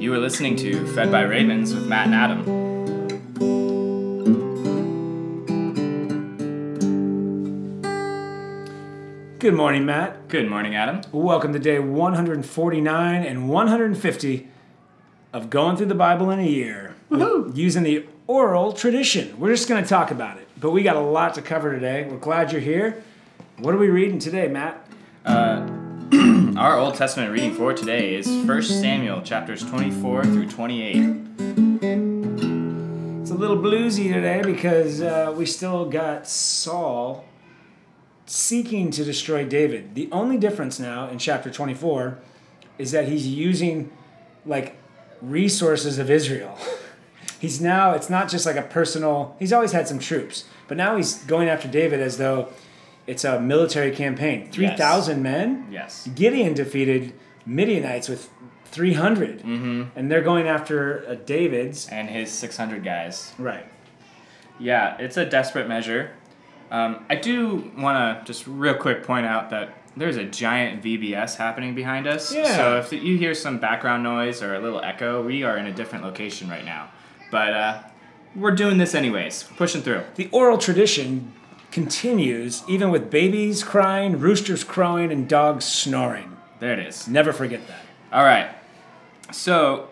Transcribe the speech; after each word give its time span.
You 0.00 0.12
are 0.12 0.18
listening 0.18 0.56
to 0.56 0.86
Fed 0.94 1.12
by 1.12 1.22
Ravens 1.22 1.72
with 1.72 1.86
Matt 1.86 2.06
and 2.06 2.14
Adam. 2.14 2.44
Good 9.38 9.54
morning, 9.54 9.86
Matt. 9.86 10.28
Good 10.28 10.48
morning, 10.48 10.74
Adam. 10.76 11.00
Welcome 11.12 11.52
to 11.52 11.58
day 11.58 11.78
149 11.78 13.24
and 13.24 13.48
150 13.48 14.48
of 15.32 15.50
going 15.50 15.76
through 15.76 15.86
the 15.86 15.94
Bible 15.94 16.30
in 16.30 16.38
a 16.38 16.46
year 16.46 16.94
using 17.54 17.82
the 17.82 18.06
oral 18.26 18.72
tradition. 18.72 19.38
We're 19.40 19.50
just 19.50 19.68
going 19.68 19.82
to 19.82 19.88
talk 19.88 20.10
about 20.10 20.38
it, 20.38 20.48
but 20.60 20.70
we 20.70 20.82
got 20.82 20.96
a 20.96 21.00
lot 21.00 21.34
to 21.34 21.42
cover 21.42 21.72
today. 21.72 22.06
We're 22.08 22.18
glad 22.18 22.52
you're 22.52 22.60
here. 22.60 23.02
What 23.58 23.74
are 23.74 23.78
we 23.78 23.88
reading 23.88 24.18
today, 24.18 24.48
Matt? 24.48 24.86
Our 25.24 26.78
Old 26.78 26.96
Testament 26.96 27.30
reading 27.30 27.54
for 27.54 27.72
today 27.72 28.16
is 28.16 28.26
1 28.26 28.62
Samuel 28.62 29.22
chapters 29.22 29.64
24 29.64 30.24
through 30.24 30.48
28. 30.48 30.96
It's 33.20 33.30
a 33.30 33.34
little 33.34 33.56
bluesy 33.56 34.12
today 34.12 34.42
because 34.44 35.00
uh, 35.00 35.32
we 35.36 35.46
still 35.46 35.88
got 35.88 36.26
Saul 36.26 37.24
seeking 38.26 38.90
to 38.90 39.04
destroy 39.04 39.44
David. 39.44 39.94
The 39.94 40.08
only 40.10 40.38
difference 40.38 40.80
now 40.80 41.08
in 41.08 41.18
chapter 41.18 41.50
24 41.50 42.18
is 42.78 42.90
that 42.90 43.06
he's 43.06 43.28
using 43.28 43.92
like 44.44 44.76
resources 45.20 45.98
of 45.98 46.10
Israel. 46.10 46.58
he's 47.38 47.60
now, 47.60 47.92
it's 47.92 48.10
not 48.10 48.28
just 48.28 48.44
like 48.44 48.56
a 48.56 48.62
personal, 48.62 49.36
he's 49.38 49.52
always 49.52 49.70
had 49.70 49.86
some 49.86 50.00
troops, 50.00 50.46
but 50.66 50.76
now 50.76 50.96
he's 50.96 51.18
going 51.24 51.48
after 51.48 51.68
David 51.68 52.00
as 52.00 52.18
though 52.18 52.48
it's 53.06 53.24
a 53.24 53.40
military 53.40 53.90
campaign. 53.90 54.50
3,000 54.50 55.22
men? 55.22 55.68
Yes. 55.70 56.08
Gideon 56.14 56.54
defeated 56.54 57.12
Midianites 57.44 58.08
with 58.08 58.30
300, 58.66 59.40
mm-hmm. 59.40 59.98
and 59.98 60.10
they're 60.10 60.22
going 60.22 60.46
after 60.46 61.04
uh, 61.06 61.14
David's. 61.14 61.88
And 61.88 62.08
his 62.08 62.30
600 62.30 62.84
guys. 62.84 63.32
Right. 63.38 63.66
Yeah, 64.58 64.96
it's 64.98 65.16
a 65.16 65.26
desperate 65.26 65.68
measure. 65.68 66.12
Um, 66.70 67.04
I 67.10 67.16
do 67.16 67.70
want 67.76 68.24
to 68.24 68.24
just 68.32 68.46
real 68.46 68.74
quick 68.74 69.02
point 69.02 69.26
out 69.26 69.50
that 69.50 69.76
there's 69.96 70.16
a 70.16 70.24
giant 70.24 70.82
VBS 70.82 71.36
happening 71.36 71.74
behind 71.74 72.06
us. 72.06 72.32
Yeah. 72.32 72.56
So 72.56 72.78
if 72.78 72.92
you 72.92 73.18
hear 73.18 73.34
some 73.34 73.58
background 73.58 74.02
noise 74.02 74.42
or 74.42 74.54
a 74.54 74.60
little 74.60 74.80
echo, 74.80 75.22
we 75.22 75.42
are 75.42 75.58
in 75.58 75.66
a 75.66 75.72
different 75.72 76.04
location 76.04 76.48
right 76.48 76.64
now. 76.64 76.90
But 77.30 77.52
uh, 77.52 77.82
we're 78.34 78.54
doing 78.54 78.78
this 78.78 78.94
anyways, 78.94 79.42
pushing 79.56 79.82
through. 79.82 80.02
The 80.14 80.28
oral 80.32 80.56
tradition 80.56 81.32
continues 81.72 82.62
even 82.68 82.90
with 82.90 83.10
babies 83.10 83.64
crying, 83.64 84.18
roosters 84.18 84.62
crowing, 84.62 85.10
and 85.10 85.28
dogs 85.28 85.64
snoring. 85.64 86.36
There 86.60 86.72
it 86.72 86.78
is. 86.78 87.08
Never 87.08 87.32
forget 87.32 87.66
that. 87.66 87.80
All 88.12 88.24
right. 88.24 88.54
So 89.32 89.88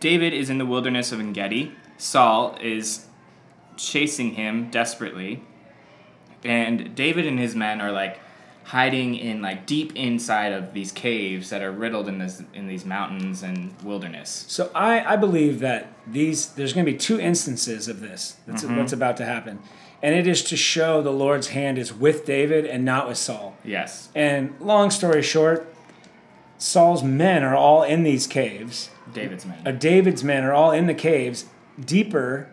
David 0.00 0.32
is 0.32 0.50
in 0.50 0.58
the 0.58 0.66
wilderness 0.66 1.12
of 1.12 1.20
Engedi. 1.20 1.72
Saul 1.98 2.56
is 2.60 3.06
chasing 3.76 4.34
him 4.34 4.70
desperately. 4.70 5.44
And 6.42 6.94
David 6.94 7.26
and 7.26 7.38
his 7.38 7.54
men 7.54 7.80
are 7.80 7.92
like 7.92 8.18
hiding 8.64 9.16
in 9.16 9.42
like 9.42 9.66
deep 9.66 9.94
inside 9.96 10.52
of 10.52 10.72
these 10.74 10.92
caves 10.92 11.50
that 11.50 11.60
are 11.60 11.72
riddled 11.72 12.08
in 12.08 12.18
this 12.18 12.42
in 12.54 12.68
these 12.68 12.84
mountains 12.84 13.42
and 13.42 13.74
wilderness. 13.82 14.44
So 14.48 14.70
I, 14.74 15.14
I 15.14 15.16
believe 15.16 15.60
that 15.60 15.92
these 16.06 16.46
there's 16.50 16.72
going 16.72 16.86
to 16.86 16.92
be 16.92 16.96
two 16.96 17.20
instances 17.20 17.88
of 17.88 18.00
this. 18.00 18.36
That's 18.46 18.62
mm-hmm. 18.62 18.76
what's 18.76 18.92
about 18.92 19.16
to 19.18 19.24
happen, 19.24 19.58
and 20.02 20.14
it 20.14 20.26
is 20.26 20.42
to 20.44 20.56
show 20.56 21.02
the 21.02 21.10
Lord's 21.12 21.48
hand 21.48 21.78
is 21.78 21.92
with 21.92 22.24
David 22.24 22.64
and 22.66 22.84
not 22.84 23.08
with 23.08 23.18
Saul. 23.18 23.56
Yes. 23.64 24.08
And 24.14 24.54
long 24.60 24.90
story 24.90 25.22
short, 25.22 25.72
Saul's 26.58 27.02
men 27.02 27.42
are 27.42 27.56
all 27.56 27.82
in 27.82 28.02
these 28.02 28.26
caves. 28.26 28.90
David's 29.12 29.44
men. 29.46 29.58
Uh, 29.66 29.72
David's 29.72 30.22
men 30.22 30.44
are 30.44 30.52
all 30.52 30.70
in 30.72 30.86
the 30.86 30.94
caves, 30.94 31.46
deeper 31.82 32.48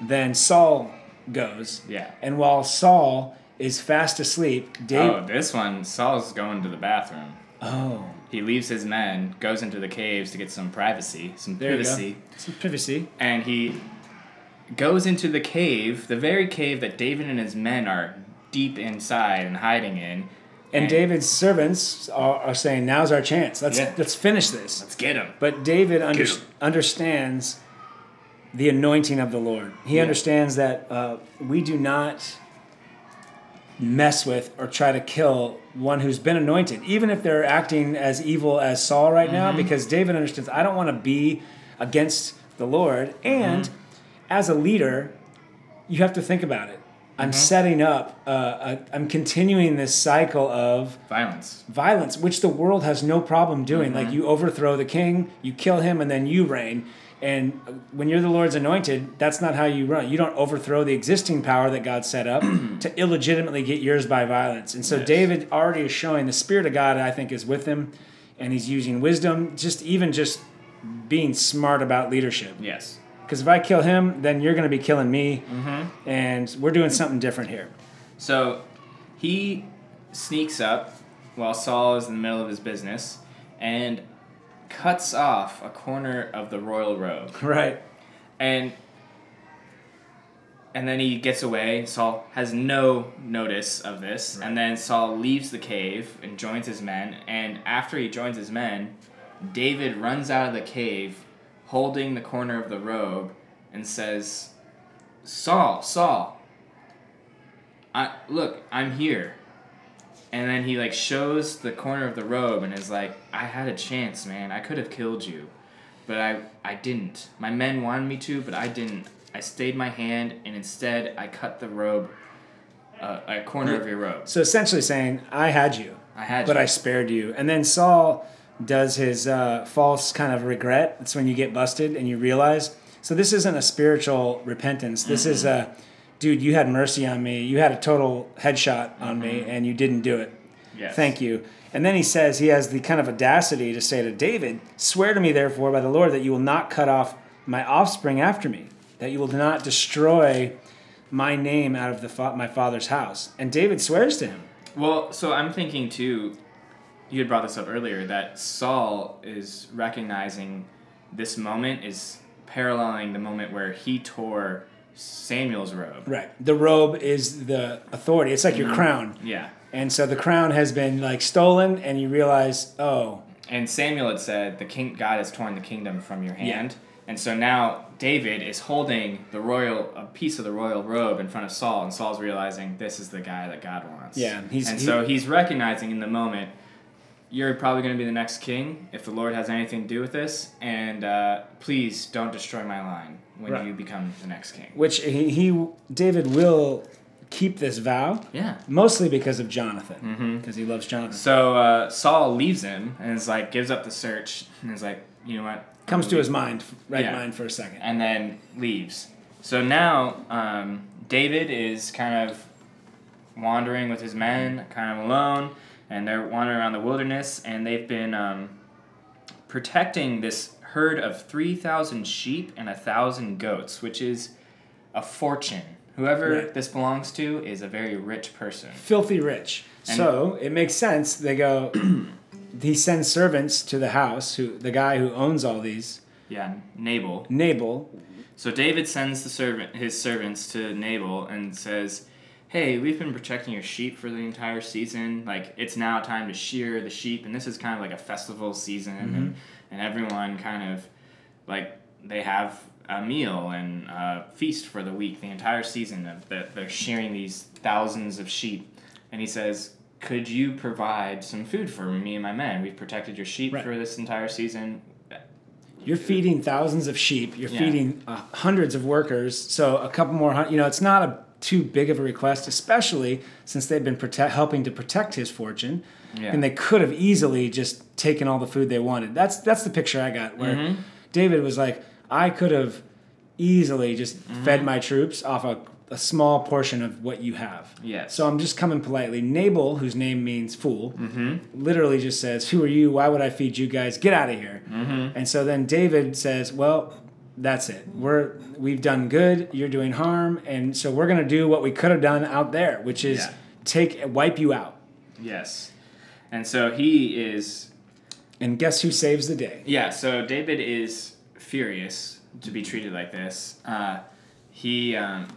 than 0.00 0.34
Saul 0.34 0.90
goes. 1.30 1.82
Yeah. 1.88 2.10
And 2.22 2.38
while 2.38 2.64
Saul 2.64 3.36
is 3.58 3.80
fast 3.80 4.18
asleep, 4.18 4.76
David. 4.86 5.14
Oh, 5.24 5.26
this 5.26 5.54
one, 5.54 5.84
Saul's 5.84 6.32
going 6.32 6.62
to 6.62 6.68
the 6.68 6.76
bathroom. 6.76 7.34
Oh, 7.60 8.06
He 8.30 8.42
leaves 8.42 8.68
his 8.68 8.84
men, 8.84 9.36
goes 9.38 9.62
into 9.62 9.78
the 9.78 9.86
caves 9.86 10.32
to 10.32 10.38
get 10.38 10.50
some 10.50 10.70
privacy, 10.72 11.32
some 11.36 11.58
there 11.58 11.70
privacy. 11.76 12.16
Some 12.36 12.54
privacy. 12.54 13.08
and 13.20 13.44
he 13.44 13.80
goes 14.76 15.06
into 15.06 15.28
the 15.28 15.40
cave, 15.40 16.08
the 16.08 16.16
very 16.16 16.46
cave 16.46 16.80
that 16.80 16.96
David 16.98 17.28
and 17.28 17.38
his 17.38 17.54
men 17.54 17.86
are 17.86 18.14
deep 18.50 18.78
inside 18.78 19.46
and 19.46 19.58
hiding 19.58 19.96
in. 19.98 20.28
And 20.74 20.88
David's 20.88 21.28
servants 21.28 22.08
are, 22.08 22.36
are 22.36 22.54
saying, 22.54 22.86
"Now's 22.86 23.12
our 23.12 23.20
chance. 23.20 23.60
Let's 23.60 23.78
Yeah. 23.78 23.92
let's 23.98 24.14
finish 24.14 24.48
this." 24.50 24.80
let's 24.80 24.94
get 24.96 25.16
him. 25.16 25.26
But 25.38 25.62
David 25.64 26.00
under, 26.00 26.24
Get 26.24 26.32
'em. 26.34 26.40
understands 26.62 27.60
the 28.54 28.68
anointing 28.70 29.20
of 29.20 29.32
the 29.32 29.38
Lord. 29.38 29.72
He 29.84 29.96
Yeah. 29.96 30.02
understands 30.02 30.56
that 30.56 30.86
uh, 30.90 31.16
we 31.40 31.60
do 31.60 31.76
not 31.78 32.36
mess 33.78 34.24
with 34.24 34.50
or 34.58 34.66
try 34.66 34.92
to 34.92 35.00
kill 35.00 35.58
one 35.74 36.00
who's 36.00 36.18
been 36.18 36.36
anointed, 36.36 36.82
even 36.84 37.10
if 37.10 37.22
they're 37.22 37.44
acting 37.44 37.96
as 37.96 38.24
evil 38.24 38.60
as 38.60 38.82
Saul 38.84 39.12
right 39.12 39.26
Mm-hmm. 39.28 39.36
now, 39.36 39.52
because 39.52 39.86
David 39.86 40.14
understands 40.16 40.48
I 40.50 40.62
don't 40.62 40.76
want 40.76 40.88
to 40.88 40.92
be 40.94 41.42
against 41.80 42.34
the 42.58 42.66
Lord. 42.66 43.14
And 43.24 43.64
Mm-hmm. 43.64 43.74
As 44.30 44.48
a 44.48 44.54
leader, 44.54 45.12
you 45.88 45.98
have 45.98 46.12
to 46.14 46.22
think 46.22 46.42
about 46.42 46.68
it. 46.68 46.78
I'm 47.18 47.28
Mm-hmm. 47.30 47.38
setting 47.38 47.82
up, 47.82 48.20
uh, 48.26 48.30
a, 48.30 48.78
I'm 48.94 49.06
continuing 49.06 49.76
this 49.76 49.94
cycle 49.94 50.48
of 50.48 50.96
Violence. 51.08 51.62
violence, 51.68 52.16
which 52.16 52.40
the 52.40 52.48
world 52.48 52.82
has 52.84 53.02
no 53.02 53.20
problem 53.20 53.64
doing. 53.64 53.92
Mm-hmm. 53.92 54.04
Like 54.06 54.12
you 54.12 54.26
overthrow 54.26 54.76
the 54.76 54.86
king, 54.86 55.30
you 55.42 55.52
kill 55.52 55.80
him, 55.80 56.00
and 56.00 56.10
then 56.10 56.26
you 56.26 56.46
reign. 56.46 56.86
And 57.20 57.60
uh, 57.68 57.72
when 57.92 58.08
you're 58.08 58.22
the 58.22 58.30
Lord's 58.30 58.54
anointed, 58.54 59.18
that's 59.18 59.40
not 59.42 59.54
how 59.54 59.66
you 59.66 59.84
run. 59.86 60.08
You 60.10 60.16
don't 60.16 60.34
overthrow 60.36 60.82
the 60.84 60.94
existing 60.94 61.42
power 61.42 61.70
that 61.70 61.84
God 61.84 62.04
set 62.06 62.26
up 62.26 62.42
to 62.80 62.92
illegitimately 62.98 63.62
get 63.62 63.82
yours 63.82 64.06
by 64.06 64.24
violence. 64.24 64.74
And 64.74 64.84
so 64.84 64.96
Yes. 64.96 65.06
David 65.06 65.48
already 65.52 65.82
is 65.82 65.92
showing 65.92 66.24
the 66.26 66.32
Spirit 66.32 66.64
of 66.66 66.72
God, 66.72 66.96
I 66.96 67.10
think, 67.10 67.30
is 67.30 67.44
with 67.44 67.66
him, 67.66 67.92
and 68.38 68.52
he's 68.54 68.68
using 68.70 69.00
wisdom, 69.02 69.54
just 69.56 69.82
even 69.82 70.12
just 70.12 70.40
being 71.08 71.34
smart 71.34 71.82
about 71.82 72.10
leadership. 72.10 72.56
Yes. 72.58 72.98
Because 73.32 73.40
if 73.40 73.48
I 73.48 73.60
kill 73.60 73.80
him, 73.80 74.20
then 74.20 74.42
you're 74.42 74.52
going 74.52 74.70
to 74.70 74.76
be 74.76 74.76
killing 74.78 75.10
me, 75.10 75.42
Mm-hmm. 75.50 76.06
and 76.06 76.54
we're 76.60 76.70
doing 76.70 76.90
something 76.90 77.18
different 77.18 77.48
here. 77.48 77.70
So 78.18 78.60
he 79.16 79.64
sneaks 80.12 80.60
up 80.60 80.94
while 81.34 81.54
Saul 81.54 81.96
is 81.96 82.08
in 82.08 82.12
the 82.12 82.20
middle 82.20 82.42
of 82.42 82.48
his 82.50 82.60
business 82.60 83.20
and 83.58 84.02
cuts 84.68 85.14
off 85.14 85.64
a 85.64 85.70
corner 85.70 86.28
of 86.34 86.50
the 86.50 86.60
royal 86.60 86.98
robe. 86.98 87.34
Right. 87.42 87.80
And 88.38 88.74
and 90.74 90.86
then 90.86 91.00
he 91.00 91.16
gets 91.16 91.42
away. 91.42 91.86
Saul 91.86 92.26
has 92.32 92.52
no 92.52 93.14
notice 93.18 93.80
of 93.80 94.02
this. 94.02 94.38
And 94.42 94.58
then 94.58 94.76
Saul 94.76 95.16
leaves 95.16 95.50
the 95.50 95.58
cave 95.58 96.18
and 96.22 96.38
joins 96.38 96.66
his 96.66 96.82
men. 96.82 97.16
And 97.26 97.60
after 97.64 97.96
he 97.96 98.10
joins 98.10 98.36
his 98.36 98.50
men, 98.50 98.94
David 99.54 99.96
runs 99.96 100.30
out 100.30 100.48
of 100.48 100.52
the 100.54 100.60
cave 100.60 101.24
holding 101.72 102.14
the 102.14 102.20
corner 102.20 102.62
of 102.62 102.68
the 102.68 102.78
robe 102.78 103.32
and 103.72 103.86
says, 103.86 104.50
Saul, 105.24 105.80
Saul, 105.80 106.38
I 107.94 108.12
look, 108.28 108.62
I'm 108.70 108.92
here. 108.92 109.36
And 110.32 110.50
then 110.50 110.64
he 110.64 110.76
like 110.76 110.92
shows 110.92 111.60
the 111.60 111.72
corner 111.72 112.06
of 112.06 112.14
the 112.14 112.24
robe 112.24 112.62
and 112.62 112.74
is 112.74 112.90
like, 112.90 113.16
I 113.32 113.46
had 113.46 113.68
a 113.68 113.74
chance, 113.74 114.26
man. 114.26 114.52
I 114.52 114.60
could 114.60 114.76
have 114.76 114.90
killed 114.90 115.24
you. 115.24 115.48
But 116.06 116.18
I 116.18 116.40
I 116.62 116.74
didn't. 116.74 117.30
My 117.38 117.48
men 117.48 117.80
wanted 117.80 118.06
me 118.06 118.18
to, 118.18 118.42
but 118.42 118.52
I 118.52 118.68
didn't. 118.68 119.06
I 119.34 119.40
stayed 119.40 119.74
my 119.74 119.88
hand 119.88 120.34
and 120.44 120.54
instead 120.54 121.14
I 121.16 121.26
cut 121.26 121.58
the 121.58 121.70
robe 121.70 122.10
uh, 123.00 123.20
a 123.26 123.42
corner 123.44 123.80
of 123.80 123.86
your 123.86 123.96
robe. 123.96 124.28
So 124.28 124.42
essentially 124.42 124.82
saying, 124.82 125.22
I 125.30 125.48
had 125.48 125.76
you. 125.76 125.96
I 126.16 126.24
had 126.24 126.44
but 126.44 126.56
you. 126.56 126.62
I 126.62 126.66
spared 126.66 127.08
you. 127.10 127.32
And 127.34 127.48
then 127.48 127.64
Saul 127.64 128.26
does 128.64 128.96
his 128.96 129.26
uh, 129.26 129.64
false 129.64 130.12
kind 130.12 130.32
of 130.32 130.44
regret. 130.44 130.96
It's 131.00 131.14
when 131.14 131.26
you 131.26 131.34
get 131.34 131.52
busted 131.52 131.96
and 131.96 132.08
you 132.08 132.18
realize. 132.18 132.76
So 133.00 133.14
this 133.14 133.32
isn't 133.32 133.56
a 133.56 133.62
spiritual 133.62 134.42
repentance. 134.44 135.04
This 135.04 135.26
is 135.26 135.44
a, 135.44 135.74
dude, 136.18 136.40
you 136.40 136.54
had 136.54 136.68
mercy 136.68 137.06
on 137.06 137.22
me. 137.22 137.42
You 137.42 137.58
had 137.58 137.72
a 137.72 137.80
total 137.80 138.30
headshot 138.38 139.00
on 139.00 139.18
me 139.18 139.42
and 139.42 139.66
you 139.66 139.74
didn't 139.74 140.02
do 140.02 140.18
it. 140.18 140.32
Yes. 140.78 140.94
Thank 140.94 141.20
you. 141.20 141.44
And 141.74 141.84
then 141.84 141.94
he 141.96 142.02
says 142.02 142.38
he 142.38 142.48
has 142.48 142.68
the 142.68 142.80
kind 142.80 143.00
of 143.00 143.08
audacity 143.08 143.72
to 143.72 143.80
say 143.80 144.02
to 144.02 144.12
David, 144.12 144.60
Swear 144.76 145.14
to 145.14 145.20
me, 145.20 145.32
therefore, 145.32 145.72
by 145.72 145.80
the 145.80 145.88
Lord, 145.88 146.12
that 146.12 146.22
you 146.22 146.30
will 146.30 146.38
not 146.38 146.70
cut 146.70 146.88
off 146.88 147.16
my 147.46 147.64
offspring 147.64 148.20
after 148.20 148.48
me, 148.48 148.66
that 148.98 149.10
you 149.10 149.18
will 149.18 149.28
not 149.28 149.64
destroy 149.64 150.52
my 151.10 151.34
name 151.34 151.74
out 151.74 151.90
of 151.90 152.00
the 152.00 152.08
fa- 152.08 152.36
my 152.36 152.46
father's 152.46 152.86
house. 152.88 153.32
And 153.38 153.50
David 153.50 153.80
swears 153.80 154.18
to 154.18 154.26
him. 154.26 154.42
Well, 154.76 155.12
so 155.12 155.32
I'm 155.32 155.52
thinking 155.52 155.88
too. 155.88 156.36
You 157.12 157.18
had 157.18 157.28
brought 157.28 157.42
this 157.42 157.58
up 157.58 157.68
earlier 157.68 158.06
that 158.06 158.38
Saul 158.38 159.20
is 159.22 159.68
recognizing 159.74 160.64
this 161.12 161.36
moment 161.36 161.84
is 161.84 162.18
paralleling 162.46 163.12
the 163.12 163.18
moment 163.18 163.52
where 163.52 163.72
he 163.72 163.98
tore 163.98 164.64
Samuel's 164.94 165.74
robe. 165.74 166.08
Right. 166.08 166.30
The 166.42 166.54
robe 166.54 166.96
is 166.96 167.44
the 167.46 167.82
authority. 167.92 168.32
It's 168.32 168.44
like 168.44 168.56
your 168.56 168.68
mm-hmm. 168.68 168.76
crown. 168.76 169.18
Yeah. 169.22 169.50
And 169.74 169.92
so 169.92 170.06
the 170.06 170.16
crown 170.16 170.52
has 170.52 170.72
been 170.72 171.02
like 171.02 171.20
stolen, 171.20 171.78
and 171.78 172.00
you 172.00 172.08
realize, 172.08 172.74
oh, 172.78 173.22
And 173.48 173.68
Samuel 173.68 174.08
had 174.08 174.20
said, 174.20 174.58
"The 174.58 174.64
king 174.64 174.94
God 174.94 175.18
has 175.18 175.30
torn 175.30 175.54
the 175.54 175.60
kingdom 175.60 176.00
from 176.00 176.22
your 176.22 176.34
Yeah. 176.34 176.56
hand." 176.56 176.76
And 177.06 177.18
so 177.18 177.34
now 177.34 177.86
David 177.98 178.42
is 178.42 178.60
holding 178.60 179.24
the 179.32 179.40
royal 179.40 179.92
a 179.94 180.06
piece 180.06 180.38
of 180.38 180.44
the 180.44 180.52
royal 180.52 180.82
robe 180.82 181.20
in 181.20 181.28
front 181.28 181.44
of 181.44 181.52
Saul, 181.52 181.84
and 181.84 181.92
Saul's 181.92 182.20
realizing 182.20 182.76
this 182.78 182.98
is 183.00 183.10
the 183.10 183.20
guy 183.20 183.48
that 183.48 183.60
God 183.60 183.84
wants. 183.90 184.16
Yeah, 184.16 184.40
he's- 184.50 184.70
and 184.70 184.78
he- 184.78 184.86
so 184.86 185.04
he's 185.04 185.26
recognizing 185.26 185.90
in 185.90 186.00
the 186.00 186.06
moment, 186.06 186.50
you're 187.32 187.54
probably 187.54 187.82
going 187.82 187.94
to 187.94 187.98
be 187.98 188.04
the 188.04 188.12
next 188.12 188.38
king 188.38 188.88
if 188.92 189.04
the 189.04 189.10
Lord 189.10 189.34
has 189.34 189.48
anything 189.48 189.82
to 189.82 189.88
do 189.88 190.00
with 190.00 190.12
this, 190.12 190.50
and 190.60 191.02
uh, 191.02 191.40
please 191.60 192.06
don't 192.06 192.30
destroy 192.30 192.62
my 192.62 192.80
line 192.80 193.18
when 193.38 193.50
Right. 193.52 193.66
you 193.66 193.72
become 193.72 194.12
the 194.20 194.28
next 194.28 194.52
king. 194.52 194.70
which 194.74 195.00
he, 195.02 195.30
he 195.30 195.66
David 195.92 196.26
will 196.28 196.86
keep 197.30 197.58
this 197.58 197.78
vow 197.78 198.20
Yeah. 198.32 198.58
mostly 198.68 199.08
because 199.08 199.40
of 199.40 199.48
Jonathan, 199.48 200.36
because 200.38 200.54
he 200.56 200.64
loves 200.66 200.86
Jonathan. 200.86 201.14
So 201.16 201.56
uh, 201.56 201.88
Saul 201.90 202.36
leaves 202.36 202.62
him 202.62 202.96
and 203.00 203.16
is 203.16 203.26
like 203.26 203.50
gives 203.50 203.70
up 203.70 203.84
the 203.84 203.90
search 203.90 204.44
and 204.60 204.70
is 204.70 204.82
like, 204.82 205.02
you 205.26 205.38
know 205.38 205.44
what? 205.44 205.64
Comes 205.86 206.06
to 206.08 206.16
his 206.18 206.28
mind, 206.28 206.62
right 206.90 207.04
Yeah. 207.06 207.12
mind 207.12 207.34
for 207.34 207.46
a 207.46 207.50
second. 207.50 207.78
and 207.80 207.98
then 208.00 208.38
leaves. 208.56 209.08
So 209.40 209.64
now 209.64 210.18
um, 210.30 210.82
David 211.08 211.50
is 211.50 211.90
kind 211.90 212.30
of 212.30 212.44
wandering 213.36 213.88
with 213.88 214.00
his 214.02 214.14
men, 214.14 214.66
kind 214.70 214.98
of 215.00 215.06
alone, 215.06 215.50
and 215.92 216.08
they're 216.08 216.26
wandering 216.26 216.58
around 216.58 216.72
the 216.72 216.80
wilderness, 216.80 217.42
and 217.44 217.66
they've 217.66 217.86
been 217.86 218.14
um, 218.14 218.48
protecting 219.46 220.22
this 220.22 220.56
herd 220.60 220.98
of 220.98 221.22
3,000 221.26 222.06
sheep 222.06 222.52
and 222.56 222.68
a 222.68 222.72
1,000 222.72 223.38
goats, 223.38 223.82
which 223.82 224.00
is 224.00 224.30
a 224.94 225.02
fortune. 225.02 225.62
Whoever 225.96 226.50
this 226.54 226.68
belongs 226.68 227.12
to 227.12 227.44
is 227.44 227.60
a 227.60 227.68
very 227.68 227.96
rich 227.96 228.34
person. 228.34 228.70
Filthy 228.72 229.20
rich. 229.20 229.64
And- 229.86 229.96
so 229.96 230.38
it 230.40 230.50
makes 230.50 230.74
sense. 230.74 231.14
They 231.14 231.36
go. 231.36 231.70
he 232.62 232.74
sends 232.74 233.08
servants 233.08 233.62
to 233.64 233.78
the 233.78 233.90
house. 233.90 234.36
Who 234.36 234.56
the 234.58 234.70
guy 234.70 234.98
who 234.98 235.12
owns 235.12 235.44
all 235.44 235.60
these, 235.60 236.00
Yeah, 236.30 236.54
Nabal. 236.74 237.26
Nabal. 237.28 237.90
So 238.36 238.50
David 238.50 238.88
sends 238.88 239.22
the 239.22 239.28
servant 239.28 239.76
his 239.76 240.00
servants 240.00 240.50
to 240.52 240.74
Nabal 240.74 241.26
and 241.26 241.54
says, 241.54 242.06
"Hey, 242.52 242.76
we've 242.76 242.98
been 242.98 243.14
protecting 243.14 243.54
your 243.54 243.62
sheep 243.62 243.96
for 243.96 244.10
the 244.10 244.18
entire 244.18 244.60
season. 244.60 245.24
Like 245.24 245.54
it's 245.56 245.74
now 245.74 246.00
time 246.00 246.28
to 246.28 246.34
shear 246.34 246.82
the 246.82 246.90
sheep, 246.90 247.24
and 247.24 247.34
this 247.34 247.46
is 247.46 247.56
kind 247.56 247.74
of 247.74 247.80
like 247.80 247.92
a 247.98 248.02
festival 248.02 248.52
season, 248.52 248.96
and, 248.98 249.34
and 249.70 249.80
everyone 249.80 250.36
kind 250.38 250.74
of 250.74 250.86
like 251.46 251.78
they 252.04 252.20
have 252.20 252.60
a 252.90 253.00
meal 253.00 253.50
and 253.50 253.88
a 253.88 254.26
feast 254.34 254.66
for 254.66 254.82
the 254.82 254.92
week, 254.92 255.22
the 255.22 255.30
entire 255.30 255.62
season. 255.62 256.06
Of 256.06 256.28
that 256.28 256.54
they're 256.54 256.68
shearing 256.68 257.14
these 257.14 257.44
thousands 257.62 258.18
of 258.18 258.28
sheep, 258.28 258.78
and 259.10 259.20
he 259.20 259.26
says." 259.26 259.74
Could 260.00 260.28
you 260.28 260.54
provide 260.54 261.22
some 261.22 261.44
food 261.44 261.70
for 261.70 261.84
me 261.84 262.16
and 262.16 262.24
my 262.24 262.32
men? 262.32 262.60
We've 262.60 262.74
protected 262.74 263.16
your 263.16 263.24
sheep 263.24 263.52
Right. 263.54 263.62
for 263.62 263.78
this 263.78 263.98
entire 263.98 264.26
season. 264.26 264.82
You're 265.84 265.96
feeding 265.96 266.42
thousands 266.42 266.88
of 266.88 266.98
sheep. 266.98 267.38
You're 267.38 267.50
Yeah. 267.50 267.58
feeding 267.60 268.02
uh, 268.08 268.16
hundreds 268.32 268.74
of 268.74 268.84
workers. 268.84 269.38
So 269.38 269.76
a 269.76 269.88
couple 269.88 270.14
more. 270.14 270.44
You 270.50 270.56
know, 270.56 270.66
it's 270.66 270.80
not 270.80 271.02
a 271.04 271.18
too 271.42 271.62
big 271.62 271.90
of 271.90 271.98
a 271.98 272.02
request, 272.02 272.48
especially 272.48 273.20
since 273.44 273.66
they've 273.66 273.84
been 273.84 273.98
helping 274.30 274.64
to 274.64 274.70
protect 274.70 275.14
his 275.16 275.30
fortune. 275.30 275.82
Yeah. 276.14 276.32
And 276.32 276.42
they 276.42 276.50
could 276.50 276.80
have 276.80 276.92
easily 276.94 277.50
just 277.50 277.74
taken 277.96 278.28
all 278.28 278.38
the 278.38 278.46
food 278.46 278.68
they 278.70 278.78
wanted. 278.78 279.14
That's 279.14 279.36
that's 279.38 279.62
the 279.64 279.70
picture 279.70 280.00
I 280.00 280.10
got. 280.10 280.38
Where 280.38 280.54
Mm-hmm. 280.54 280.80
David 281.12 281.42
was 281.42 281.58
like, 281.58 281.84
I 282.10 282.30
could 282.30 282.50
have 282.52 282.82
easily 283.38 283.94
just 283.96 284.16
Mm-hmm. 284.16 284.44
fed 284.44 284.64
my 284.64 284.78
troops 284.78 285.22
off 285.22 285.44
a, 285.44 285.58
a 285.90 285.98
small 285.98 286.40
portion 286.44 286.82
of 286.82 287.02
what 287.02 287.22
you 287.22 287.34
have. 287.34 287.74
Yes. 287.82 288.14
So 288.14 288.26
I'm 288.28 288.38
just 288.38 288.56
coming 288.56 288.80
politely. 288.80 289.20
Nabal, 289.20 289.76
whose 289.78 289.94
name 289.96 290.22
means 290.24 290.54
fool, 290.54 290.92
Mm-hmm. 290.92 291.62
literally 291.62 291.98
just 291.98 292.20
says, 292.20 292.50
"Who 292.50 292.62
are 292.62 292.66
you? 292.78 292.90
Why 292.92 293.08
would 293.08 293.20
I 293.22 293.30
feed 293.30 293.58
you 293.58 293.66
guys? 293.66 293.98
Get 293.98 294.12
out 294.14 294.30
of 294.30 294.38
here!" 294.38 294.62
Mm-hmm. 294.70 295.16
And 295.16 295.28
so 295.28 295.44
then 295.44 295.66
David 295.66 296.16
says, 296.16 296.52
"Well, 296.52 296.94
that's 297.36 297.68
it. 297.68 297.86
We're 297.94 298.36
we've 298.56 298.80
done 298.82 299.08
good. 299.08 299.48
You're 299.52 299.68
doing 299.68 299.92
harm, 299.92 300.40
and 300.46 300.76
so 300.76 300.90
we're 300.90 301.06
gonna 301.06 301.24
do 301.24 301.48
what 301.48 301.62
we 301.62 301.70
could 301.70 301.90
have 301.90 302.00
done 302.02 302.24
out 302.24 302.52
there, 302.52 302.80
which 302.82 303.04
is 303.04 303.18
Yeah. 303.20 303.32
take 303.64 304.00
wipe 304.06 304.38
you 304.38 304.52
out." 304.52 304.76
Yes. 305.20 305.72
And 306.30 306.46
so 306.46 306.70
he 306.72 307.22
is 307.22 307.68
And 308.40 308.58
guess 308.58 308.80
who 308.82 308.90
saves 308.90 309.28
the 309.28 309.36
day? 309.36 309.62
Yeah, 309.66 309.90
so 309.90 310.26
David 310.26 310.58
is 310.58 311.14
furious 311.34 312.18
to 312.40 312.50
be 312.50 312.62
treated 312.62 312.92
like 312.92 313.12
this. 313.12 313.56
Uh, 313.64 313.98
he, 314.50 314.96
um, 314.96 315.28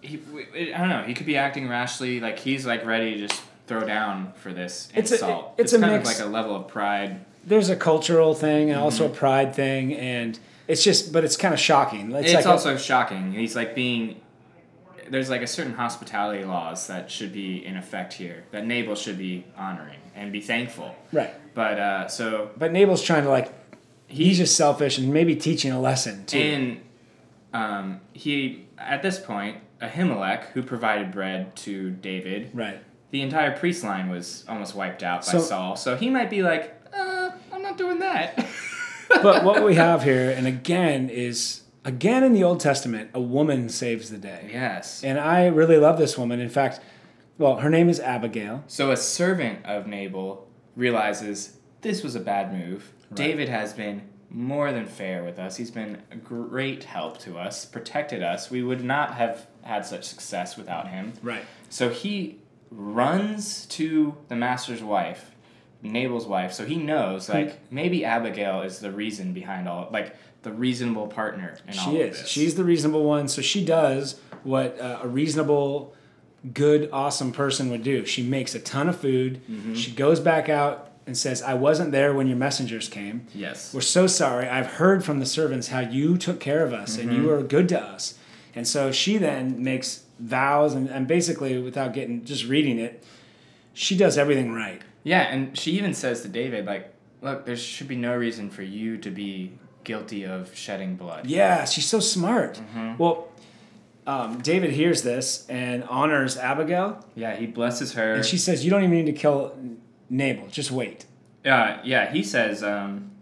he, 0.00 0.18
I 0.74 0.78
don't 0.78 0.88
know. 0.88 1.02
He 1.06 1.14
could 1.14 1.26
be 1.26 1.36
acting 1.36 1.68
rashly. 1.68 2.18
Like 2.18 2.38
he's 2.40 2.66
like 2.66 2.84
ready 2.84 3.14
to 3.14 3.28
just 3.28 3.42
throw 3.68 3.84
down 3.86 4.32
for 4.36 4.52
this 4.52 4.88
It's 4.94 5.12
a- 5.12 5.14
insult. 5.14 5.54
it's 5.58 5.72
a 5.72 5.78
kind 5.78 5.92
mix- 5.92 6.10
of 6.10 6.18
like 6.18 6.26
a 6.28 6.32
level 6.32 6.56
of 6.56 6.66
pride. 6.66 7.24
There's 7.44 7.68
a 7.68 7.76
cultural 7.76 8.34
thing 8.34 8.70
and 8.70 8.80
also 8.80 9.04
a 9.04 9.08
Mm-hmm. 9.08 9.16
pride 9.18 9.54
thing, 9.54 9.94
and 9.94 10.36
it's 10.68 10.82
just, 10.84 11.12
but 11.12 11.24
it's 11.24 11.36
kind 11.36 11.54
of 11.54 11.60
shocking. 11.60 12.12
It's, 12.12 12.26
It's, 12.26 12.34
like 12.34 12.44
a- 12.44 12.50
also 12.50 12.76
shocking. 12.76 13.32
He's 13.32 13.54
like 13.56 13.74
being. 13.74 14.20
There's 15.08 15.30
like 15.30 15.42
a 15.42 15.46
certain 15.46 15.74
hospitality 15.74 16.44
laws 16.44 16.88
that 16.88 17.10
should 17.10 17.32
be 17.32 17.64
in 17.64 17.76
effect 17.76 18.12
here 18.14 18.42
that 18.50 18.66
Nabal 18.66 18.96
should 18.96 19.16
be 19.18 19.44
honoring 19.56 20.00
and 20.16 20.32
be 20.32 20.40
thankful. 20.40 20.96
right. 21.12 21.32
But 21.54 21.78
uh, 21.78 22.08
so 22.08 22.50
But 22.56 22.72
Nabal's 22.72 23.02
trying 23.02 23.22
to 23.22 23.28
like, 23.30 23.52
he 24.08 24.24
he's 24.24 24.38
just 24.38 24.56
selfish 24.56 24.98
and 24.98 25.12
maybe 25.12 25.36
teaching 25.36 25.70
a 25.70 25.80
lesson 25.80 26.26
too. 26.26 26.38
And 26.38 26.80
um, 27.54 28.00
he, 28.14 28.66
at 28.78 29.02
this 29.02 29.20
point, 29.20 29.58
Ahimelech, 29.80 30.46
who 30.46 30.62
provided 30.64 31.12
bread 31.12 31.54
to 31.56 31.90
David, 31.90 32.50
right. 32.52 32.80
the 33.12 33.22
entire 33.22 33.56
priest 33.56 33.84
line 33.84 34.08
was 34.10 34.44
almost 34.48 34.74
wiped 34.74 35.04
out 35.04 35.24
by 35.24 35.32
So- 35.32 35.40
Saul. 35.40 35.76
So 35.76 35.96
he 35.96 36.10
might 36.10 36.30
be 36.30 36.42
like, 36.42 36.74
uh, 36.92 37.30
I'm 37.52 37.62
not 37.62 37.78
doing 37.78 38.00
that. 38.00 38.44
but 39.22 39.44
what 39.44 39.64
we 39.64 39.74
have 39.74 40.02
here, 40.02 40.30
and 40.30 40.46
again, 40.46 41.08
is 41.08 41.62
again 41.84 42.22
in 42.22 42.32
the 42.32 42.44
Old 42.44 42.60
Testament, 42.60 43.10
a 43.14 43.20
woman 43.20 43.68
saves 43.68 44.10
the 44.10 44.18
day. 44.18 44.50
yes. 44.52 45.02
And 45.04 45.18
I 45.18 45.46
really 45.46 45.78
love 45.78 45.98
this 45.98 46.16
woman. 46.18 46.40
In 46.40 46.48
fact, 46.48 46.80
well, 47.38 47.56
her 47.56 47.70
name 47.70 47.88
is 47.88 48.00
Abigail. 48.00 48.64
So 48.66 48.90
a 48.90 48.96
servant 48.96 49.64
of 49.64 49.86
Nabal 49.86 50.48
realizes 50.74 51.58
this 51.82 52.02
was 52.02 52.14
a 52.14 52.20
bad 52.20 52.52
move. 52.52 52.92
David 53.14 53.48
has 53.48 53.72
been 53.72 54.02
more 54.30 54.72
than 54.72 54.86
fair 54.86 55.22
with 55.22 55.38
us. 55.38 55.56
He's 55.56 55.70
been 55.70 56.02
a 56.10 56.16
great 56.16 56.84
help 56.84 57.18
to 57.18 57.38
us, 57.38 57.64
protected 57.64 58.22
us. 58.22 58.50
We 58.50 58.62
would 58.62 58.82
not 58.82 59.14
have 59.14 59.46
had 59.62 59.86
such 59.86 60.04
success 60.04 60.56
without 60.56 60.88
him. 60.88 61.12
Right. 61.22 61.44
So 61.70 61.88
he 61.88 62.40
runs 62.70 63.66
to 63.66 64.16
the 64.28 64.36
master's 64.36 64.82
wife, 64.82 65.30
Nabal's 65.82 66.26
wife. 66.26 66.52
So 66.52 66.64
he 66.64 66.76
knows, 66.76 67.28
like, 67.28 67.58
maybe 67.70 68.04
Abigail 68.04 68.62
is 68.62 68.80
the 68.80 68.90
reason 68.90 69.32
behind 69.32 69.68
all, 69.68 69.88
like, 69.92 70.16
the 70.42 70.52
reasonable 70.52 71.06
partner 71.08 71.56
in 71.68 71.78
all 71.78 71.90
She 71.90 71.96
is. 71.98 72.28
She's 72.28 72.54
the 72.54 72.64
reasonable 72.64 73.04
one. 73.04 73.28
So 73.28 73.42
she 73.42 73.64
does 73.64 74.20
what 74.44 74.80
uh, 74.80 75.00
a 75.02 75.08
reasonable, 75.08 75.94
good, 76.54 76.88
awesome 76.92 77.32
person 77.32 77.70
would 77.70 77.82
do. 77.82 78.04
She 78.06 78.22
makes 78.22 78.54
a 78.54 78.60
ton 78.60 78.88
of 78.88 78.98
food. 78.98 79.40
Mm-hmm. 79.50 79.74
She 79.74 79.90
goes 79.90 80.20
back 80.20 80.48
out 80.48 80.92
and 81.06 81.16
says, 81.16 81.42
I 81.42 81.54
wasn't 81.54 81.92
there 81.92 82.14
when 82.14 82.26
your 82.26 82.36
messengers 82.36 82.88
came. 82.88 83.26
yes. 83.34 83.72
We're 83.74 83.80
so 83.80 84.06
sorry. 84.06 84.48
I've 84.48 84.66
heard 84.66 85.04
from 85.04 85.20
the 85.20 85.26
servants 85.26 85.68
how 85.68 85.80
you 85.80 86.16
took 86.16 86.40
care 86.40 86.64
of 86.64 86.72
us 86.72 86.96
and 86.98 87.10
Mm-hmm. 87.10 87.22
you 87.22 87.28
were 87.28 87.42
good 87.42 87.68
to 87.70 87.80
us. 87.80 88.18
And 88.56 88.66
so 88.66 88.90
she 88.90 89.16
then 89.18 89.62
makes 89.62 90.02
vows 90.18 90.74
and, 90.74 90.88
and 90.88 91.06
basically, 91.06 91.58
without 91.60 91.92
getting 91.92 92.24
just 92.24 92.46
reading 92.46 92.78
it, 92.78 93.04
she 93.74 93.96
does 93.96 94.16
everything 94.16 94.52
right. 94.52 94.82
Yeah, 95.06 95.22
and 95.22 95.56
she 95.56 95.70
even 95.78 95.94
says 95.94 96.22
to 96.22 96.28
David, 96.28 96.66
like, 96.66 96.92
look, 97.22 97.46
there 97.46 97.54
should 97.56 97.86
be 97.86 97.94
no 97.94 98.16
reason 98.16 98.50
for 98.50 98.62
you 98.62 98.98
to 98.98 99.10
be 99.10 99.52
guilty 99.84 100.24
of 100.24 100.52
shedding 100.56 100.96
blood. 100.96 101.26
Yeah, 101.26 101.64
she's 101.64 101.86
so 101.86 102.00
smart. 102.00 102.54
Mm-hmm. 102.56 102.96
Well, 102.98 103.28
um, 104.04 104.40
David 104.40 104.70
hears 104.72 105.02
this 105.02 105.46
and 105.48 105.84
honors 105.84 106.36
Abigail, 106.36 107.06
Yeah, 107.14 107.36
he 107.36 107.46
blesses 107.46 107.92
her. 107.94 108.14
and 108.14 108.24
she 108.24 108.36
says, 108.36 108.64
"You 108.64 108.70
don't 108.72 108.82
even 108.82 108.96
need 108.96 109.06
to 109.06 109.12
kill 109.12 109.56
Nabal. 110.10 110.48
Just 110.48 110.72
wait." 110.72 111.04
Uh, 111.44 111.78
yeah, 111.84 112.10
he 112.12 112.24
says, 112.24 112.64
um, 112.64 113.12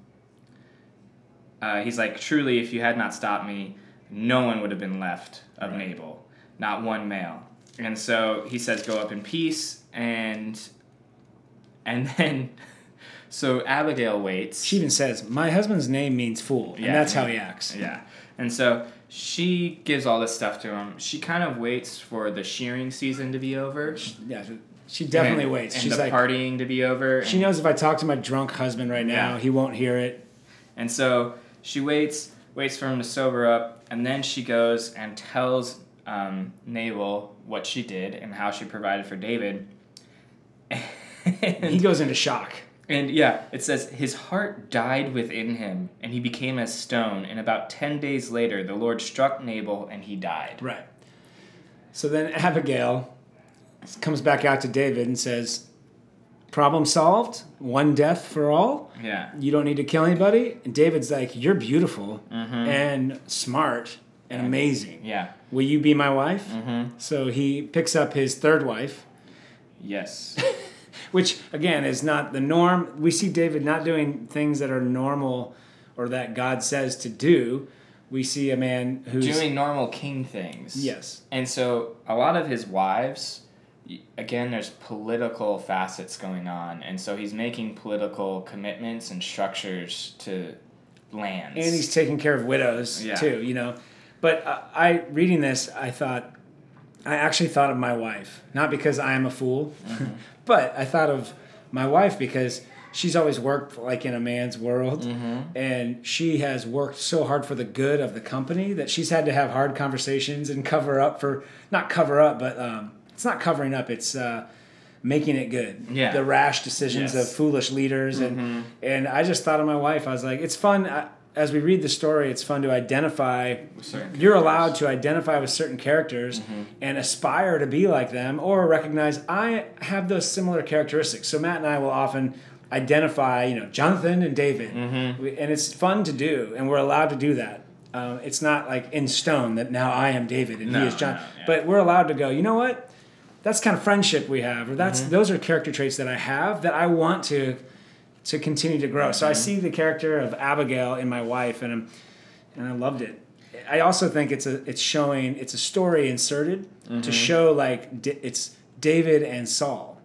uh, 1.61 1.83
he's 1.83 1.99
like, 1.99 2.19
truly, 2.19 2.61
if 2.61 2.73
you 2.73 2.81
had 2.81 2.97
not 2.97 3.13
stopped 3.13 3.47
me, 3.47 3.77
no 4.11 4.45
one 4.47 4.63
would 4.63 4.71
have 4.71 4.81
been 4.81 4.99
left 5.01 5.43
of 5.59 5.73
Right. 5.73 5.89
Nabal, 5.91 6.25
not 6.59 6.83
one 6.83 7.09
male. 7.09 7.43
And 7.79 7.99
so 7.99 8.47
he 8.49 8.59
says, 8.59 8.87
go 8.87 8.99
up 8.99 9.13
in 9.13 9.21
peace, 9.23 9.83
and 9.93 10.59
and 11.87 12.09
then, 12.17 12.51
so 13.31 13.65
Abigail 13.65 14.21
waits. 14.21 14.65
She 14.65 14.77
even 14.77 14.91
says, 14.91 15.29
"My 15.29 15.51
husband's 15.51 15.89
name 15.89 16.17
means 16.17 16.41
fool," 16.41 16.75
and 16.77 16.85
Yeah. 16.85 16.93
that's 16.93 17.13
how 17.13 17.27
he 17.27 17.37
acts. 17.37 17.75
Yeah. 17.77 18.01
And 18.39 18.53
so 18.53 18.87
she 19.09 19.81
gives 19.85 20.07
all 20.07 20.19
this 20.21 20.35
stuff 20.35 20.61
to 20.63 20.69
him. 20.75 20.95
She 20.99 21.19
kind 21.21 21.45
of 21.45 21.57
waits 21.59 21.99
for 22.01 22.31
the 22.31 22.43
shearing 22.43 22.91
season 22.91 23.31
to 23.33 23.39
be 23.39 23.57
over. 23.57 23.97
Yeah, 24.27 24.43
she 24.89 25.07
definitely 25.07 25.45
and, 25.45 25.53
waits. 25.53 25.75
And 25.77 25.83
She's 25.85 25.93
the 25.97 26.05
like, 26.05 26.13
partying 26.13 26.59
to 26.59 26.65
be 26.65 26.83
over. 26.85 27.25
she 27.25 27.39
knows 27.39 27.59
if 27.61 27.67
I 27.67 27.73
talk 27.73 27.99
to 27.99 28.07
my 28.07 28.17
drunk 28.17 28.51
husband 28.53 28.91
right 28.91 29.07
now, 29.07 29.35
Yeah. 29.35 29.39
he 29.39 29.51
won't 29.51 29.75
hear 29.77 29.97
it. 29.99 30.27
And 30.77 30.91
so 30.91 31.35
she 31.63 31.81
waits, 31.81 32.33
waits 32.57 32.77
for 32.77 32.87
him 32.89 32.99
to 32.99 33.05
sober 33.05 33.47
up, 33.47 33.85
and 33.89 34.05
then 34.05 34.23
she 34.25 34.43
goes 34.43 34.93
and 34.95 35.17
tells 35.17 35.79
um, 36.07 36.53
Nabal 36.67 37.35
what 37.47 37.67
she 37.67 37.83
did 37.85 38.15
and 38.15 38.35
how 38.35 38.51
she 38.51 38.65
provided 38.65 39.07
for 39.07 39.15
David. 39.17 39.69
he 41.41 41.79
goes 41.79 42.01
into 42.01 42.15
shock. 42.15 42.53
And 42.89 43.11
yeah, 43.11 43.45
it 43.51 43.63
says, 43.63 43.89
His 43.91 44.15
heart 44.15 44.71
died 44.71 45.15
within 45.15 45.57
him, 45.57 45.89
and 46.03 46.13
he 46.13 46.21
became 46.21 46.59
as 46.59 46.73
stone. 46.79 47.25
And 47.25 47.41
about 47.41 47.71
10 47.71 47.99
days 47.99 48.31
later, 48.31 48.63
the 48.63 48.75
Lord 48.75 49.01
struck 49.01 49.43
Nabal, 49.43 49.89
and 49.91 50.05
he 50.05 50.17
died. 50.17 50.59
Right. 50.61 50.85
So 51.93 52.09
then 52.09 52.33
Abigail 52.33 53.15
comes 54.01 54.21
back 54.21 54.45
out 54.45 54.61
to 54.63 54.69
David 54.69 55.07
and 55.07 55.19
says, 55.19 55.67
Problem 56.51 56.85
solved, 56.85 57.43
one 57.59 57.95
death 57.95 58.27
for 58.27 58.51
all. 58.51 58.93
Yeah. 59.03 59.31
You 59.39 59.51
don't 59.51 59.65
need 59.65 59.77
to 59.79 59.85
kill 59.85 60.05
anybody. 60.05 60.59
And 60.65 60.75
David's 60.75 61.11
like, 61.11 61.35
You're 61.35 61.55
beautiful 61.55 62.23
Mm-hmm. 62.31 62.55
and 62.55 63.21
smart 63.27 63.99
and 64.31 64.47
amazing. 64.47 65.05
Yeah. 65.05 65.33
Will 65.51 65.63
you 65.65 65.81
be 65.81 65.95
my 65.95 66.11
wife? 66.11 66.47
Mm-hmm. 66.49 66.99
So 66.99 67.29
he 67.29 67.63
picks 67.63 67.97
up 67.97 68.13
his 68.13 68.35
third 68.35 68.65
wife, 68.67 69.07
Yes. 69.83 70.37
which 71.15 71.39
again 71.53 71.85
is 71.85 72.03
not 72.03 72.33
the 72.33 72.41
norm. 72.41 73.01
We 73.01 73.13
see 73.13 73.29
David 73.29 73.65
not 73.65 73.85
doing 73.85 74.27
things 74.27 74.59
that 74.59 74.71
are 74.71 74.81
normal 74.81 75.55
or 75.97 76.09
that 76.09 76.35
God 76.35 76.63
says 76.65 76.97
to 76.97 77.09
do. 77.09 77.69
We 78.11 78.25
see 78.25 78.51
a 78.51 78.57
man 78.57 79.05
who's 79.11 79.25
Doing 79.27 79.55
normal 79.55 79.87
king 79.89 80.25
things. 80.25 80.77
yes, 80.77 81.23
And 81.31 81.49
so 81.49 81.97
a 82.09 82.15
lot 82.17 82.35
of 82.37 82.49
his 82.49 82.67
wives, 82.67 83.43
again, 84.19 84.51
there's 84.51 84.71
political 84.71 85.59
facets 85.59 86.17
going 86.17 86.49
on. 86.49 86.83
And 86.83 87.01
so 87.01 87.17
he's 87.17 87.33
making 87.33 87.77
political 87.77 88.43
commitments 88.43 89.11
and 89.13 89.23
structures 89.23 90.15
to 90.19 90.55
lands. 91.13 91.57
and 91.57 91.75
he's 91.75 91.95
taking 91.95 92.19
care 92.19 92.35
of 92.35 92.45
widows 92.45 93.05
Yeah. 93.05 93.15
too. 93.15 93.41
You 93.43 93.55
know, 93.55 93.75
but 94.21 94.45
uh, 94.47 94.63
I 94.75 95.03
reading 95.13 95.41
this, 95.41 95.69
I 95.71 95.91
thought, 95.93 96.34
I 97.07 97.17
actually 97.17 97.49
thought 97.51 97.71
of 97.71 97.77
my 97.77 97.95
wife, 97.97 98.43
not 98.55 98.71
because 98.71 98.99
I 98.99 99.13
am 99.15 99.27
a 99.27 99.31
fool, 99.31 99.73
Mm-hmm. 99.87 100.05
but 100.47 100.75
I 100.77 100.85
thought 100.85 101.11
of 101.11 101.33
my 101.73 101.87
wife 101.87 102.19
because 102.19 102.61
she's 102.93 103.17
always 103.17 103.41
worked 103.41 103.77
like 103.79 104.05
in 104.07 104.15
a 104.15 104.21
man's 104.21 104.57
world, 104.59 105.03
Mm-hmm. 105.03 105.57
and 105.57 106.07
she 106.07 106.39
has 106.39 106.67
worked 106.67 106.99
so 106.99 107.25
hard 107.25 107.45
for 107.47 107.55
the 107.55 107.65
good 107.65 108.01
of 108.01 108.15
the 108.15 108.21
company 108.21 108.73
that 108.75 108.89
she's 108.91 109.11
had 109.11 109.25
to 109.27 109.33
have 109.33 109.51
hard 109.51 109.75
conversations 109.75 110.51
and 110.51 110.65
cover 110.65 111.01
up 111.01 111.21
for 111.21 111.45
not 111.71 111.89
cover 111.91 112.21
up, 112.21 112.39
but 112.39 112.59
um, 112.59 112.93
it's 113.13 113.25
not 113.25 113.41
covering 113.41 113.75
up. 113.75 113.91
It's 113.91 114.15
uh, 114.15 114.47
making 115.03 115.37
it 115.37 115.51
good. 115.51 115.87
Yeah. 115.91 116.13
The 116.13 116.25
rash 116.25 116.63
decisions 116.65 117.15
Yes. 117.15 117.31
of 117.31 117.37
foolish 117.37 117.71
leaders 117.71 118.21
and 118.21 118.65
and 118.83 119.07
I 119.07 119.23
just 119.23 119.45
thought 119.45 119.61
of 119.61 119.67
my 119.67 119.77
wife. 119.77 120.07
I 120.09 120.13
was 120.13 120.25
like, 120.25 120.41
it's 120.41 120.57
fun 120.57 120.87
uh, 120.87 121.09
as 121.37 121.53
we 121.53 121.59
read 121.61 121.83
the 121.83 121.89
story. 121.89 122.31
It's 122.31 122.43
fun 122.43 122.63
to 122.63 122.71
identify. 122.71 123.57
You're 124.17 124.35
allowed 124.35 124.75
to 124.77 124.89
identify 124.89 125.39
with 125.39 125.51
certain 125.51 125.77
characters 125.77 126.41
and 126.81 126.97
aspire 126.99 127.59
to 127.59 127.67
be 127.67 127.87
like 127.89 128.13
them, 128.13 128.39
or 128.41 128.67
recognize 128.67 129.21
I 129.29 129.67
have 129.83 130.09
those 130.09 130.31
similar 130.31 130.63
characteristics. 130.63 131.29
So 131.29 131.39
Matt 131.39 131.59
and 131.59 131.67
I 131.67 131.79
will 131.79 131.91
often 131.91 132.35
identify, 132.73 133.45
you 133.45 133.59
know, 133.59 133.67
Jonathan 133.67 134.23
and 134.23 134.35
David, 134.35 134.75
We- 135.19 135.37
and 135.39 135.53
it's 135.53 135.73
fun 135.73 136.05
to 136.05 136.13
do, 136.13 136.55
and 136.57 136.69
we're 136.69 136.79
allowed 136.79 137.11
to 137.11 137.17
do 137.17 137.35
that. 137.35 137.63
Um, 137.93 138.19
it's 138.25 138.43
not 138.43 138.69
like 138.69 138.93
in 138.93 139.07
stone 139.07 139.55
that 139.55 139.71
now 139.71 139.93
I 139.93 140.09
am 140.11 140.27
David 140.27 140.61
and 140.61 140.73
No, 140.73 140.81
he 140.81 140.87
is 140.89 140.97
John, 140.97 141.15
no, 141.15 141.21
yeah. 141.39 141.45
but 141.47 141.67
we're 141.67 141.79
allowed 141.79 142.09
to 142.09 142.15
go. 142.15 142.29
You 142.31 142.43
know 142.43 142.55
what? 142.55 142.91
That's 143.45 143.61
kind 143.61 143.77
of 143.77 143.83
friendship 143.85 144.29
we 144.29 144.41
have, 144.41 144.69
or 144.71 144.75
that's 144.75 145.01
Mm-hmm. 145.03 145.11
those 145.11 145.31
are 145.31 145.39
character 145.39 145.71
traits 145.71 145.97
that 145.99 146.09
I 146.09 146.17
have 146.17 146.63
that 146.63 146.75
I 146.75 146.87
want 146.87 147.23
to 147.25 147.57
to 148.25 148.39
continue 148.39 148.79
to 148.81 148.89
grow. 148.89 149.05
Mm-hmm. 149.07 149.13
So 149.13 149.29
I 149.29 149.33
see 149.35 149.57
the 149.61 149.71
character 149.71 150.19
of 150.19 150.35
Abigail 150.35 150.95
in 150.95 151.09
my 151.09 151.23
wife, 151.23 151.63
and 151.63 151.73
I'm, 151.73 151.91
and 152.57 152.69
I 152.69 152.73
loved 152.73 153.03
it. 153.03 153.21
I 153.71 153.81
also 153.81 154.09
think 154.09 154.31
it's 154.33 154.47
a 154.47 154.63
it's 154.69 154.81
showing 154.81 155.37
it's 155.37 155.55
a 155.55 155.59
story 155.59 156.09
inserted 156.11 156.69
Mm-hmm. 156.85 157.01
to 157.01 157.13
show 157.13 157.51
like 157.53 158.03
D- 158.03 158.19
it's 158.23 158.55
David 158.79 159.23
and 159.23 159.49
Saul. 159.49 159.99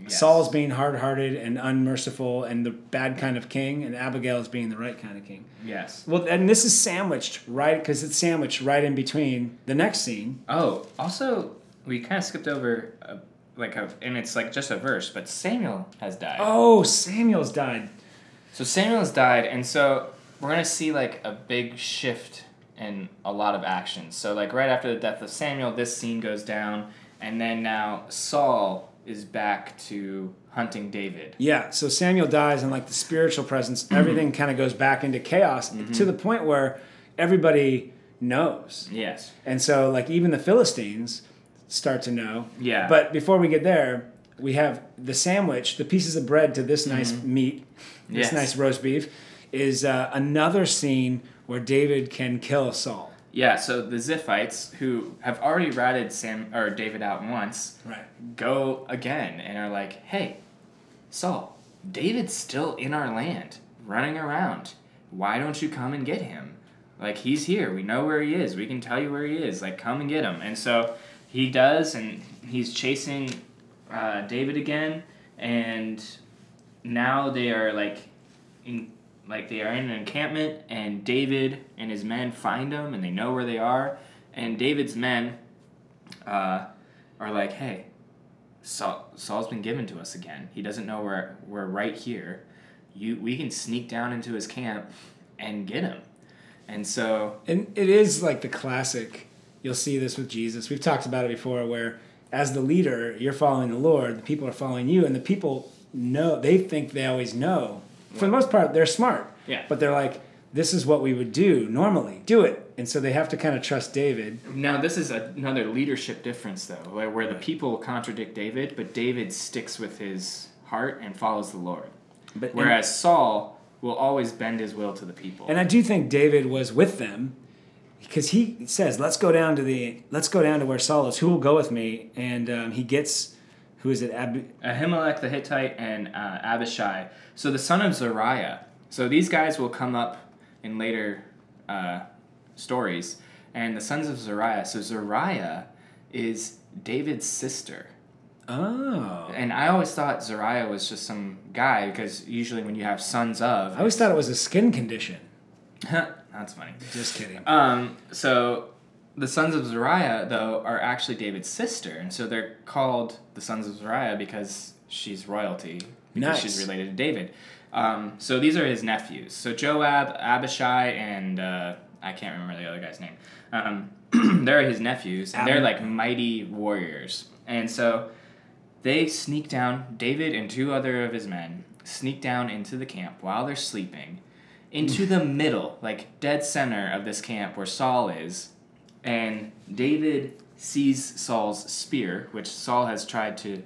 Yes. 0.00 0.20
Saul's 0.20 0.48
being 0.48 0.70
hard-hearted 0.70 1.34
and 1.34 1.58
unmerciful 1.58 2.44
and 2.44 2.64
the 2.64 2.70
bad 2.70 3.18
kind 3.18 3.36
of 3.36 3.48
king, 3.48 3.82
and 3.84 3.94
Abigail 3.96 4.38
is 4.38 4.46
being 4.48 4.68
the 4.68 4.76
right 4.76 4.96
kind 4.98 5.16
of 5.18 5.24
king. 5.24 5.44
Yes. 5.64 6.04
Well, 6.06 6.24
and 6.28 6.48
this 6.48 6.64
is 6.64 6.78
sandwiched 6.80 7.40
right 7.48 7.78
because 7.78 8.04
it's 8.04 8.16
sandwiched 8.16 8.60
right 8.60 8.84
in 8.84 8.94
between 8.94 9.58
the 9.66 9.74
next 9.74 10.00
scene. 10.02 10.42
Oh, 10.48 10.86
also, 10.98 11.56
we 11.86 11.98
kind 12.00 12.18
of 12.18 12.24
skipped 12.24 12.46
over, 12.48 12.94
a, 13.02 13.18
like, 13.56 13.76
a, 13.76 13.92
and 14.00 14.16
it's 14.16 14.34
like 14.34 14.52
just 14.52 14.70
a 14.70 14.76
verse, 14.76 15.10
but 15.10 15.28
Samuel 15.28 15.88
has 16.00 16.16
died. 16.16 16.38
Oh, 16.40 16.82
Samuel's 16.82 17.52
died. 17.52 17.88
So 18.52 18.64
Samuel's 18.64 19.10
died, 19.10 19.46
and 19.46 19.64
so 19.64 20.10
we're 20.40 20.50
gonna 20.50 20.64
see 20.64 20.92
like 20.92 21.20
a 21.24 21.32
big 21.32 21.78
shift 21.78 22.44
in 22.78 23.08
a 23.24 23.32
lot 23.32 23.54
of 23.54 23.64
actions. 23.64 24.16
So 24.16 24.34
like 24.34 24.52
right 24.52 24.68
after 24.68 24.92
the 24.92 25.00
death 25.00 25.22
of 25.22 25.30
Samuel, 25.30 25.72
this 25.72 25.96
scene 25.96 26.20
goes 26.20 26.42
down, 26.42 26.92
and 27.20 27.40
then 27.40 27.62
now 27.62 28.04
Saul 28.08 28.92
is 29.06 29.24
back 29.24 29.78
to 29.78 30.34
hunting 30.50 30.90
David. 30.90 31.34
Yeah, 31.38 31.70
so 31.70 31.88
Samuel 31.88 32.26
dies, 32.26 32.62
and 32.62 32.70
like 32.70 32.86
the 32.86 32.94
spiritual 32.94 33.44
presence, 33.44 33.86
everything 33.90 34.32
kind 34.32 34.50
of 34.50 34.56
goes 34.56 34.74
back 34.74 35.02
into 35.04 35.18
chaos 35.18 35.70
mm-hmm. 35.70 35.92
to 35.92 36.04
the 36.04 36.12
point 36.12 36.44
where 36.44 36.80
everybody 37.18 37.92
knows. 38.20 38.88
Yes. 38.92 39.32
And 39.44 39.60
so, 39.60 39.90
like, 39.90 40.08
even 40.08 40.30
the 40.30 40.38
Philistines 40.38 41.22
start 41.72 42.02
to 42.02 42.10
know. 42.12 42.46
Yeah. 42.60 42.86
But 42.88 43.12
before 43.12 43.38
we 43.38 43.48
get 43.48 43.62
there, 43.64 44.10
we 44.38 44.52
have 44.54 44.82
the 44.98 45.14
sandwich, 45.14 45.76
the 45.76 45.84
pieces 45.84 46.16
of 46.16 46.26
bread 46.26 46.54
to 46.56 46.62
this 46.62 46.86
nice 46.86 47.12
meat, 47.22 47.64
this 48.08 48.26
Yes. 48.26 48.32
nice 48.32 48.56
roast 48.56 48.82
beef, 48.82 49.08
is 49.52 49.84
uh, 49.84 50.10
another 50.12 50.66
scene 50.66 51.22
where 51.46 51.60
David 51.60 52.10
can 52.10 52.38
kill 52.38 52.72
Saul. 52.72 53.12
Yeah. 53.32 53.56
So 53.56 53.80
the 53.82 53.96
Ziphites, 53.96 54.74
who 54.74 55.14
have 55.20 55.40
already 55.40 55.70
ratted 55.70 56.12
Sam 56.12 56.54
or 56.54 56.68
David 56.70 57.00
out 57.02 57.24
once, 57.24 57.76
Right. 57.86 58.04
go 58.36 58.84
again 58.90 59.40
and 59.40 59.56
are 59.56 59.70
like, 59.70 60.04
"Hey, 60.04 60.38
Saul, 61.10 61.58
David's 61.90 62.34
still 62.34 62.74
in 62.76 62.92
our 62.92 63.14
land, 63.14 63.58
running 63.86 64.18
around. 64.18 64.74
Why 65.10 65.38
don't 65.38 65.60
you 65.62 65.68
come 65.70 65.94
and 65.94 66.04
get 66.04 66.20
him? 66.22 66.54
Like 67.00 67.18
he's 67.18 67.46
here. 67.46 67.72
We 67.74 67.82
know 67.82 68.04
where 68.04 68.20
he 68.20 68.34
is. 68.34 68.54
We 68.56 68.66
can 68.66 68.80
tell 68.80 69.00
you 69.02 69.10
where 69.10 69.24
he 69.26 69.36
is. 69.36 69.62
Like 69.62 69.78
come 69.78 70.00
and 70.02 70.08
get 70.10 70.24
him." 70.24 70.40
And 70.42 70.56
so 70.58 70.94
he 71.32 71.50
does, 71.50 71.94
and 71.94 72.22
he's 72.46 72.72
chasing 72.72 73.30
uh, 73.90 74.22
David 74.22 74.56
again, 74.56 75.02
and 75.38 76.04
now 76.84 77.30
they 77.30 77.50
are 77.50 77.72
like 77.72 77.98
in 78.64 78.92
like 79.28 79.48
they 79.48 79.62
are 79.62 79.72
in 79.72 79.84
an 79.84 79.90
encampment 79.90 80.60
and 80.68 81.04
David 81.04 81.64
and 81.78 81.90
his 81.90 82.04
men 82.04 82.32
find 82.32 82.72
them 82.72 82.92
and 82.92 83.04
they 83.04 83.10
know 83.10 83.32
where 83.32 83.44
they 83.44 83.58
are 83.58 83.98
and 84.34 84.58
David's 84.58 84.96
men 84.96 85.38
uh, 86.26 86.66
are 87.20 87.30
like 87.30 87.52
hey 87.52 87.86
Saul, 88.62 89.10
Saul's 89.16 89.48
been 89.48 89.62
given 89.62 89.86
to 89.88 89.98
us 89.98 90.14
again. 90.14 90.48
He 90.54 90.62
doesn't 90.62 90.86
know 90.86 91.02
we're, 91.02 91.34
we're 91.48 91.66
right 91.66 91.96
here. 91.96 92.44
You 92.94 93.16
we 93.16 93.36
can 93.36 93.50
sneak 93.50 93.88
down 93.88 94.12
into 94.12 94.32
his 94.34 94.46
camp 94.46 94.90
and 95.38 95.66
get 95.66 95.82
him. 95.82 96.00
And 96.68 96.86
so 96.86 97.40
And 97.46 97.72
it 97.74 97.88
is 97.88 98.22
like 98.22 98.40
the 98.40 98.48
classic, 98.48 99.28
you'll 99.62 99.74
see 99.74 99.98
this 99.98 100.16
with 100.16 100.28
Jesus. 100.28 100.70
We've 100.70 100.80
talked 100.80 101.06
about 101.06 101.24
it 101.24 101.28
before, 101.28 101.66
where 101.66 102.00
as 102.32 102.54
the 102.54 102.60
leader, 102.60 103.16
you're 103.18 103.32
following 103.32 103.70
the 103.70 103.78
Lord, 103.78 104.18
the 104.18 104.22
people 104.22 104.48
are 104.48 104.52
following 104.52 104.88
you, 104.88 105.04
and 105.04 105.14
the 105.14 105.20
people 105.20 105.72
know, 105.92 106.40
they 106.40 106.58
think 106.58 106.92
they 106.92 107.06
always 107.06 107.34
know. 107.34 107.82
For 108.14 108.26
the 108.26 108.32
most 108.32 108.50
part, 108.50 108.72
they're 108.72 108.86
smart. 108.86 109.30
Yeah. 109.46 109.64
But 109.68 109.80
they're 109.80 109.92
like, 109.92 110.20
this 110.52 110.74
is 110.74 110.84
what 110.84 111.02
we 111.02 111.14
would 111.14 111.32
do 111.32 111.68
normally, 111.68 112.22
do 112.26 112.42
it. 112.42 112.72
And 112.76 112.88
so 112.88 113.00
they 113.00 113.12
have 113.12 113.28
to 113.30 113.36
kind 113.36 113.56
of 113.56 113.62
trust 113.62 113.94
David. 113.94 114.40
now 114.54 114.80
this 114.80 114.98
is 114.98 115.10
another 115.10 115.66
leadership 115.66 116.22
difference 116.22 116.66
though 116.66 116.74
where, 116.90 117.08
where 117.10 117.26
the 117.26 117.34
people 117.34 117.76
contradict 117.76 118.34
David 118.34 118.74
but 118.76 118.92
David 118.92 119.32
sticks 119.32 119.78
with 119.78 119.98
his 119.98 120.48
heart 120.66 121.00
and 121.02 121.16
follows 121.16 121.52
the 121.52 121.58
Lord 121.58 121.88
But 122.34 122.54
Whereas 122.54 122.94
Saul 122.94 123.60
will 123.80 123.94
always 123.94 124.32
bend 124.32 124.60
his 124.60 124.74
will 124.74 124.94
to 124.94 125.04
the 125.04 125.12
people. 125.12 125.46
And 125.48 125.58
I 125.58 125.64
do 125.64 125.82
think 125.82 126.08
David 126.08 126.46
was 126.46 126.72
with 126.72 126.98
them 126.98 127.34
because 128.02 128.30
he 128.30 128.66
says, 128.66 128.98
"Let's 129.00 129.16
go 129.16 129.32
down 129.32 129.56
to 129.56 129.62
the 129.62 130.02
let's 130.10 130.28
go 130.28 130.42
down 130.42 130.60
to 130.60 130.66
where 130.66 130.78
Saul 130.78 131.08
is. 131.08 131.18
Who 131.18 131.28
will 131.28 131.38
go 131.38 131.54
with 131.54 131.70
me?" 131.70 132.10
And 132.16 132.50
um, 132.50 132.70
he 132.72 132.82
gets 132.82 133.36
who 133.78 133.90
is 133.90 134.02
it? 134.02 134.12
Ab- 134.12 134.46
Ahimelech 134.62 135.20
the 135.20 135.28
Hittite 135.28 135.74
and 135.78 136.08
uh, 136.08 136.38
Abishai. 136.42 137.08
So 137.34 137.50
the 137.50 137.58
son 137.58 137.82
of 137.82 137.94
Zeruiah. 137.94 138.66
So 138.90 139.08
these 139.08 139.28
guys 139.28 139.58
will 139.58 139.70
come 139.70 139.94
up 139.96 140.18
in 140.62 140.78
later 140.78 141.24
uh, 141.68 142.00
stories. 142.54 143.16
And 143.54 143.76
the 143.76 143.80
sons 143.80 144.08
of 144.08 144.18
Zeruiah. 144.18 144.64
So 144.66 144.80
Zeruiah 144.80 145.66
is 146.12 146.58
David's 146.84 147.26
sister. 147.26 147.88
oh, 148.48 149.30
And 149.34 149.52
I 149.52 149.68
always 149.68 149.92
thought 149.94 150.22
Zeruiah 150.22 150.68
was 150.68 150.88
just 150.88 151.04
some 151.04 151.38
guy 151.52 151.90
because 151.90 152.26
usually 152.28 152.62
when 152.62 152.74
you 152.76 152.84
have 152.84 153.00
sons 153.00 153.42
of. 153.42 153.72
I 153.74 153.78
always 153.78 153.96
thought 153.96 154.10
it 154.10 154.16
was 154.16 154.28
a 154.28 154.34
skin 154.34 154.72
condition. 154.72 155.18
That's 156.32 156.54
funny. 156.54 156.72
Just 156.92 157.16
kidding. 157.16 157.40
Um, 157.46 157.96
so 158.10 158.70
the 159.16 159.28
sons 159.28 159.54
of 159.54 159.66
Zeruiah, 159.66 160.26
though, 160.28 160.62
are 160.64 160.80
actually 160.80 161.16
David's 161.16 161.48
sister, 161.48 161.90
and 161.90 162.12
so 162.12 162.26
they're 162.26 162.56
called 162.64 163.18
the 163.34 163.40
sons 163.40 163.66
of 163.66 163.76
Zeruiah 163.76 164.16
because 164.18 164.72
she's 164.88 165.28
royalty, 165.28 165.80
because 166.14 166.28
Nice. 166.36 166.40
she's 166.42 166.60
related 166.60 166.86
to 166.86 166.92
David. 166.92 167.32
Um, 167.72 168.14
so 168.18 168.38
these 168.40 168.56
are 168.56 168.66
his 168.66 168.82
nephews. 168.82 169.32
So 169.32 169.52
Joab, 169.54 170.16
Abishai, 170.18 170.88
and 170.88 171.40
uh, 171.40 171.74
I 172.02 172.12
can't 172.12 172.38
remember 172.40 172.60
the 172.62 172.68
other 172.68 172.80
guy's 172.80 173.00
name. 173.00 173.16
Um, 173.52 173.90
they're 174.44 174.62
his 174.62 174.80
nephews, 174.80 175.34
and 175.34 175.46
they're 175.46 175.60
like 175.60 175.82
mighty 175.82 176.44
warriors. 176.44 177.26
And 177.46 177.70
so 177.70 178.10
they 178.82 179.06
sneak 179.08 179.48
down. 179.48 179.94
David 179.96 180.34
and 180.34 180.50
two 180.50 180.72
other 180.72 181.04
of 181.04 181.12
his 181.12 181.26
men 181.26 181.64
sneak 181.84 182.20
down 182.20 182.48
into 182.50 182.76
the 182.76 182.86
camp 182.86 183.18
while 183.22 183.44
they're 183.46 183.56
sleeping, 183.56 184.20
into 184.72 185.06
the 185.06 185.22
middle, 185.24 185.78
like 185.82 186.18
dead 186.18 186.44
center 186.44 186.90
of 186.92 187.04
this 187.04 187.20
camp 187.20 187.56
where 187.56 187.66
Saul 187.66 188.08
is, 188.08 188.48
and 189.04 189.52
David 189.72 190.34
sees 190.56 191.20
Saul's 191.20 191.70
spear, 191.70 192.28
which 192.32 192.46
Saul 192.46 192.86
has 192.86 193.04
tried 193.04 193.36
to 193.38 193.62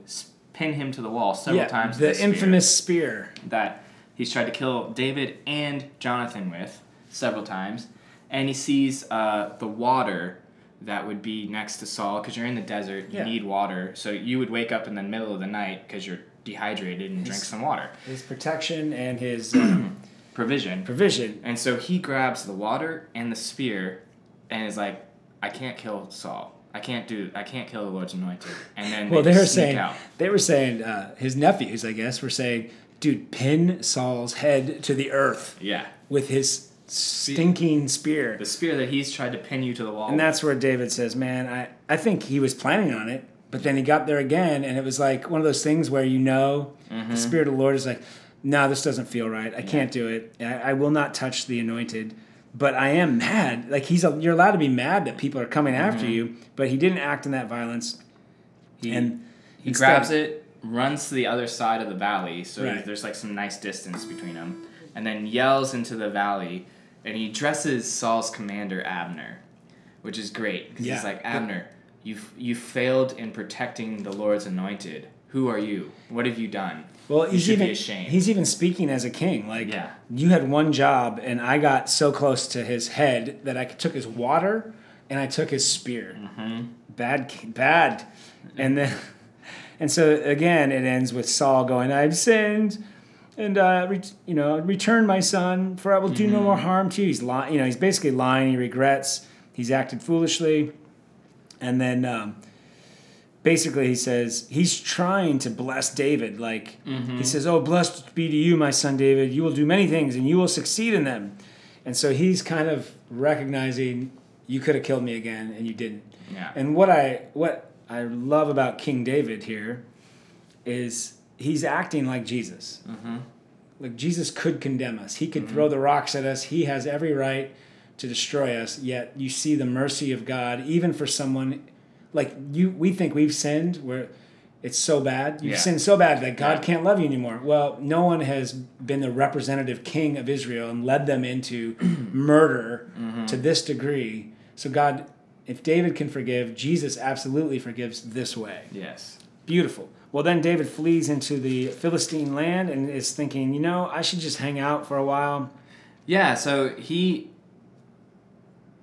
pin 0.52 0.74
him 0.74 0.90
to 0.92 1.00
the 1.02 1.10
wall 1.10 1.34
several 1.34 1.62
yeah, 1.62 1.68
times. 1.68 1.98
the 1.98 2.14
spear 2.14 2.28
infamous 2.28 2.74
spear. 2.76 3.32
that 3.48 3.84
he's 4.14 4.32
tried 4.32 4.46
to 4.46 4.50
kill 4.50 4.90
David 4.90 5.38
and 5.46 5.84
Jonathan 5.98 6.50
with 6.50 6.80
several 7.10 7.42
times, 7.44 7.86
and 8.30 8.48
he 8.48 8.54
sees 8.54 9.04
uh, 9.10 9.54
the 9.58 9.66
water 9.68 10.38
that 10.82 11.06
would 11.06 11.22
be 11.22 11.46
next 11.48 11.78
to 11.78 11.86
Saul 11.86 12.20
because 12.20 12.36
you're 12.36 12.46
in 12.46 12.54
the 12.54 12.60
desert, 12.60 13.10
you 13.10 13.18
Yeah. 13.18 13.24
need 13.24 13.44
water. 13.44 13.92
So 13.94 14.10
you 14.10 14.38
would 14.38 14.50
wake 14.50 14.72
up 14.72 14.86
in 14.88 14.94
the 14.94 15.02
middle 15.02 15.32
of 15.32 15.40
the 15.40 15.46
night 15.46 15.86
because 15.86 16.06
you're 16.06 16.20
dehydrated 16.44 17.10
and 17.10 17.24
drink 17.24 17.42
some 17.42 17.62
water. 17.62 17.90
His 18.06 18.22
protection 18.22 18.92
and 18.92 19.18
his 19.18 19.54
um, 19.54 19.96
Provision. 20.36 20.84
provision. 20.84 21.40
And 21.42 21.58
so 21.58 21.76
he 21.76 21.98
grabs 21.98 22.44
the 22.44 22.52
water 22.52 23.08
and 23.14 23.32
the 23.32 23.36
spear, 23.36 24.02
and 24.50 24.66
is 24.68 24.76
like, 24.76 25.04
"I 25.42 25.48
can't 25.48 25.76
kill 25.78 26.10
Saul. 26.10 26.52
I 26.74 26.80
can't 26.80 27.08
do. 27.08 27.30
I 27.34 27.42
can't 27.42 27.66
kill 27.68 27.84
the 27.84 27.90
Lord's 27.90 28.12
anointed." 28.14 28.50
And 28.76 28.92
then 28.92 29.08
Well, 29.10 29.22
they 29.22 29.32
they 29.32 29.38
were 29.40 29.46
saying 29.46 29.76
out. 29.78 29.94
they 30.18 30.28
were 30.28 30.38
saying 30.38 30.82
uh, 30.82 31.14
his 31.16 31.34
nephews, 31.36 31.84
I 31.86 31.92
guess, 31.92 32.20
were 32.20 32.30
saying, 32.30 32.70
"Dude, 33.00 33.30
pin 33.30 33.82
Saul's 33.82 34.34
head 34.34 34.82
to 34.84 34.94
the 34.94 35.10
earth 35.10 35.56
Yeah, 35.60 35.86
with 36.10 36.28
his 36.28 36.68
stinking 36.86 37.88
spear." 37.88 38.36
the 38.36 38.44
spear 38.44 38.76
that 38.76 38.90
he's 38.90 39.10
tried 39.12 39.32
to 39.32 39.38
pin 39.38 39.62
you 39.62 39.72
to 39.74 39.84
the 39.84 39.90
wall. 39.92 40.10
And 40.10 40.20
that's 40.20 40.42
where 40.42 40.54
David 40.54 40.92
says, 40.92 41.16
"Man, 41.16 41.46
I 41.46 41.68
I 41.92 41.96
think 41.96 42.24
he 42.24 42.40
was 42.40 42.52
planning 42.54 42.92
on 42.94 43.08
it, 43.08 43.24
but 43.50 43.62
then 43.62 43.76
he 43.76 43.82
got 43.82 44.06
there 44.06 44.18
again, 44.18 44.64
and 44.64 44.76
it 44.76 44.84
was 44.84 45.00
like 45.00 45.30
one 45.30 45.40
of 45.40 45.44
those 45.46 45.62
things 45.64 45.90
where 45.90 46.04
you 46.04 46.18
know 46.18 46.72
Mm-hmm. 46.90 47.10
the 47.10 47.16
spirit 47.16 47.48
of 47.48 47.54
the 47.54 47.60
Lord 47.60 47.74
is 47.74 47.84
like, 47.84 48.00
no, 48.46 48.68
this 48.68 48.82
doesn't 48.82 49.06
feel 49.06 49.28
right. 49.28 49.52
I 49.54 49.62
can't 49.62 49.90
do 49.90 50.06
it. 50.08 50.34
I, 50.40 50.70
I 50.70 50.72
will 50.74 50.90
not 50.90 51.14
touch 51.14 51.46
the 51.46 51.58
anointed." 51.60 52.14
But 52.54 52.74
I 52.74 52.88
am 52.90 53.18
mad. 53.18 53.68
Like 53.70 53.84
he's, 53.84 54.02
a, 54.02 54.16
you're 54.18 54.32
allowed 54.32 54.52
to 54.52 54.58
be 54.58 54.68
mad 54.68 55.04
that 55.04 55.18
people 55.18 55.38
are 55.42 55.46
coming 55.46 55.74
after 55.74 56.04
Mm-hmm. 56.06 56.12
you. 56.12 56.36
But 56.56 56.68
he 56.68 56.78
didn't 56.78 56.98
act 57.12 57.26
in 57.26 57.32
that 57.32 57.48
violence. 57.48 57.98
he, 58.80 58.92
and 58.92 59.22
He 59.62 59.68
instead- 59.70 59.84
grabs 59.86 60.10
it, 60.10 60.44
runs 60.62 61.08
to 61.10 61.14
the 61.14 61.26
other 61.26 61.46
side 61.46 61.82
of 61.82 61.88
the 61.88 61.94
valley, 61.94 62.44
so 62.44 62.64
Right. 62.64 62.82
there's 62.84 63.04
like 63.04 63.14
some 63.14 63.34
nice 63.34 63.58
distance 63.58 64.04
between 64.06 64.34
them, 64.34 64.66
and 64.94 65.04
then 65.06 65.26
yells 65.26 65.74
into 65.74 65.96
the 65.96 66.08
valley, 66.08 66.66
and 67.04 67.14
he 67.16 67.28
dresses 67.28 67.90
Saul's 67.92 68.30
commander 68.30 68.82
Abner, 68.84 69.40
which 70.02 70.18
is 70.18 70.30
great 70.30 70.70
because 70.70 70.86
Yeah. 70.86 70.94
he's 70.94 71.04
like 71.04 71.20
Abner, 71.24 71.66
you 72.04 72.16
you 72.38 72.54
failed 72.54 73.12
in 73.18 73.32
protecting 73.32 74.02
the 74.02 74.12
Lord's 74.12 74.46
anointed. 74.46 75.08
Who 75.28 75.48
are 75.48 75.58
you? 75.58 75.92
What 76.08 76.24
have 76.26 76.38
you 76.38 76.48
done? 76.48 76.84
Well, 77.08 77.30
he's 77.30 77.48
even 77.50 77.68
he's 77.74 78.28
even 78.28 78.44
speaking 78.44 78.90
as 78.90 79.04
a 79.04 79.10
king. 79.10 79.46
Like 79.48 79.72
Yeah. 79.72 79.90
you 80.10 80.28
had 80.30 80.50
one 80.50 80.72
job, 80.72 81.20
and 81.22 81.40
I 81.40 81.58
got 81.58 81.88
so 81.88 82.10
close 82.12 82.46
to 82.48 82.64
his 82.64 82.88
head 82.88 83.40
that 83.44 83.56
I 83.56 83.64
took 83.64 83.94
his 83.94 84.06
water 84.06 84.74
and 85.08 85.20
I 85.20 85.26
took 85.26 85.50
his 85.50 85.68
spear. 85.70 86.16
Mm-hmm. 86.18 86.64
Bad, 86.96 87.32
bad, 87.54 88.04
and 88.56 88.76
then 88.76 88.96
and 89.80 89.90
so 89.90 90.20
again 90.22 90.72
it 90.72 90.84
ends 90.84 91.12
with 91.12 91.28
Saul 91.28 91.64
going, 91.64 91.92
"I've 91.92 92.16
sinned." 92.16 92.82
And 93.38 93.58
uh, 93.58 93.86
re- 93.90 94.00
you 94.24 94.32
know, 94.34 94.58
return 94.60 95.04
my 95.06 95.20
son, 95.20 95.76
for 95.76 95.94
I 95.94 95.98
will 95.98 96.08
do 96.08 96.26
no 96.26 96.40
more 96.40 96.56
harm 96.56 96.88
to 96.88 97.02
you. 97.02 97.08
He's 97.08 97.22
lying. 97.22 97.52
You 97.52 97.58
know, 97.60 97.66
he's 97.66 97.76
basically 97.76 98.10
lying. 98.12 98.50
He 98.50 98.56
regrets. 98.56 99.26
He's 99.52 99.70
acted 99.70 100.02
foolishly, 100.02 100.72
and 101.60 101.78
then 101.80 102.04
um, 102.06 102.36
basically 103.46 103.86
he 103.86 103.94
says 103.94 104.48
he's 104.50 104.80
trying 104.80 105.38
to 105.38 105.48
bless 105.48 105.94
David. 105.94 106.40
Like 106.40 106.84
he 106.84 107.22
says, 107.22 107.46
"Oh, 107.46 107.60
blessed 107.60 108.12
be 108.12 108.28
to 108.28 108.36
you, 108.36 108.56
my 108.56 108.70
son 108.70 108.96
David. 108.96 109.32
You 109.32 109.44
will 109.44 109.52
do 109.52 109.64
many 109.64 109.86
things, 109.86 110.16
and 110.16 110.28
you 110.28 110.36
will 110.36 110.48
succeed 110.48 110.92
in 110.92 111.04
them." 111.04 111.38
And 111.84 111.96
so 111.96 112.12
he's 112.12 112.42
kind 112.42 112.68
of 112.68 112.90
recognizing 113.08 114.10
you 114.48 114.58
could 114.58 114.74
have 114.74 114.82
killed 114.82 115.04
me 115.04 115.14
again, 115.14 115.54
and 115.56 115.64
you 115.64 115.74
didn't. 115.74 116.02
Yeah. 116.34 116.50
And 116.56 116.74
what 116.74 116.90
I 116.90 117.26
what 117.34 117.70
I 117.88 118.02
love 118.02 118.48
about 118.48 118.78
King 118.78 119.04
David 119.04 119.44
here 119.44 119.84
is 120.64 121.18
he's 121.36 121.62
acting 121.62 122.04
like 122.04 122.26
Jesus. 122.26 122.82
Mm-hmm. 122.88 123.18
Like 123.78 123.94
Jesus 123.94 124.32
could 124.32 124.60
condemn 124.60 124.98
us. 124.98 125.16
He 125.16 125.28
could 125.28 125.48
throw 125.48 125.68
the 125.68 125.78
rocks 125.78 126.16
at 126.16 126.24
us. 126.24 126.44
He 126.44 126.64
has 126.64 126.84
every 126.84 127.12
right 127.12 127.54
to 127.98 128.08
destroy 128.08 128.56
us. 128.56 128.80
Yet 128.80 129.12
you 129.16 129.30
see 129.30 129.54
the 129.54 129.66
mercy 129.66 130.10
of 130.10 130.24
God, 130.24 130.66
even 130.66 130.92
for 130.92 131.06
someone 131.06 131.62
like 132.16 132.34
you. 132.52 132.70
We 132.70 132.92
think 132.92 133.14
we've 133.14 133.34
sinned 133.34 133.76
where 133.76 134.08
it's 134.62 134.78
so 134.78 135.00
bad. 135.00 135.42
You've 135.42 135.52
Yeah. 135.52 135.58
sinned 135.58 135.80
so 135.80 135.96
bad 135.96 136.20
that 136.22 136.36
God 136.36 136.54
Yeah. 136.58 136.62
can't 136.62 136.82
love 136.82 136.98
you 136.98 137.06
anymore. 137.06 137.40
Well, 137.44 137.78
no 137.80 138.04
one 138.04 138.22
has 138.22 138.52
been 138.52 139.00
the 139.00 139.12
representative 139.12 139.84
king 139.84 140.16
of 140.16 140.28
Israel 140.28 140.68
and 140.68 140.84
led 140.84 141.06
them 141.06 141.24
into 141.24 141.76
murder 142.12 142.88
mm-hmm. 142.98 143.26
to 143.26 143.36
this 143.36 143.62
degree. 143.62 144.32
So 144.56 144.68
God, 144.70 145.04
if 145.46 145.62
David 145.62 145.94
can 145.94 146.08
forgive, 146.08 146.56
Jesus 146.56 146.98
absolutely 146.98 147.60
forgives 147.60 148.00
this 148.00 148.36
way. 148.36 148.62
Yes. 148.72 149.18
Beautiful. 149.44 149.88
Well, 150.10 150.24
then 150.24 150.40
David 150.40 150.68
flees 150.68 151.08
into 151.08 151.38
the 151.38 151.66
Philistine 151.68 152.34
land 152.34 152.70
and 152.70 152.88
is 152.88 153.12
thinking, 153.12 153.54
you 153.54 153.60
know, 153.60 153.88
I 153.92 154.00
should 154.00 154.20
just 154.20 154.38
hang 154.38 154.58
out 154.58 154.86
for 154.86 154.96
a 154.96 155.04
while. 155.04 155.50
Yeah, 156.06 156.34
so 156.34 156.70
he 156.70 157.30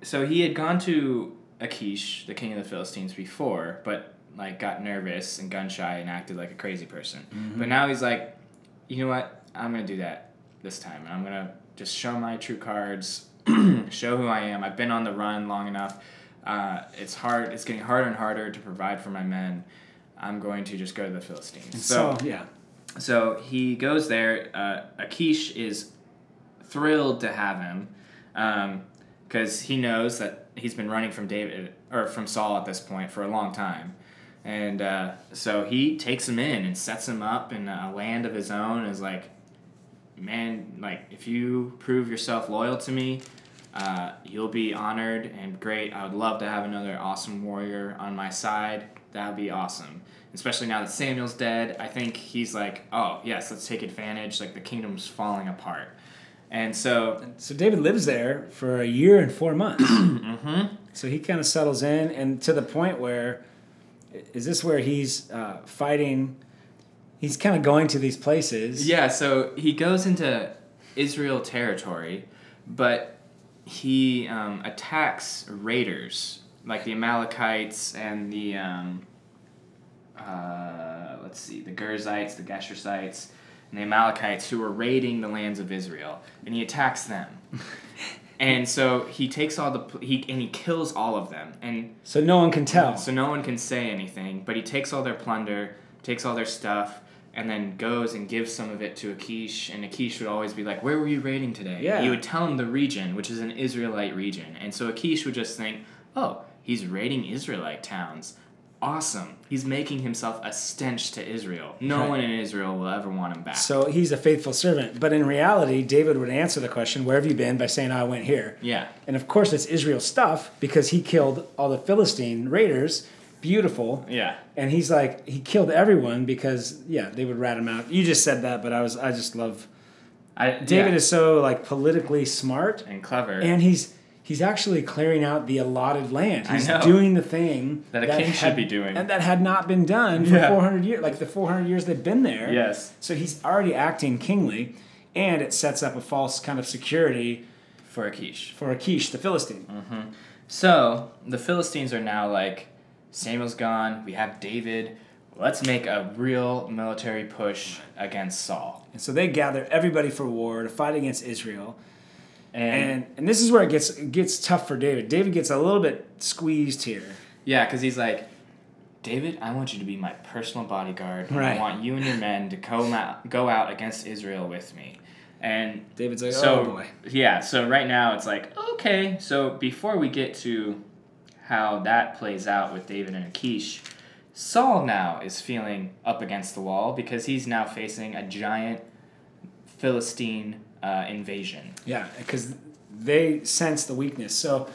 so 0.02 0.26
he 0.26 0.42
had 0.42 0.54
gone 0.54 0.78
to 0.80 1.36
Achish, 1.64 2.26
the 2.26 2.34
king 2.34 2.52
of 2.52 2.58
the 2.58 2.68
Philistines 2.68 3.12
before, 3.12 3.80
but 3.84 4.14
like 4.36 4.58
got 4.58 4.82
nervous 4.82 5.38
and 5.38 5.50
gun 5.50 5.68
shy 5.68 5.98
and 5.98 6.10
acted 6.10 6.36
like 6.36 6.50
a 6.50 6.54
crazy 6.54 6.86
person. 6.86 7.26
But 7.56 7.68
now 7.68 7.88
he's 7.88 8.02
like, 8.02 8.36
you 8.88 8.98
know 9.04 9.08
what? 9.08 9.42
I'm 9.54 9.72
gonna 9.72 9.86
do 9.86 9.98
that 9.98 10.30
this 10.62 10.78
time. 10.78 11.02
And 11.04 11.12
I'm 11.12 11.24
gonna 11.24 11.54
just 11.76 11.94
show 11.94 12.18
my 12.18 12.36
true 12.36 12.56
cards, 12.56 13.26
show 13.90 14.16
who 14.16 14.26
I 14.26 14.40
am. 14.40 14.64
I've 14.64 14.76
been 14.76 14.90
on 14.90 15.04
the 15.04 15.12
run 15.12 15.48
long 15.48 15.68
enough. 15.68 16.02
Uh, 16.44 16.82
it's 16.98 17.14
hard. 17.14 17.52
It's 17.52 17.64
getting 17.64 17.82
harder 17.82 18.06
and 18.06 18.16
harder 18.16 18.50
to 18.50 18.60
provide 18.60 19.00
for 19.00 19.10
my 19.10 19.22
men. 19.22 19.64
I'm 20.18 20.40
going 20.40 20.64
to 20.64 20.76
just 20.76 20.94
go 20.94 21.04
to 21.06 21.12
the 21.12 21.20
Philistines. 21.20 21.84
So, 21.84 22.16
yeah. 22.22 22.44
So 22.98 23.40
he 23.42 23.74
goes 23.74 24.08
there. 24.08 24.50
Uh, 24.54 24.82
Achish 24.98 25.52
is 25.52 25.90
thrilled 26.64 27.20
to 27.20 27.32
have 27.32 27.60
him 27.60 27.88
because 29.26 29.62
he 29.62 29.76
knows 29.76 30.18
that 30.18 30.43
he's 30.56 30.74
been 30.74 30.90
running 30.90 31.10
from 31.10 31.26
David 31.26 31.74
or 31.90 32.06
from 32.06 32.26
Saul 32.26 32.56
at 32.56 32.64
this 32.64 32.80
point 32.80 33.10
for 33.10 33.22
a 33.22 33.28
long 33.28 33.52
time. 33.52 33.94
And 34.44 34.82
uh, 34.82 35.12
so 35.32 35.64
he 35.64 35.96
takes 35.96 36.28
him 36.28 36.38
in 36.38 36.64
and 36.64 36.76
sets 36.76 37.08
him 37.08 37.22
up 37.22 37.52
in 37.52 37.68
a 37.68 37.92
land 37.94 38.26
of 38.26 38.34
his 38.34 38.50
own. 38.50 38.84
Is 38.84 39.00
like, 39.00 39.24
man, 40.16 40.76
like 40.78 41.06
if 41.10 41.26
you 41.26 41.74
prove 41.78 42.08
yourself 42.08 42.48
loyal 42.48 42.76
to 42.78 42.92
me, 42.92 43.22
uh, 43.74 44.12
you'll 44.24 44.48
be 44.48 44.74
honored 44.74 45.26
and 45.40 45.58
great. 45.58 45.92
I 45.92 46.04
would 46.04 46.14
love 46.14 46.38
to 46.40 46.48
have 46.48 46.64
another 46.64 46.98
awesome 46.98 47.42
warrior 47.42 47.96
on 47.98 48.14
my 48.14 48.30
side. 48.30 48.84
That 49.12 49.28
would 49.28 49.36
be 49.36 49.50
awesome. 49.50 50.02
Especially 50.34 50.66
now 50.66 50.80
that 50.80 50.90
Samuel's 50.90 51.34
dead, 51.34 51.76
I 51.78 51.86
think 51.86 52.16
he's 52.16 52.54
like, 52.54 52.82
oh 52.92 53.20
yes, 53.24 53.50
let's 53.50 53.66
take 53.66 53.82
advantage. 53.82 54.40
Like 54.40 54.54
the 54.54 54.60
kingdom's 54.60 55.06
falling 55.06 55.48
apart, 55.48 55.88
and 56.54 56.76
so 56.76 57.20
So 57.36 57.52
David 57.52 57.80
lives 57.80 58.06
there 58.06 58.46
for 58.50 58.80
a 58.80 58.86
year 58.86 59.18
and 59.18 59.32
four 59.32 59.56
months. 59.56 59.82
mm-hmm. 59.90 60.76
so 60.92 61.08
he 61.08 61.18
kind 61.18 61.40
of 61.40 61.46
settles 61.46 61.82
in, 61.82 62.12
and 62.12 62.40
to 62.42 62.52
the 62.52 62.62
point 62.62 63.00
where, 63.00 63.44
is 64.32 64.44
this 64.46 64.62
where 64.62 64.78
he's 64.78 65.28
uh, 65.32 65.62
fighting? 65.66 66.36
He's 67.18 67.36
kind 67.36 67.56
of 67.56 67.62
going 67.62 67.88
to 67.88 67.98
these 67.98 68.16
places. 68.16 68.86
Yeah, 68.86 69.08
so 69.08 69.52
he 69.56 69.72
goes 69.72 70.06
into 70.06 70.54
Israel 70.94 71.40
territory, 71.40 72.26
but 72.68 73.18
he 73.64 74.28
um, 74.28 74.62
attacks 74.64 75.48
raiders 75.50 76.38
like 76.64 76.84
the 76.84 76.92
Amalekites 76.92 77.96
and 77.96 78.32
the 78.32 78.58
um, 78.58 79.04
uh, 80.16 81.16
let's 81.20 81.40
see, 81.40 81.62
the 81.62 81.72
Gerzites, 81.72 82.36
the 82.36 82.44
Geshersites, 82.44 83.30
and 83.74 83.80
the 83.80 83.82
Amalekites 83.82 84.48
who 84.50 84.60
were 84.60 84.70
raiding 84.70 85.20
the 85.20 85.26
lands 85.26 85.58
of 85.58 85.72
Israel, 85.72 86.20
and 86.46 86.54
he 86.54 86.62
attacks 86.62 87.04
them. 87.04 87.26
and 88.38 88.68
so 88.68 89.04
he 89.06 89.28
takes 89.28 89.58
all 89.58 89.72
the 89.72 89.98
he 89.98 90.24
and 90.28 90.40
he 90.40 90.46
kills 90.48 90.94
all 90.94 91.16
of 91.16 91.28
them, 91.30 91.52
and 91.60 91.92
So 92.04 92.20
no 92.20 92.38
one 92.38 92.52
can 92.52 92.64
tell. 92.64 92.96
so 92.96 93.10
no 93.10 93.28
one 93.28 93.42
can 93.42 93.58
say 93.58 93.90
anything, 93.90 94.44
but 94.44 94.54
he 94.54 94.62
takes 94.62 94.92
all 94.92 95.02
their 95.02 95.14
plunder, 95.14 95.74
takes 96.04 96.24
all 96.24 96.36
their 96.36 96.44
stuff, 96.44 97.00
and 97.34 97.50
then 97.50 97.76
goes 97.76 98.14
and 98.14 98.28
gives 98.28 98.52
some 98.52 98.70
of 98.70 98.80
it 98.80 98.94
to 98.98 99.10
Achish. 99.10 99.70
And 99.70 99.84
Achish 99.84 100.20
would 100.20 100.28
always 100.28 100.52
be 100.52 100.62
like, 100.62 100.84
Where 100.84 100.98
were 101.00 101.08
you 101.08 101.20
raiding 101.20 101.52
today? 101.52 101.80
Yeah. 101.82 102.00
He 102.00 102.08
would 102.08 102.22
tell 102.22 102.46
him 102.46 102.56
the 102.56 102.66
region, 102.66 103.16
which 103.16 103.28
is 103.28 103.40
an 103.40 103.50
Israelite 103.50 104.14
region. 104.14 104.56
And 104.60 104.72
so 104.72 104.86
Achish 104.88 105.24
would 105.24 105.34
just 105.34 105.56
think, 105.56 105.84
Oh, 106.14 106.42
he's 106.62 106.86
raiding 106.86 107.24
Israelite 107.24 107.82
towns. 107.82 108.34
Awesome. 108.84 109.36
He's 109.48 109.64
making 109.64 110.00
himself 110.00 110.40
a 110.44 110.52
stench 110.52 111.12
to 111.12 111.26
Israel. 111.26 111.74
No 111.80 112.00
Right. 112.00 112.08
one 112.10 112.20
in 112.20 112.30
Israel 112.30 112.76
will 112.76 112.88
ever 112.88 113.08
want 113.08 113.34
him 113.34 113.42
back. 113.42 113.56
So 113.56 113.86
he's 113.86 114.12
a 114.12 114.16
faithful 114.16 114.52
servant. 114.52 115.00
But 115.00 115.12
in 115.12 115.26
reality, 115.26 115.82
David 115.82 116.18
would 116.18 116.28
answer 116.28 116.60
the 116.60 116.68
question, 116.68 117.04
Where 117.04 117.16
have 117.16 117.24
you 117.26 117.34
been? 117.34 117.56
by 117.56 117.66
saying, 117.66 117.92
I 117.92 118.04
went 118.04 118.24
here. 118.24 118.58
yeah. 118.60 118.88
And 119.06 119.16
of 119.16 119.26
course, 119.26 119.52
it's 119.52 119.66
Israel 119.66 120.00
stuff 120.00 120.50
because 120.60 120.90
he 120.90 121.00
killed 121.00 121.46
all 121.56 121.70
the 121.70 121.78
Philistine 121.78 122.48
raiders 122.48 123.06
beautiful. 123.40 124.04
Yeah. 124.08 124.36
And 124.56 124.70
he's 124.70 124.90
like, 124.90 125.26
he 125.28 125.40
killed 125.40 125.70
everyone 125.70 126.24
because 126.24 126.80
yeah, 126.88 127.10
they 127.10 127.24
would 127.24 127.38
rat 127.38 127.56
him 127.58 127.68
out. 127.68 127.90
You 127.90 128.04
just 128.04 128.22
said 128.24 128.42
that, 128.42 128.62
but 128.62 128.72
I 128.72 128.80
was, 128.82 128.96
I 128.96 129.12
just 129.12 129.34
love. 129.36 129.66
I, 130.36 130.50
David 130.58 130.90
yeah. 130.90 130.96
is 130.96 131.08
so 131.08 131.40
like 131.40 131.64
politically 131.64 132.24
smart, 132.24 132.84
and 132.88 133.02
clever. 133.02 133.32
and 133.40 133.62
he's 133.62 133.94
he's 134.24 134.40
actually 134.42 134.82
clearing 134.82 135.22
out 135.22 135.46
the 135.46 135.58
allotted 135.58 136.10
land. 136.10 136.48
He's 136.48 136.66
doing 136.82 137.14
the 137.14 137.22
thing 137.22 137.84
That 137.92 138.02
a 138.02 138.06
king 138.08 138.32
should 138.32 138.56
be 138.56 138.64
doing. 138.64 138.96
and 138.96 139.08
that 139.10 139.20
had 139.20 139.40
not 139.40 139.68
been 139.68 139.84
done 139.84 140.24
for 140.24 140.34
Yeah. 140.34 140.48
400 140.48 140.84
years. 140.84 141.02
Like 141.02 141.18
the 141.20 141.26
400 141.26 141.68
years 141.68 141.84
they've 141.84 142.02
been 142.02 142.22
there. 142.24 142.52
yes. 142.52 142.92
So 143.00 143.14
he's 143.14 143.44
already 143.44 143.74
acting 143.74 144.18
kingly, 144.18 144.74
and 145.14 145.40
it 145.42 145.52
sets 145.54 145.82
up 145.82 145.94
a 145.94 146.00
false 146.00 146.40
kind 146.40 146.58
of 146.58 146.66
security 146.66 147.44
For 147.88 148.06
Achish. 148.06 148.52
for 148.56 148.70
Achish, 148.72 149.10
the 149.10 149.18
Philistine. 149.18 149.66
Mm-hmm. 149.70 150.00
So 150.48 151.10
the 151.26 151.38
Philistines 151.38 151.92
are 151.94 152.00
now 152.00 152.28
like, 152.30 152.66
Samuel's 153.10 153.54
gone. 153.54 154.04
We 154.04 154.14
have 154.14 154.40
David. 154.40 154.96
Let's 155.36 155.64
make 155.66 155.86
a 155.86 156.12
real 156.16 156.68
military 156.68 157.24
push 157.24 157.78
against 157.96 158.40
Saul. 158.44 158.86
And 158.92 159.00
so 159.00 159.12
they 159.12 159.26
gather 159.28 159.66
everybody 159.70 160.08
for 160.10 160.26
war 160.26 160.62
to 160.62 160.68
fight 160.68 160.94
against 160.96 161.22
Israel. 161.24 161.76
And, 162.54 162.90
And 162.90 163.06
and 163.16 163.28
this 163.28 163.40
is 163.42 163.50
where 163.50 163.62
it 163.64 163.70
gets 163.70 163.90
it 163.90 164.12
gets 164.12 164.38
tough 164.38 164.68
for 164.68 164.76
David. 164.76 165.08
David 165.08 165.32
gets 165.32 165.50
a 165.50 165.58
little 165.58 165.80
bit 165.80 166.06
squeezed 166.18 166.84
here. 166.84 167.02
yeah, 167.44 167.64
because 167.66 167.80
he's 167.80 167.98
like, 167.98 168.28
David, 169.02 169.38
I 169.42 169.52
want 169.52 169.72
you 169.72 169.80
to 169.80 169.84
be 169.84 169.96
my 169.96 170.12
personal 170.12 170.64
bodyguard. 170.66 171.30
Right. 171.32 171.58
I 171.58 171.60
want 171.60 171.82
you 171.82 171.96
and 171.96 172.04
your 172.04 172.16
men 172.16 172.48
to 172.50 172.56
go 172.56 172.92
out, 172.92 173.28
go 173.28 173.48
out 173.48 173.70
against 173.72 174.06
Israel 174.06 174.46
with 174.48 174.74
me. 174.76 174.98
And 175.40 175.84
David's 175.96 176.22
like, 176.22 176.32
so 176.32 176.60
oh 176.60 176.64
boy. 176.64 176.86
yeah, 177.10 177.40
so 177.40 177.68
right 177.68 177.86
now 177.86 178.14
it's 178.14 178.24
like 178.24 178.56
okay. 178.74 179.18
So 179.20 179.50
before 179.50 179.98
we 179.98 180.08
get 180.08 180.34
to 180.36 180.82
how 181.42 181.80
that 181.80 182.18
plays 182.18 182.46
out 182.46 182.72
with 182.72 182.86
David 182.86 183.14
and 183.14 183.26
Achish, 183.26 183.82
Saul 184.32 184.86
now 184.86 185.20
is 185.22 185.40
feeling 185.40 185.90
up 186.04 186.22
against 186.22 186.54
the 186.54 186.62
wall 186.62 186.92
because 186.94 187.26
he's 187.26 187.46
now 187.46 187.66
facing 187.66 188.14
a 188.14 188.26
giant 188.26 188.80
Philistine 189.66 190.60
uh, 190.84 191.06
invasion. 191.08 191.64
Yeah, 191.86 192.06
because 192.18 192.54
they 193.10 193.42
sense 193.44 193.84
the 193.84 193.94
weakness. 193.94 194.34
So 194.34 194.68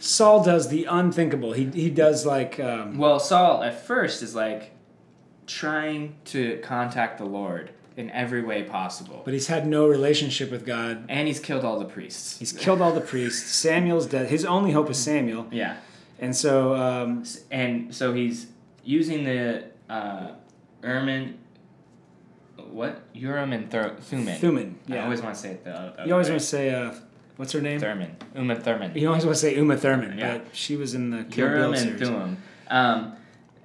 Saul 0.00 0.42
does 0.42 0.68
the 0.68 0.84
unthinkable. 0.84 1.52
He 1.52 1.64
he 1.66 1.90
does 1.90 2.24
like 2.26 2.58
um, 2.60 2.98
Well, 2.98 3.18
Saul 3.20 3.62
at 3.62 3.86
first 3.86 4.22
is 4.22 4.34
like 4.34 4.72
trying 5.46 6.14
to 6.26 6.58
contact 6.62 7.18
the 7.18 7.24
Lord 7.24 7.70
in 7.96 8.10
every 8.10 8.42
way 8.42 8.62
possible, 8.62 9.22
but 9.24 9.32
he's 9.32 9.46
had 9.46 9.66
no 9.66 9.86
relationship 9.86 10.50
with 10.50 10.66
God. 10.66 11.04
and 11.08 11.26
he's 11.28 11.40
killed 11.40 11.64
all 11.64 11.78
the 11.78 11.84
priests. 11.86 12.38
He's 12.38 12.52
killed 12.52 12.82
all 12.82 12.92
the 12.92 13.00
priests. 13.00 13.50
Samuel's 13.54 14.06
dead. 14.06 14.28
His 14.28 14.44
only 14.44 14.72
hope 14.72 14.90
is 14.90 14.98
Samuel. 14.98 15.46
yeah, 15.50 15.76
And 16.18 16.34
so 16.36 16.74
um, 16.76 17.24
and 17.50 17.94
so 17.94 18.12
he's 18.12 18.46
using 18.84 19.24
the 19.24 19.64
uh, 19.88 20.32
Ermin. 20.82 21.34
What 22.72 23.02
Urim 23.14 23.52
and 23.52 23.70
Thur- 23.70 23.96
Thummim? 24.00 24.38
Thummim. 24.38 24.78
I 24.90 24.98
always 24.98 25.22
want 25.22 25.34
to 25.34 25.40
say 25.40 25.50
it 25.52 25.64
the 25.64 25.70
other 25.70 26.04
You 26.06 26.12
always 26.12 26.26
way. 26.28 26.32
want 26.32 26.40
to 26.42 26.46
say 26.46 26.70
uh, 26.74 26.94
what's 27.36 27.52
her 27.52 27.60
name? 27.60 27.80
Thurman. 27.80 28.16
Uma 28.34 28.56
Thurman. 28.56 28.92
You 28.96 29.08
always 29.08 29.24
want 29.24 29.36
to 29.36 29.40
say 29.40 29.56
Uma 29.56 29.76
Thurman, 29.76 30.18
Yeah. 30.18 30.38
but 30.38 30.46
she 30.54 30.76
was 30.76 30.94
in 30.94 31.10
the 31.10 31.24
Kill 31.24 31.46
Urim 31.48 31.60
Bill 31.60 31.72
and 31.72 31.80
series. 31.80 32.00
Thummim. 32.00 32.36
Um, 32.68 33.12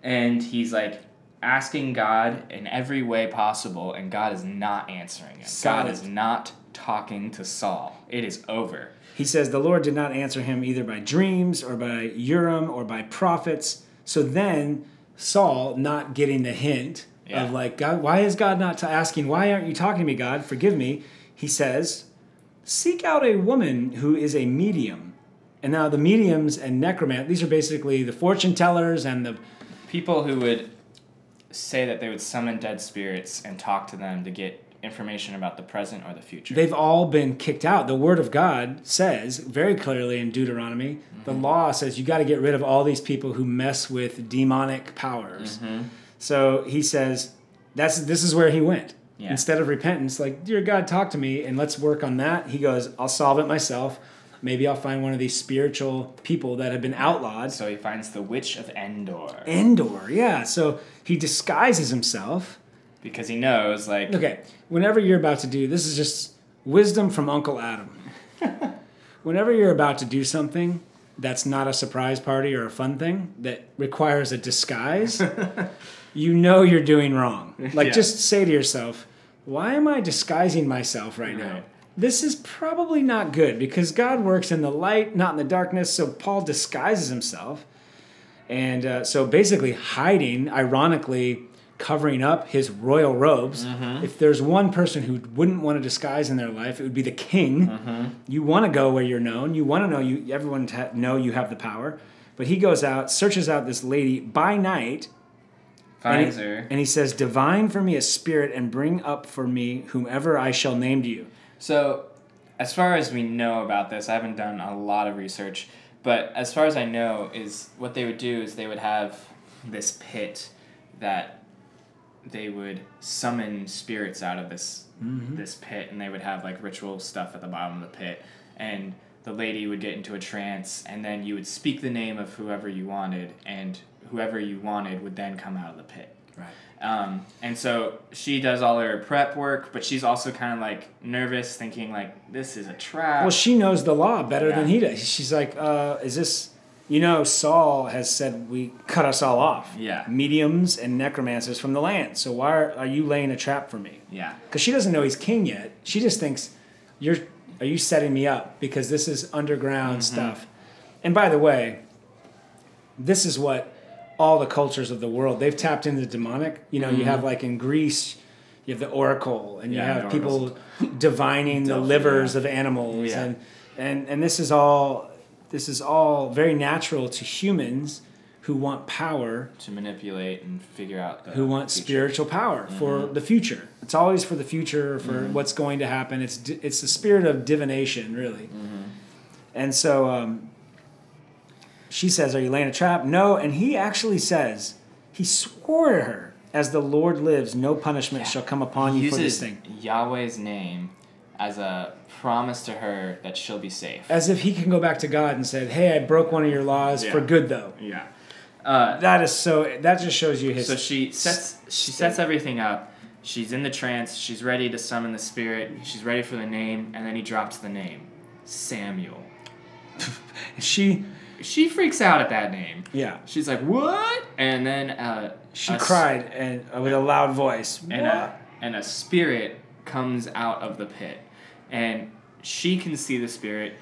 and 0.04 0.42
he's 0.42 0.72
like 0.74 1.02
asking 1.44 1.94
God 1.94 2.52
in 2.52 2.68
every 2.68 3.02
way 3.02 3.28
possible, 3.28 3.94
and 3.94 4.12
God 4.12 4.34
is 4.34 4.44
not 4.44 4.90
answering 4.90 5.40
him. 5.40 5.48
God 5.64 5.90
is 5.90 6.04
not 6.04 6.52
talking 6.74 7.32
to 7.32 7.44
Saul. 7.44 7.98
It 8.10 8.24
is 8.24 8.44
over. 8.48 8.90
He 9.16 9.26
says 9.26 9.50
the 9.50 9.60
Lord 9.60 9.84
did 9.84 9.94
not 9.94 10.12
answer 10.14 10.42
him 10.42 10.64
either 10.64 10.84
by 10.84 11.00
dreams 11.00 11.64
or 11.64 11.76
by 11.76 12.04
Urim 12.16 12.70
or 12.70 12.84
by 12.86 13.02
prophets. 13.04 13.84
So 14.06 14.24
then 14.24 14.86
Saul, 15.18 15.76
not 15.78 16.14
getting 16.14 16.44
the 16.44 16.54
hint 16.54 17.06
Yeah. 17.28 17.46
of 17.46 17.52
like 17.52 17.78
God, 17.78 18.02
why 18.02 18.20
is 18.20 18.36
God 18.36 18.60
not 18.60 18.80
t- 18.80 18.88
asking? 18.88 19.28
Why 19.28 19.52
aren't 19.52 19.68
you 19.68 19.74
talking 19.74 20.00
to 20.00 20.06
me, 20.06 20.16
God? 20.16 20.44
Forgive 20.44 20.76
me. 20.76 21.04
He 21.34 21.48
says, 21.48 22.06
seek 22.64 23.04
out 23.04 23.26
a 23.26 23.36
woman 23.36 23.94
who 23.94 24.16
is 24.16 24.36
a 24.36 24.46
medium. 24.46 25.14
And 25.64 25.72
now 25.72 25.90
the 25.90 25.98
mediums 25.98 26.58
and 26.58 26.82
necromancy, 26.82 27.28
these 27.28 27.44
are 27.44 27.48
basically 27.48 28.04
the 28.04 28.12
fortune 28.14 28.56
tellers 28.56 29.06
and 29.06 29.26
the 29.26 29.38
People 29.92 30.24
who 30.24 30.40
would 30.40 30.70
say 31.52 31.86
that 31.86 32.00
they 32.00 32.08
would 32.08 32.22
summon 32.22 32.58
dead 32.60 32.80
spirits 32.80 33.42
and 33.44 33.60
talk 33.60 33.88
to 33.88 33.98
them 33.98 34.24
to 34.24 34.32
get 34.32 34.64
information 34.84 35.36
about 35.36 35.58
the 35.58 35.64
present 35.64 36.06
or 36.08 36.14
the 36.14 36.22
future. 36.22 36.54
they've 36.54 36.72
all 36.72 37.08
been 37.08 37.36
kicked 37.36 37.66
out. 37.66 37.88
The 37.88 37.96
word 37.96 38.18
of 38.18 38.32
God 38.32 38.88
says 38.88 39.40
very 39.40 39.76
clearly 39.76 40.18
in 40.18 40.32
Deuteronomy, 40.32 41.00
the 41.26 41.34
mm-hmm. 41.34 41.42
law 41.42 41.72
says 41.72 42.00
you 42.00 42.06
got 42.06 42.20
to 42.20 42.24
get 42.24 42.40
rid 42.40 42.54
of 42.54 42.64
all 42.64 42.86
these 42.86 43.02
people 43.02 43.34
who 43.34 43.44
mess 43.44 43.90
with 43.90 44.30
demonic 44.30 44.96
powers. 44.96 45.58
Mm-hmm. 45.58 45.82
So 46.22 46.64
he 46.68 46.84
says 46.84 47.32
that's 47.76 48.00
this 48.02 48.24
is 48.24 48.36
where 48.36 48.52
he 48.52 48.62
went. 48.62 48.94
Yeah. 49.18 49.32
Instead 49.32 49.60
of 49.60 49.68
repentance, 49.68 50.20
like, 50.20 50.44
dear 50.44 50.62
God, 50.62 50.88
talk 50.88 51.10
to 51.12 51.18
me 51.18 51.44
and 51.44 51.58
let's 51.58 51.78
work 51.78 52.04
on 52.04 52.18
that. 52.18 52.48
He 52.50 52.58
goes, 52.58 52.90
I'll 52.98 53.08
solve 53.08 53.38
it 53.40 53.48
myself. 53.48 54.00
Maybe 54.42 54.68
I'll 54.68 54.76
find 54.76 55.04
one 55.04 55.14
of 55.14 55.20
these 55.20 55.38
spiritual 55.40 56.16
people 56.24 56.56
that 56.58 56.72
have 56.72 56.82
been 56.82 56.96
outlawed. 56.96 57.52
so 57.52 57.70
he 57.70 57.76
finds 57.76 58.10
the 58.12 58.22
witch 58.24 58.56
of 58.58 58.70
Endor 58.72 59.44
Endor, 59.46 60.10
yeah. 60.10 60.44
So 60.44 60.80
he 61.04 61.18
disguises 61.18 61.90
himself. 61.90 62.60
because 63.04 63.28
he 63.28 63.36
knows, 63.36 63.88
like, 63.88 64.14
Okay, 64.14 64.40
whenever 64.70 65.00
you're 65.00 65.20
about 65.20 65.40
to 65.40 65.48
do 65.48 65.68
this 65.68 65.86
is 65.86 65.96
just 65.96 66.34
wisdom 66.66 67.10
from 67.10 67.30
Uncle 67.30 67.60
Adam. 67.60 67.90
whenever 69.24 69.52
you're 69.52 69.72
about 69.72 69.98
to 70.00 70.06
do 70.06 70.24
something 70.24 70.82
that's 71.18 71.46
not 71.46 71.68
a 71.68 71.74
surprise 71.74 72.20
party 72.20 72.56
or 72.56 72.66
a 72.66 72.72
fun 72.72 72.98
thing 72.98 73.34
that 73.40 73.66
requires 73.78 74.32
a 74.32 74.38
disguise, 74.38 75.22
you 76.14 76.34
know 76.34 76.62
you're 76.62 76.84
doing 76.84 77.14
wrong. 77.14 77.54
Like 77.74 77.88
Yeah. 77.88 77.94
just 77.94 78.20
say 78.20 78.46
to 78.46 78.52
yourself, 78.52 79.08
why 79.46 79.74
am 79.76 79.88
I 79.88 80.02
disguising 80.02 80.68
myself 80.68 81.18
right 81.20 81.38
now? 81.38 81.64
This 81.98 82.24
is 82.24 82.36
probably 82.38 83.02
not 83.02 83.34
good 83.34 83.60
because 83.60 83.92
God 83.92 84.22
works 84.24 84.52
in 84.52 84.62
the 84.62 84.72
light, 84.72 85.16
not 85.16 85.32
in 85.32 85.38
the 85.38 85.44
darkness. 85.44 85.92
So 85.94 86.08
Paul 86.08 86.42
disguises 86.42 87.10
himself. 87.10 87.66
And 88.50 88.86
uh, 88.86 89.04
so 89.04 89.26
basically, 89.26 89.72
hiding, 89.74 90.50
ironically, 90.50 91.44
covering 91.78 92.22
up 92.22 92.48
his 92.50 92.70
royal 92.70 93.16
robes. 93.16 93.66
If 94.04 94.20
there's 94.20 94.42
one 94.42 94.72
person 94.72 95.04
who 95.04 95.20
wouldn't 95.36 95.62
want 95.62 95.78
to 95.78 95.82
disguise 95.82 96.30
in 96.30 96.38
their 96.38 96.50
life, 96.50 96.80
it 96.80 96.84
would 96.84 96.94
be 96.94 97.02
the 97.02 97.12
king. 97.12 98.16
You 98.28 98.44
want 98.44 98.66
to 98.66 98.72
go 98.72 98.92
where 98.92 99.04
you're 99.04 99.20
known. 99.20 99.56
You 99.56 99.64
want 99.66 99.84
to 99.86 99.88
know 99.90 100.00
you. 100.00 100.32
Everyone 100.34 100.68
to 100.68 100.98
know 100.98 101.18
you 101.18 101.32
have 101.32 101.50
the 101.50 101.56
power. 101.56 102.00
But 102.36 102.48
he 102.48 102.58
goes 102.58 102.84
out, 102.84 103.12
searches 103.12 103.50
out 103.50 103.66
this 103.66 103.84
lady 103.84 104.20
by 104.20 104.58
night, 104.58 105.08
and 106.04 106.34
he, 106.34 106.42
her. 106.42 106.68
and 106.70 106.80
he 106.80 106.86
says, 106.86 107.14
"Divine 107.14 107.70
for 107.70 107.82
me 107.82 107.96
a 107.96 108.02
spirit, 108.02 108.52
and 108.54 108.72
bring 108.72 109.04
up 109.04 109.26
for 109.26 109.48
me 109.48 109.84
whomever 109.88 110.38
I 110.38 110.52
shall 110.52 110.76
name 110.76 111.04
to 111.04 111.10
you." 111.10 111.28
So, 111.60 112.06
as 112.60 112.74
far 112.74 112.96
as 112.96 113.12
we 113.12 113.24
know 113.24 113.64
about 113.64 113.90
this, 113.90 114.10
I 114.10 114.14
haven't 114.14 114.36
done 114.36 114.60
a 114.60 114.78
lot 114.78 115.08
of 115.08 115.18
research, 115.18 115.68
but 116.04 116.32
as 116.36 116.54
far 116.54 116.66
as 116.66 116.76
I 116.76 116.86
know, 116.86 117.30
is 117.34 117.70
what 117.78 117.94
they 117.94 118.06
would 118.06 118.18
do 118.18 118.42
is 118.42 118.56
they 118.56 118.68
would 118.68 118.80
have 118.80 119.20
this 119.64 119.98
pit 120.00 120.50
that 121.00 121.44
they 122.26 122.50
would 122.50 122.82
summon 123.00 123.68
spirits 123.68 124.22
out 124.22 124.38
of 124.38 124.50
this 124.50 124.86
mm-hmm. 125.04 125.36
this 125.36 125.56
pit, 125.56 125.92
and 125.92 126.00
they 126.00 126.10
would 126.10 126.22
have 126.22 126.44
like 126.44 126.62
ritual 126.64 127.00
stuff 127.00 127.36
at 127.36 127.42
the 127.42 127.48
bottom 127.48 127.82
of 127.82 127.92
the 127.92 127.98
pit, 127.98 128.24
and 128.58 128.94
the 129.24 129.34
lady 129.34 129.68
would 129.68 129.80
get 129.80 129.94
into 129.94 130.16
a 130.16 130.20
trance, 130.20 130.84
and 130.88 131.06
then 131.06 131.24
you 131.24 131.36
would 131.36 131.48
speak 131.48 131.82
the 131.82 131.90
name 131.90 132.18
of 132.18 132.34
whoever 132.34 132.68
you 132.68 132.88
wanted, 132.88 133.34
and 133.46 133.80
whoever 134.10 134.40
you 134.40 134.60
wanted 134.60 135.02
would 135.04 135.16
then 135.16 135.38
come 135.38 135.58
out 135.58 135.72
of 135.72 135.78
the 135.78 135.84
pit. 135.84 136.16
Right. 136.38 136.48
Um, 136.82 137.26
and 137.44 137.58
so 137.58 138.00
she 138.12 138.42
does 138.42 138.62
all 138.62 138.80
her 138.80 138.98
prep 139.00 139.36
work, 139.38 139.72
but 139.72 139.86
she's 139.86 140.04
also 140.04 140.32
kind 140.32 140.54
of 140.54 140.60
like 140.60 140.88
nervous, 141.04 141.56
thinking 141.56 141.92
like 141.92 142.32
this 142.32 142.58
is 142.58 142.68
a 142.68 142.74
trap. 142.74 143.22
Well, 143.22 143.30
she 143.30 143.56
knows 143.58 143.84
the 143.84 143.94
law 143.94 144.24
better 144.24 144.50
than 144.50 144.68
he 144.68 144.80
does. 144.80 145.08
She's 145.08 145.32
like, 145.32 145.56
uh, 145.58 145.98
"Is 146.04 146.16
this?" 146.16 146.50
You 146.90 147.00
know, 147.00 147.24
Saul 147.24 147.86
has 147.86 148.14
said 148.14 148.50
we 148.50 148.74
cut 148.88 149.06
us 149.06 149.22
all 149.22 149.40
off. 149.40 149.74
Yeah. 149.78 150.04
Mediums 150.10 150.78
and 150.78 150.98
necromancers 150.98 151.58
from 151.58 151.72
the 151.72 151.80
land. 151.80 152.18
So 152.18 152.34
why 152.34 152.52
are, 152.52 152.72
are 152.74 152.86
you 152.86 153.06
laying 153.06 153.32
a 153.32 153.38
trap 153.38 153.70
for 153.70 153.78
me? 153.80 154.02
yeah, 154.12 154.34
Because 154.48 154.60
she 154.62 154.72
doesn't 154.74 154.92
know 154.92 155.02
he's 155.02 155.16
king 155.16 155.46
yet. 155.46 155.72
She 155.84 156.00
just 156.00 156.20
thinks 156.20 156.50
you're. 157.00 157.18
Are 157.60 157.66
you 157.66 157.78
setting 157.78 158.12
me 158.12 158.26
up? 158.26 158.60
Because 158.60 158.90
this 158.90 159.08
is 159.08 159.30
underground 159.34 160.04
stuff. 160.04 160.48
And 161.04 161.14
by 161.14 161.30
the 161.30 161.38
way, 161.38 161.80
this 162.98 163.26
is 163.26 163.38
what 163.38 163.72
all 164.22 164.38
the 164.40 164.46
cultures 164.46 164.92
of 164.92 165.00
the 165.00 165.08
world 165.08 165.40
they've 165.40 165.58
tapped 165.58 165.86
into 165.88 166.02
the 166.02 166.08
demonic. 166.08 166.64
You 166.70 166.80
know, 166.80 166.90
you 166.90 166.98
mm-hmm. 166.98 167.06
have 167.06 167.24
like 167.24 167.44
in 167.44 167.58
Greece, 167.58 168.18
you 168.66 168.74
have 168.74 168.80
the 168.80 168.90
oracle, 168.90 169.60
and 169.60 169.74
you 169.74 169.80
have 169.80 170.12
people 170.12 170.58
divining 170.98 171.64
the 171.64 171.80
livers 171.80 172.34
yeah. 172.34 172.40
of 172.40 172.46
animals, 172.46 173.10
Yeah. 173.10 173.24
and 173.24 173.36
and 173.78 174.08
and 174.08 174.24
this 174.24 174.40
is 174.40 174.52
all 174.52 175.10
this 175.50 175.68
is 175.68 175.82
all 175.82 176.30
very 176.30 176.54
natural 176.54 177.10
to 177.10 177.26
humans 177.26 178.02
who 178.42 178.56
want 178.56 178.88
power 178.88 179.50
to 179.60 179.72
manipulate 179.72 180.44
and 180.44 180.62
figure 180.62 181.00
out 181.00 181.28
who 181.30 181.46
want 181.46 181.72
future. 181.72 181.86
spiritual 181.86 182.26
power 182.26 182.64
mm-hmm. 182.64 182.78
for 182.78 183.08
the 183.08 183.22
future. 183.22 183.70
It's 183.82 183.96
always 183.96 184.24
for 184.24 184.36
the 184.36 184.44
future, 184.44 185.00
for 185.00 185.14
mm-hmm. 185.14 185.34
what's 185.34 185.54
going 185.54 185.80
to 185.80 185.88
happen. 185.88 186.22
It's 186.22 186.38
it's 186.50 186.82
the 186.82 186.88
spirit 186.88 187.26
of 187.26 187.44
divination, 187.46 188.16
really. 188.16 188.50
And 189.54 189.76
so, 189.76 190.10
um, 190.10 190.51
she 191.92 192.10
says, 192.10 192.34
Are 192.36 192.40
you 192.42 192.50
laying 192.50 192.68
a 192.68 192.74
trap? 192.74 193.06
No. 193.06 193.36
And 193.36 193.54
he 193.56 193.76
actually 193.78 194.18
says, 194.18 194.76
He 195.12 195.24
swore 195.24 195.98
to 195.98 196.04
her, 196.04 196.34
As 196.54 196.72
the 196.72 196.80
Lord 196.82 197.20
lives, 197.20 197.54
no 197.54 197.76
punishment 197.76 198.26
shall 198.28 198.42
come 198.44 198.62
upon 198.62 198.94
He 198.96 199.02
you 199.04 199.10
for 199.10 199.16
this 199.18 199.24
uses 199.26 199.40
thing. 199.40 199.62
Yahweh's 199.82 200.38
name 200.38 200.92
as 201.40 201.58
a 201.58 201.94
promise 202.22 202.64
to 202.66 202.72
her 202.74 203.18
that 203.24 203.36
she'll 203.36 203.58
be 203.60 203.70
safe. 203.70 204.04
As 204.10 204.30
if 204.30 204.42
he 204.42 204.54
can 204.54 204.70
go 204.70 204.80
back 204.80 205.00
to 205.00 205.08
God 205.08 205.36
and 205.36 205.46
said, 205.46 205.70
Hey, 205.70 205.96
I 205.96 206.00
broke 206.00 206.32
one 206.32 206.44
of 206.46 206.52
your 206.52 206.64
laws 206.64 207.04
Yeah. 207.04 207.12
for 207.12 207.22
good, 207.22 207.50
though. 207.50 207.74
Yeah. 207.80 208.08
Uh, 208.64 208.98
That 209.00 209.22
is 209.24 209.32
so, 209.32 209.64
that 209.82 210.00
just 210.02 210.16
shows 210.16 210.42
you 210.44 210.54
his. 210.54 210.68
so 210.68 210.76
she 210.76 211.12
sets 211.12 211.58
she 211.70 211.92
sets 211.92 212.20
everything 212.20 212.60
up. 212.60 212.94
She's 213.24 213.52
in 213.54 213.64
the 213.64 213.70
trance. 213.72 214.16
She's 214.16 214.44
ready 214.44 214.70
to 214.70 214.78
summon 214.78 215.14
the 215.14 215.20
spirit. 215.20 215.72
She's 215.84 216.04
ready 216.04 216.22
for 216.22 216.36
the 216.36 216.46
name, 216.46 216.92
and 216.96 217.06
then 217.06 217.16
he 217.16 217.22
drops 217.24 217.58
the 217.58 217.70
name, 217.70 218.08
Samuel. 218.46 219.24
she, 220.60 221.06
She 221.44 221.70
freaks 221.70 222.02
out 222.02 222.22
at 222.22 222.30
that 222.30 222.52
name. 222.52 222.84
yeah. 222.94 223.18
She's 223.26 223.48
like, 223.48 223.62
"What?" 223.62 224.24
And 224.38 224.66
then 224.66 224.92
uh, 224.92 225.34
She 225.54 225.74
a 225.74 225.78
cried 225.80 226.26
and 226.34 226.66
uh, 226.76 226.82
with 226.82 226.94
a 226.94 227.00
loud 227.00 227.32
voice. 227.36 227.82
and 227.90 228.06
a 228.06 228.38
and 228.62 228.76
a 228.76 228.84
spirit 228.84 229.60
comes 229.86 230.28
out 230.36 230.62
of 230.62 230.78
the 230.78 230.86
pit, 230.86 231.18
and 231.72 232.12
she 232.44 232.78
can 232.78 232.96
see 232.98 233.18
the 233.18 233.28
spirit, 233.28 233.74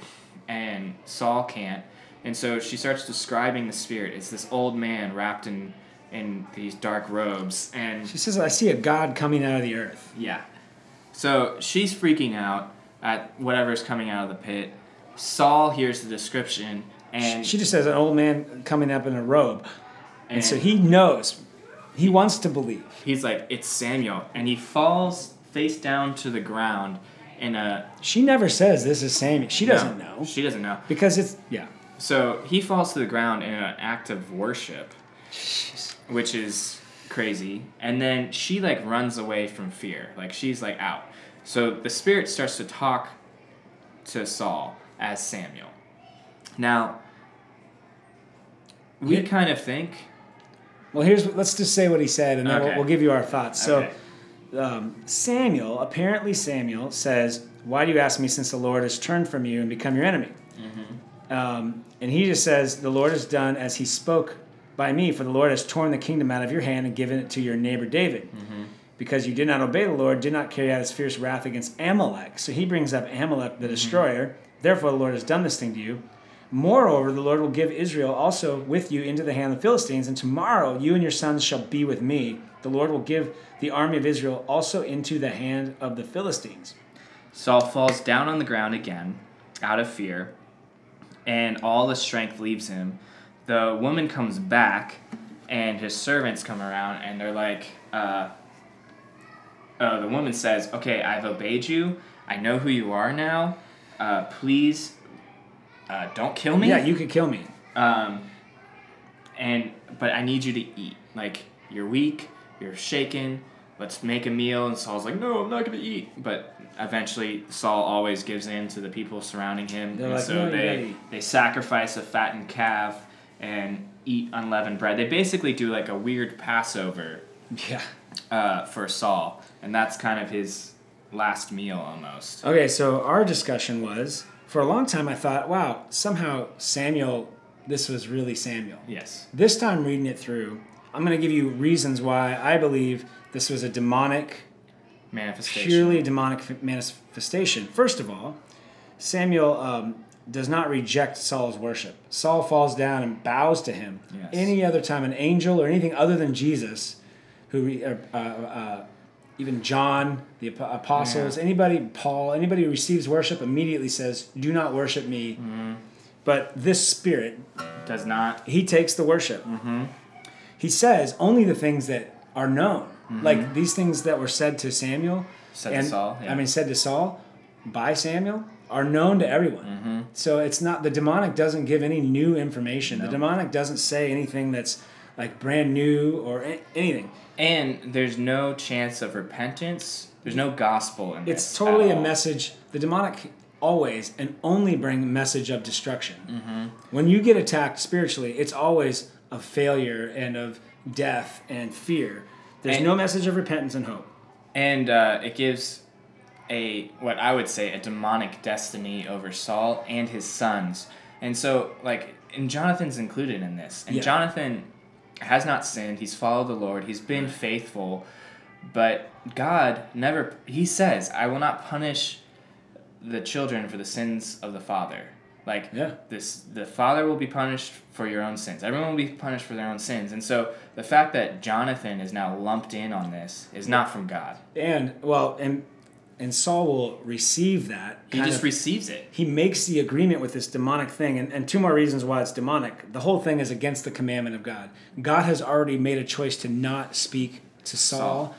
and 0.47 0.95
Saul 1.05 1.43
can't, 1.43 1.83
and 2.23 2.35
so 2.35 2.59
she 2.59 2.77
starts 2.77 3.05
describing 3.05 3.67
the 3.67 3.73
spirit. 3.73 4.13
It's 4.13 4.29
this 4.29 4.47
old 4.51 4.75
man 4.75 5.13
wrapped 5.13 5.47
in 5.47 5.73
in 6.11 6.47
these 6.55 6.73
dark 6.75 7.07
robes, 7.09 7.71
and 7.75 8.07
She 8.07 8.17
says, 8.17 8.39
I 8.39 8.47
see 8.47 8.69
a 8.69 8.75
God 8.75 9.15
coming 9.15 9.43
out 9.45 9.57
of 9.57 9.61
the 9.61 9.75
earth. 9.75 10.11
yeah, 10.17 10.41
so 11.11 11.57
she's 11.59 11.93
freaking 11.93 12.35
out 12.35 12.73
at 13.03 13.39
whatever's 13.39 13.83
coming 13.83 14.09
out 14.09 14.23
of 14.23 14.29
the 14.29 14.43
pit. 14.43 14.71
Saul 15.15 15.69
hears 15.71 16.01
the 16.01 16.09
description, 16.09 16.83
and 17.13 17.45
She 17.45 17.57
just 17.57 17.71
says, 17.71 17.85
An 17.85 17.93
old 17.93 18.15
man 18.15 18.63
coming 18.63 18.91
up 18.91 19.05
in 19.07 19.15
a 19.15 19.23
robe. 19.23 19.65
And, 20.29 20.37
and 20.37 20.45
so 20.45 20.57
he 20.57 20.75
knows. 20.77 21.41
He 21.95 22.07
wants 22.09 22.37
to 22.39 22.49
believe. 22.49 22.83
he's 23.03 23.23
like, 23.23 23.47
"It's 23.49 23.67
Samuel," 23.67 24.23
and 24.33 24.47
he 24.47 24.55
falls 24.55 25.33
face 25.51 25.75
down 25.81 26.15
to 26.15 26.29
the 26.29 26.39
ground 26.39 26.99
in 27.39 27.55
a 27.55 27.89
She 28.01 28.21
never 28.21 28.47
says 28.47 28.83
this 28.85 29.01
is 29.03 29.15
Samuel. 29.15 29.49
She 29.49 29.65
doesn't 29.65 29.97
No, 29.97 30.17
know. 30.19 30.23
She 30.25 30.41
doesn't 30.41 30.61
know. 30.61 30.77
Because 30.87 31.17
it's, 31.17 31.35
yeah. 31.49 31.67
So 31.97 32.41
he 32.45 32.61
falls 32.61 32.93
to 32.93 32.99
the 32.99 33.05
ground 33.05 33.43
in 33.43 33.53
an 33.53 33.75
act 33.79 34.09
of 34.09 34.31
worship, 34.31 34.93
which 36.07 36.33
is 36.35 36.79
crazy. 37.09 37.63
And 37.81 38.01
then 38.01 38.31
she 38.31 38.61
like 38.61 38.85
runs 38.85 39.17
away 39.17 39.47
from 39.47 39.71
fear. 39.71 40.11
Like 40.15 40.31
she's 40.31 40.61
like 40.61 40.79
out. 40.79 41.03
So 41.43 41.71
the 41.71 41.89
spirit 41.89 42.29
starts 42.29 42.57
to 42.57 42.63
talk 42.63 43.09
to 44.05 44.25
Saul 44.25 44.77
as 44.99 45.25
Samuel. 45.25 45.67
Now, 46.59 46.99
we 49.01 49.23
kind 49.23 49.49
of 49.49 49.59
think. 49.59 49.91
Well, 50.91 51.05
here's 51.05 51.25
let's 51.35 51.55
just 51.55 51.73
say 51.73 51.87
what 51.87 52.01
he 52.01 52.07
said, 52.07 52.37
and 52.37 52.47
then 52.49 52.61
we'll, 52.61 52.75
we'll 52.75 52.85
give 52.85 53.01
you 53.01 53.11
our 53.11 53.23
thoughts. 53.23 53.63
So, 53.63 53.89
Okay. 54.51 54.59
um, 54.59 54.95
Samuel, 55.05 55.79
apparently 55.79 56.33
Samuel 56.33 56.91
says, 56.91 57.45
"Why 57.63 57.85
do 57.85 57.93
you 57.93 57.99
ask 57.99 58.19
me, 58.19 58.27
since 58.27 58.51
the 58.51 58.57
Lord 58.57 58.83
has 58.83 58.99
turned 58.99 59.29
from 59.29 59.45
you 59.45 59.61
and 59.61 59.69
become 59.69 59.95
your 59.95 60.03
enemy?" 60.05 60.29
Um, 61.29 61.85
and 62.01 62.11
he 62.11 62.25
just 62.25 62.43
says, 62.43 62.81
"The 62.81 62.89
Lord 62.89 63.13
has 63.13 63.23
done 63.25 63.55
as 63.55 63.77
He 63.77 63.85
spoke 63.85 64.35
by 64.75 64.91
me, 64.91 65.11
for 65.13 65.23
the 65.23 65.29
Lord 65.29 65.51
has 65.51 65.65
torn 65.65 65.91
the 65.91 65.97
kingdom 65.97 66.29
out 66.29 66.43
of 66.43 66.51
your 66.51 66.61
hand 66.61 66.85
and 66.85 66.93
given 66.95 67.19
it 67.19 67.29
to 67.31 67.41
your 67.41 67.55
neighbor 67.55 67.85
David." 67.85 68.27
Because 68.97 69.25
you 69.25 69.33
did 69.33 69.47
not 69.47 69.61
obey 69.61 69.85
the 69.85 69.93
Lord, 69.93 70.19
did 70.19 70.33
not 70.33 70.51
carry 70.51 70.73
out 70.73 70.79
his 70.81 70.91
fierce 70.91 71.17
wrath 71.17 71.45
against 71.45 71.79
Amalek. 71.79 72.37
So 72.37 72.51
he 72.51 72.65
brings 72.65 72.93
up 72.93 73.07
Amalek, 73.13 73.59
the 73.61 73.67
destroyer. 73.69 74.35
Therefore, 74.61 74.91
the 74.91 74.97
Lord 74.97 75.13
has 75.13 75.23
done 75.23 75.43
this 75.43 75.57
thing 75.57 75.73
to 75.75 75.79
you. 75.79 76.03
Moreover, 76.51 77.11
the 77.11 77.21
Lord 77.21 77.41
will 77.41 77.49
give 77.49 77.71
Israel 77.71 78.13
also 78.13 78.59
with 78.59 78.91
you 78.91 79.03
into 79.03 79.23
the 79.23 79.33
hand 79.33 79.53
of 79.53 79.59
the 79.59 79.61
Philistines, 79.61 80.07
and 80.07 80.17
tomorrow 80.17 80.79
you 80.79 80.93
and 80.95 81.01
your 81.03 81.11
sons 81.11 81.43
shall 81.43 81.59
be 81.59 81.85
with 81.85 82.01
me. 82.01 82.39
The 82.63 82.69
Lord 82.69 82.89
will 82.89 82.99
give 82.99 83.35
the 83.59 83.69
army 83.69 83.97
of 83.97 84.05
Israel 84.05 84.43
also 84.47 84.81
into 84.81 85.19
the 85.19 85.29
hand 85.29 85.75
of 85.79 85.95
the 85.95 86.03
Philistines. 86.03 86.73
Saul 87.31 87.61
falls 87.61 88.01
down 88.01 88.27
on 88.27 88.39
the 88.39 88.45
ground 88.45 88.73
again, 88.73 89.19
out 89.61 89.79
of 89.79 89.87
fear, 89.87 90.33
and 91.27 91.57
all 91.61 91.85
the 91.85 91.95
strength 91.95 92.39
leaves 92.39 92.67
him. 92.67 92.97
The 93.45 93.77
woman 93.79 94.07
comes 94.07 94.39
back, 94.39 94.95
and 95.47 95.79
his 95.79 95.95
servants 95.95 96.43
come 96.43 96.61
around, 96.61 97.03
and 97.03 97.21
they're 97.21 97.31
like, 97.31 97.67
uh, 97.93 98.29
uh, 99.79 99.99
the 99.99 100.07
woman 100.07 100.33
says, 100.33 100.73
Okay, 100.73 101.01
I've 101.03 101.25
obeyed 101.25 101.69
you. 101.69 102.01
I 102.27 102.37
know 102.37 102.57
who 102.57 102.69
you 102.69 102.91
are 102.91 103.13
now. 103.13 103.57
Uh, 103.99 104.25
please 104.25 104.95
uh, 105.89 106.07
don't 106.13 106.35
kill 106.35 106.57
me. 106.57 106.69
Yeah, 106.69 106.83
you 106.85 106.95
could 106.95 107.09
kill 107.09 107.27
me. 107.27 107.41
Um, 107.75 108.21
and 109.37 109.71
but 109.99 110.11
I 110.11 110.21
need 110.23 110.43
you 110.43 110.53
to 110.53 110.59
eat. 110.59 110.95
Like 111.15 111.43
you're 111.69 111.87
weak, 111.87 112.29
you're 112.59 112.75
shaken. 112.75 113.41
Let's 113.79 114.03
make 114.03 114.25
a 114.25 114.29
meal. 114.29 114.67
And 114.67 114.77
Saul's 114.77 115.05
like, 115.05 115.19
no, 115.19 115.43
I'm 115.43 115.49
not 115.49 115.65
gonna 115.65 115.77
eat. 115.77 116.09
But 116.21 116.53
eventually, 116.79 117.43
Saul 117.49 117.83
always 117.83 118.23
gives 118.23 118.47
in 118.47 118.67
to 118.69 118.81
the 118.81 118.89
people 118.89 119.21
surrounding 119.21 119.67
him, 119.67 119.95
They're 119.97 120.07
and 120.07 120.15
like, 120.15 120.23
so 120.23 120.45
"No, 120.45 120.51
they 120.51 120.93
they 121.11 121.21
sacrifice 121.21 121.95
a 121.97 122.01
fattened 122.01 122.49
calf 122.49 123.05
and 123.39 123.87
eat 124.05 124.29
unleavened 124.33 124.79
bread. 124.79 124.97
They 124.97 125.07
basically 125.07 125.53
do 125.53 125.69
like 125.71 125.87
a 125.89 125.95
weird 125.95 126.37
Passover 126.37 127.21
Yeah. 127.69 127.81
uh, 128.29 128.65
for 128.65 128.87
Saul, 128.87 129.41
and 129.61 129.73
that's 129.73 129.95
kind 129.97 130.19
of 130.19 130.29
his 130.29 130.73
last 131.13 131.51
meal 131.51 131.79
almost. 131.79 132.45
Okay, 132.45 132.67
so 132.67 133.01
our 133.03 133.23
discussion 133.23 133.81
was 133.81 134.25
for 134.49 134.59
a 134.61 134.65
long 134.65 134.87
time 134.87 135.07
I 135.07 135.13
thought, 135.13 135.47
wow, 135.47 135.83
somehow 135.91 136.47
Samuel, 136.57 137.31
this 137.67 137.87
was 137.87 138.07
really 138.07 138.33
Samuel. 138.33 138.79
Yes. 138.87 139.27
This 139.31 139.57
time 139.57 139.85
reading 139.85 140.07
it 140.07 140.17
through, 140.17 140.59
I'm 140.91 141.05
going 141.05 141.15
to 141.15 141.21
give 141.21 141.31
you 141.31 141.49
reasons 141.49 142.01
why 142.01 142.35
I 142.35 142.57
believe 142.57 143.05
this 143.31 143.51
was 143.51 143.61
a 143.61 143.69
demonic, 143.69 144.37
Manifestation. 145.11 145.69
purely 145.69 146.01
demonic 146.01 146.63
manifestation. 146.63 147.67
First 147.67 147.99
of 147.99 148.09
all, 148.09 148.37
Samuel 148.97 149.59
um, 149.61 150.03
does 150.29 150.49
not 150.49 150.67
reject 150.67 151.17
Saul's 151.17 151.57
worship. 151.57 151.95
Saul 152.09 152.41
falls 152.41 152.75
down 152.75 153.03
and 153.03 153.23
bows 153.23 153.61
to 153.63 153.71
him. 153.71 153.99
Yes. 154.11 154.29
Any 154.33 154.65
other 154.65 154.81
time, 154.81 155.03
an 155.03 155.13
angel 155.13 155.61
or 155.61 155.67
anything 155.67 155.93
other 155.93 156.17
than 156.17 156.33
Jesus, 156.33 156.95
who 157.49 157.83
uh, 157.83 157.97
uh, 158.11 158.17
uh, 158.17 158.85
even 159.39 159.63
John, 159.63 160.21
the 160.41 160.49
apostles, 160.59 161.37
Yeah. 161.37 161.43
anybody, 161.43 161.79
Paul, 161.93 162.33
anybody 162.33 162.65
who 162.65 162.69
receives 162.69 163.07
worship 163.09 163.41
immediately 163.41 163.89
says, 163.89 164.27
"Do 164.39 164.53
not 164.53 164.73
worship 164.73 165.07
me." 165.07 165.33
Mm-hmm. 165.33 165.73
But 166.25 166.51
this 166.55 166.85
spirit 166.87 167.39
does 167.87 168.05
not. 168.05 168.47
he 168.47 168.63
takes 168.63 168.93
the 168.93 169.03
worship. 169.03 169.43
Mm-hmm. 169.45 169.85
He 170.57 170.69
says 170.69 171.15
only 171.19 171.43
the 171.43 171.55
things 171.55 171.87
that 171.87 172.23
are 172.35 172.49
known, 172.49 172.87
like 173.23 173.53
these 173.55 173.73
things 173.73 174.03
that 174.03 174.19
were 174.19 174.27
said 174.27 174.59
to 174.59 174.71
Samuel, 174.71 175.25
Said 175.53 175.69
to 175.71 175.75
and 175.77 175.87
Saul, 175.87 176.17
yeah. 176.21 176.31
I 176.31 176.35
mean, 176.35 176.45
said 176.45 176.67
to 176.67 176.75
Saul 176.75 177.23
by 177.65 177.93
Samuel, 177.93 178.43
are 178.69 178.83
known 178.83 179.17
to 179.19 179.27
everyone. 179.27 179.65
Mm-hmm. 179.65 179.99
So 180.13 180.39
it's 180.39 180.61
not 180.61 180.83
the 180.83 180.91
demonic 180.91 181.33
doesn't 181.35 181.65
give 181.65 181.81
any 181.81 182.01
new 182.01 182.35
information. 182.35 182.99
No. 182.99 183.05
The 183.05 183.11
demonic 183.11 183.51
doesn't 183.51 183.77
say 183.77 184.11
anything 184.11 184.51
that's 184.51 184.83
like 185.17 185.39
brand 185.39 185.73
new 185.73 186.17
or 186.19 186.43
anything. 186.75 187.09
And 187.39 187.93
there's 187.93 188.17
no 188.17 188.53
chance 188.53 189.01
of 189.01 189.15
repentance. 189.15 190.09
There's 190.23 190.35
no 190.35 190.51
gospel 190.51 191.15
in 191.15 191.25
this. 191.25 191.33
It's 191.35 191.57
totally 191.57 191.89
a 191.89 191.99
message. 191.99 192.51
The 192.73 192.79
demonic 192.79 193.31
always 193.61 194.13
and 194.17 194.35
only 194.43 194.75
bring 194.75 195.11
message 195.11 195.49
of 195.49 195.63
destruction. 195.63 196.17
Mm-hmm. 196.29 196.95
When 196.95 197.07
you 197.07 197.21
get 197.21 197.37
attacked 197.37 197.79
spiritually, 197.79 198.33
it's 198.37 198.53
always 198.53 199.11
of 199.31 199.43
failure 199.43 200.07
and 200.07 200.35
of 200.35 200.59
death 200.91 201.41
and 201.49 201.73
fear. 201.73 202.25
There's 202.61 202.75
And- 202.77 202.85
no 202.85 202.95
message 202.95 203.25
of 203.25 203.35
repentance 203.37 203.73
and 203.73 203.85
hope. 203.85 204.05
And 204.53 204.89
uh, 204.89 205.21
it 205.23 205.35
gives 205.35 205.81
a 206.49 206.87
what 206.99 207.17
I 207.19 207.33
would 207.33 207.47
say 207.47 207.71
a 207.71 207.79
demonic 207.79 208.41
destiny 208.41 209.07
over 209.07 209.31
Saul 209.31 209.85
and 209.87 210.09
his 210.09 210.25
sons. 210.25 210.87
And 211.21 211.37
so 211.37 211.71
like 211.83 212.15
and 212.35 212.49
Jonathan's 212.49 212.97
included 212.97 213.41
in 213.41 213.55
this. 213.55 213.85
And 213.87 213.95
Yeah. 213.95 214.01
Jonathan 214.01 214.63
has 215.21 215.45
not 215.45 215.65
sinned. 215.65 215.99
He's 215.99 216.15
followed 216.15 216.47
the 216.47 216.53
Lord. 216.53 216.85
He's 216.85 217.01
been 217.01 217.27
faithful. 217.27 218.05
But 218.73 219.09
God 219.35 219.83
never 219.93 220.35
he 220.45 220.65
says, 220.65 221.09
"I 221.11 221.27
will 221.27 221.39
not 221.39 221.65
punish 221.65 222.19
the 223.01 223.21
children 223.21 223.69
for 223.69 223.77
the 223.77 223.85
sins 223.85 224.39
of 224.41 224.53
the 224.53 224.59
father." 224.59 225.03
Like 225.45 225.69
Yeah. 225.73 225.91
this 226.09 226.41
the 226.53 226.65
father 226.65 227.05
will 227.05 227.15
be 227.15 227.25
punished 227.27 227.71
for 227.91 228.07
your 228.07 228.21
own 228.21 228.37
sins. 228.37 228.63
Everyone 228.63 228.89
will 228.89 228.97
be 228.97 229.07
punished 229.07 229.45
for 229.45 229.53
their 229.55 229.67
own 229.67 229.79
sins. 229.79 230.11
And 230.11 230.23
so 230.23 230.53
the 230.75 230.83
fact 230.83 231.13
that 231.13 231.41
Jonathan 231.41 232.01
is 232.01 232.11
now 232.11 232.35
lumped 232.35 232.73
in 232.73 232.91
on 232.93 233.11
this 233.11 233.47
is 233.53 233.67
not 233.67 233.89
from 233.89 234.05
God. 234.05 234.37
And 234.55 234.93
well, 235.01 235.37
and 235.39 235.63
and 236.19 236.35
Saul 236.35 236.67
will 236.67 236.97
receive 237.05 237.69
that. 237.69 237.99
He 238.11 238.19
just 238.19 238.39
of- 238.39 238.43
receives 238.43 238.89
it. 238.89 239.07
he 239.09 239.23
makes 239.25 239.65
the 239.65 239.79
agreement 239.79 240.19
with 240.21 240.33
this 240.33 240.47
demonic 240.47 240.89
thing 240.89 241.17
and, 241.17 241.31
and 241.31 241.47
two 241.47 241.59
more 241.59 241.73
reasons 241.73 242.03
why 242.03 242.21
it's 242.21 242.31
demonic 242.33 242.91
the 242.91 242.99
whole 243.01 243.19
thing 243.19 243.39
is 243.39 243.49
against 243.51 243.83
the 243.85 243.91
commandment 243.91 244.35
of 244.35 244.43
god 244.43 244.69
god 245.01 245.23
has 245.23 245.41
already 245.41 245.77
made 245.77 245.97
a 245.97 246.03
choice 246.03 246.35
to 246.37 246.49
not 246.49 246.95
speak 246.95 247.41
to 247.63 247.77
saul, 247.77 247.99
Saul. 247.99 248.35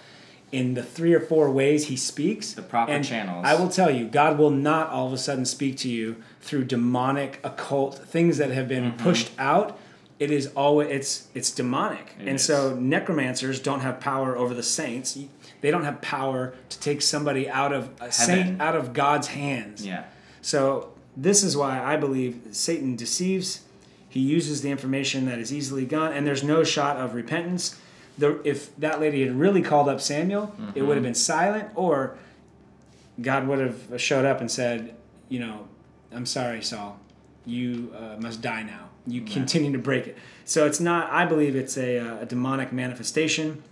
in 0.53 0.75
the 0.75 0.83
three 0.83 1.15
or 1.15 1.21
four 1.21 1.51
ways 1.51 1.87
he 1.87 1.97
speaks. 1.97 2.53
The 2.55 2.63
proper 2.63 2.91
and 2.93 3.05
channels. 3.05 3.45
I 3.47 3.55
will 3.55 3.69
tell 3.69 3.91
you, 3.91 4.07
God 4.07 4.39
will 4.39 4.51
not 4.51 4.89
all 4.91 5.07
of 5.07 5.13
a 5.13 5.19
sudden 5.19 5.45
speak 5.45 5.77
to 5.79 5.89
you 5.89 6.17
through 6.41 6.65
demonic, 6.65 7.39
occult 7.45 7.95
things 7.99 8.39
that 8.39 8.51
have 8.51 8.67
been 8.67 8.85
Mm-hmm. 8.93 9.03
pushed 9.05 9.31
out. 9.39 9.79
It 10.19 10.31
is 10.31 10.49
always 10.49 10.89
it's 10.91 11.29
it's 11.35 11.51
demonic, 11.53 12.15
It 12.19 12.27
and 12.29 12.37
is. 12.37 12.45
so 12.45 12.75
necromancers 12.75 13.61
don't 13.61 13.81
have 13.81 14.01
power 14.01 14.37
over 14.37 14.53
the 14.53 14.63
saints. 14.63 15.17
They 15.61 15.71
don't 15.71 15.85
have 15.85 16.01
power 16.01 16.55
to 16.69 16.81
take 16.81 17.03
somebody 17.03 17.49
out 17.49 17.73
of 17.73 17.91
a 18.01 18.11
saint 18.11 18.61
out 18.61 18.77
of 18.77 18.93
God's 18.93 19.29
hands. 19.29 19.87
Yeah. 19.87 20.05
So 20.43 20.93
this 21.17 21.43
is 21.43 21.57
why 21.57 21.81
I 21.83 21.97
believe 21.97 22.41
Satan 22.53 22.97
deceives. 22.97 23.63
He 24.09 24.21
uses 24.21 24.63
the 24.63 24.71
information 24.71 25.27
that 25.27 25.39
is 25.39 25.53
easily 25.53 25.87
gone, 25.87 26.13
and 26.13 26.27
there's 26.27 26.43
no 26.43 26.65
shot 26.65 26.97
of 26.97 27.15
repentance. 27.15 27.79
The, 28.19 28.41
if 28.45 28.75
that 28.77 29.01
lady 29.01 29.23
had 29.25 29.39
really 29.39 29.63
called 29.63 29.89
up 29.89 30.01
Samuel, 30.01 30.55
it 30.75 30.83
would 30.83 30.97
have 30.97 31.05
been 31.05 31.15
silent, 31.15 31.69
or 31.75 32.17
God 33.21 33.47
would 33.47 33.61
have 33.61 34.01
showed 34.01 34.25
up 34.25 34.41
and 34.41 34.51
said, 34.51 34.95
"You 35.29 35.41
know, 35.41 35.69
I'm 36.13 36.27
sorry, 36.27 36.63
Saul. 36.63 36.99
You 37.47 37.93
uh, 37.97 38.17
must 38.21 38.43
die 38.43 38.63
now. 38.63 38.89
You 39.07 39.23
continue 39.23 39.73
to 39.73 39.79
break 39.79 40.07
it." 40.09 40.19
So 40.45 40.67
it's 40.67 40.81
not. 40.81 41.11
I 41.11 41.25
believe 41.25 41.55
it's 41.55 41.77
a, 41.79 41.99
uh, 41.99 42.23
a 42.23 42.27
demonic 42.27 42.73
manifestation, 42.73 43.63